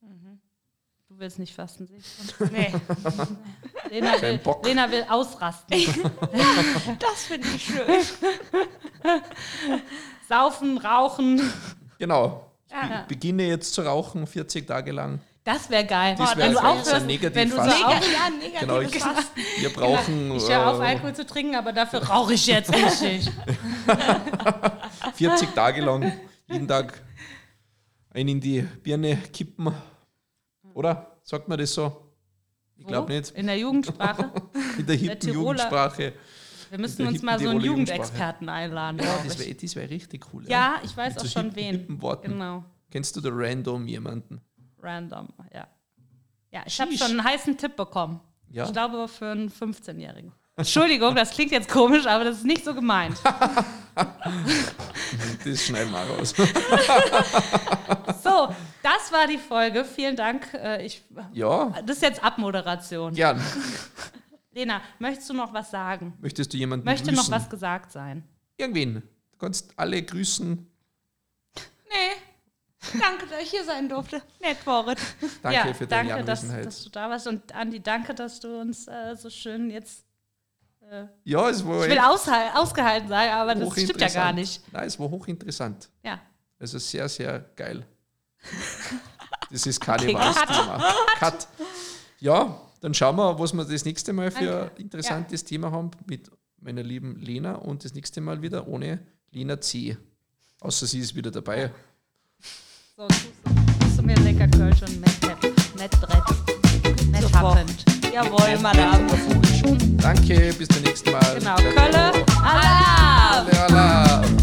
Ne? 0.00 0.38
Du 1.08 1.18
willst 1.18 1.38
nicht 1.38 1.54
fasten, 1.54 1.86
sehe 1.86 1.98
ich. 1.98 2.06
Nee, 3.90 4.00
Lena 4.00 4.20
will. 4.20 4.40
Lena 4.64 4.90
will 4.90 5.06
ausrasten. 5.08 5.78
das 6.98 7.24
finde 7.26 7.48
ich 7.48 7.64
schön. 7.64 7.86
Saufen, 10.28 10.76
rauchen. 10.78 11.40
genau. 11.98 12.44
Ich 12.66 12.72
Ja. 12.72 12.82
be- 12.98 13.04
beginne 13.08 13.44
jetzt 13.44 13.72
zu 13.72 13.80
rauchen, 13.82 14.26
40 14.26 14.66
Tage 14.66 14.92
lang. 14.92 15.20
Das 15.44 15.70
wäre 15.70 15.86
geil. 15.86 16.14
Das 16.18 16.32
wenn 16.36 16.38
wär 16.38 16.46
du 16.48 16.52
jetzt 16.52 16.60
ein 16.60 16.66
aufhörst, 16.66 17.06
Negativ- 17.06 17.34
wenn 17.36 17.48
du 17.48 17.56
so 17.56 17.62
auf, 17.62 17.70
Ja, 17.80 18.28
negatives 18.30 18.60
Genau, 18.60 18.80
ich- 18.80 18.98
Fasten. 19.02 19.40
Wir 19.56 19.72
brauchen 19.72 20.36
ich 20.36 20.48
höre 20.50 20.66
auf, 20.66 20.80
äh, 20.80 20.84
Alkohol 20.84 21.14
zu 21.14 21.24
trinken, 21.24 21.54
aber 21.54 21.72
dafür 21.72 22.02
rauche 22.06 22.34
ich 22.34 22.46
jetzt 22.46 22.70
richtig. 22.74 23.30
40 25.14 25.54
Tage 25.54 25.80
lang 25.80 26.12
jeden 26.46 26.68
Tag 26.68 27.00
einen 28.18 28.28
in 28.30 28.40
die 28.40 28.62
Birne 28.82 29.16
kippen. 29.32 29.72
Oder? 30.74 31.18
Sagt 31.22 31.48
man 31.48 31.58
das 31.58 31.72
so? 31.72 32.12
Ich 32.76 32.86
glaube 32.86 33.12
nicht. 33.12 33.30
In 33.32 33.46
der 33.46 33.58
Jugendsprache. 33.58 34.30
In 34.78 34.86
der 34.86 34.96
hippen 34.96 35.18
Tiroler- 35.18 35.34
Jugendsprache. 35.34 36.12
Wir 36.70 36.78
müssen 36.78 36.98
der 36.98 37.08
uns 37.08 37.22
mal 37.22 37.38
so 37.38 37.48
einen 37.48 37.60
Jugendexperten 37.60 38.48
einladen. 38.48 39.00
Ja, 39.02 39.18
das 39.24 39.38
wäre 39.38 39.56
wär 39.88 39.90
richtig 39.90 40.26
cool. 40.32 40.44
ja, 40.48 40.80
ich 40.84 40.94
weiß 40.96 41.14
Mit 41.14 41.22
auch 41.22 41.26
so 41.26 41.40
schon 41.40 41.56
wen. 41.56 41.76
hippen 41.78 42.02
Worten. 42.02 42.32
Genau. 42.32 42.64
Kennst 42.90 43.16
du 43.16 43.20
da 43.20 43.30
random 43.32 43.86
jemanden? 43.86 44.40
Random, 44.80 45.28
ja. 45.52 45.66
Ja, 46.50 46.62
ich 46.66 46.80
habe 46.80 46.96
schon 46.96 47.10
einen 47.10 47.24
heißen 47.24 47.56
Tipp 47.56 47.76
bekommen. 47.76 48.20
Ja. 48.50 48.64
Ich 48.64 48.72
glaube 48.72 49.08
für 49.08 49.30
einen 49.30 49.50
15-Jährigen. 49.50 50.32
Entschuldigung, 50.58 51.14
das 51.14 51.30
klingt 51.30 51.52
jetzt 51.52 51.70
komisch, 51.70 52.04
aber 52.06 52.24
das 52.24 52.38
ist 52.38 52.44
nicht 52.44 52.64
so 52.64 52.74
gemeint. 52.74 53.16
Das 55.44 55.64
schneiden 55.64 55.90
wir 55.90 55.98
raus. 55.98 56.34
So, 58.22 58.54
das 58.82 59.10
war 59.10 59.26
die 59.26 59.38
Folge. 59.38 59.84
Vielen 59.84 60.14
Dank. 60.14 60.52
Äh, 60.54 60.84
Ich, 60.86 61.02
Ja, 61.32 61.74
das 61.84 61.96
ist 61.96 62.02
jetzt 62.02 62.22
Abmoderation. 62.22 63.14
gern. 63.14 63.40
Lena, 64.52 64.80
möchtest 64.98 65.30
du 65.30 65.34
noch 65.34 65.52
was 65.52 65.70
sagen? 65.70 66.14
Möchtest 66.20 66.52
du 66.52 66.56
jemanden 66.56 66.84
Möchte 66.84 67.06
grüßen? 67.10 67.16
noch 67.24 67.30
was 67.30 67.48
gesagt 67.50 67.90
sein? 67.92 68.22
Irgendwen. 68.56 69.02
Du 69.32 69.38
kannst 69.38 69.72
alle 69.76 70.00
grüßen. 70.02 70.70
Nee. 71.88 72.98
Danke, 73.00 73.26
dass 73.26 73.42
ich 73.42 73.50
hier 73.50 73.64
sein 73.64 73.88
durfte. 73.88 74.22
Nett, 74.40 74.64
Borit. 74.64 74.98
Danke 75.42 75.68
ja, 75.68 75.74
für 75.74 75.86
deine 75.86 76.08
danke, 76.10 76.24
dass, 76.24 76.40
Anwesenheit. 76.42 76.66
dass 76.66 76.84
du 76.84 76.90
da 76.90 77.10
warst. 77.10 77.26
Und 77.26 77.52
Andi, 77.54 77.80
danke, 77.80 78.14
dass 78.14 78.38
du 78.40 78.60
uns 78.60 78.86
äh, 78.86 79.16
so 79.16 79.30
schön 79.30 79.70
jetzt. 79.70 80.04
Äh, 80.90 81.06
ja, 81.24 81.50
es 81.50 81.66
war 81.66 81.84
ich 81.84 81.90
will 81.90 81.98
ausgehalten 81.98 83.08
sein, 83.08 83.30
aber 83.30 83.54
das 83.54 83.72
stimmt 83.72 84.00
ja 84.00 84.08
gar 84.08 84.32
nicht. 84.32 84.62
Nein, 84.72 84.86
es 84.86 84.98
war 84.98 85.10
hochinteressant. 85.10 85.90
Ja. 86.02 86.20
Also 86.58 86.78
sehr, 86.78 87.08
sehr 87.08 87.40
geil. 87.56 87.86
Das 89.50 89.66
ist 89.66 89.80
Karnevalsthema. 89.80 90.94
Cut. 91.18 91.48
Ja, 92.20 92.60
dann 92.82 92.92
schauen 92.92 93.16
wir, 93.16 93.38
was 93.38 93.54
wir 93.54 93.64
das 93.64 93.82
nächste 93.86 94.12
Mal 94.12 94.30
für 94.30 94.44
Danke. 94.44 94.74
ein 94.76 94.82
interessantes 94.82 95.42
Thema 95.42 95.72
haben 95.72 95.90
mit 96.06 96.30
meiner 96.60 96.82
lieben 96.82 97.16
Lena 97.16 97.54
und 97.54 97.82
das 97.82 97.94
nächste 97.94 98.20
Mal 98.20 98.42
wieder 98.42 98.68
ohne 98.68 98.98
Lena 99.30 99.58
C. 99.58 99.96
Außer 100.60 100.84
sie 100.86 100.98
ist 100.98 101.14
wieder 101.14 101.30
dabei. 101.30 101.72
So, 102.94 103.06
tust 103.08 103.26
du, 103.44 103.84
tust 103.84 103.98
du 103.98 104.02
mir 104.02 104.16
lecker 104.16 104.48
Kölsch 104.48 104.82
und 104.82 105.00
nett, 105.00 105.76
nett 105.76 106.00
Brett. 106.00 107.34
Happend. 107.34 107.97
Jawohl, 108.18 108.58
Madame. 108.60 109.06
Danke, 109.98 110.52
bis 110.58 110.66
zum 110.66 110.82
nächsten 110.82 111.12
Mal. 111.12 111.20
Genau, 111.38 111.54
Kölle! 111.54 112.10
Alle, 112.42 113.62
alle. 113.62 114.37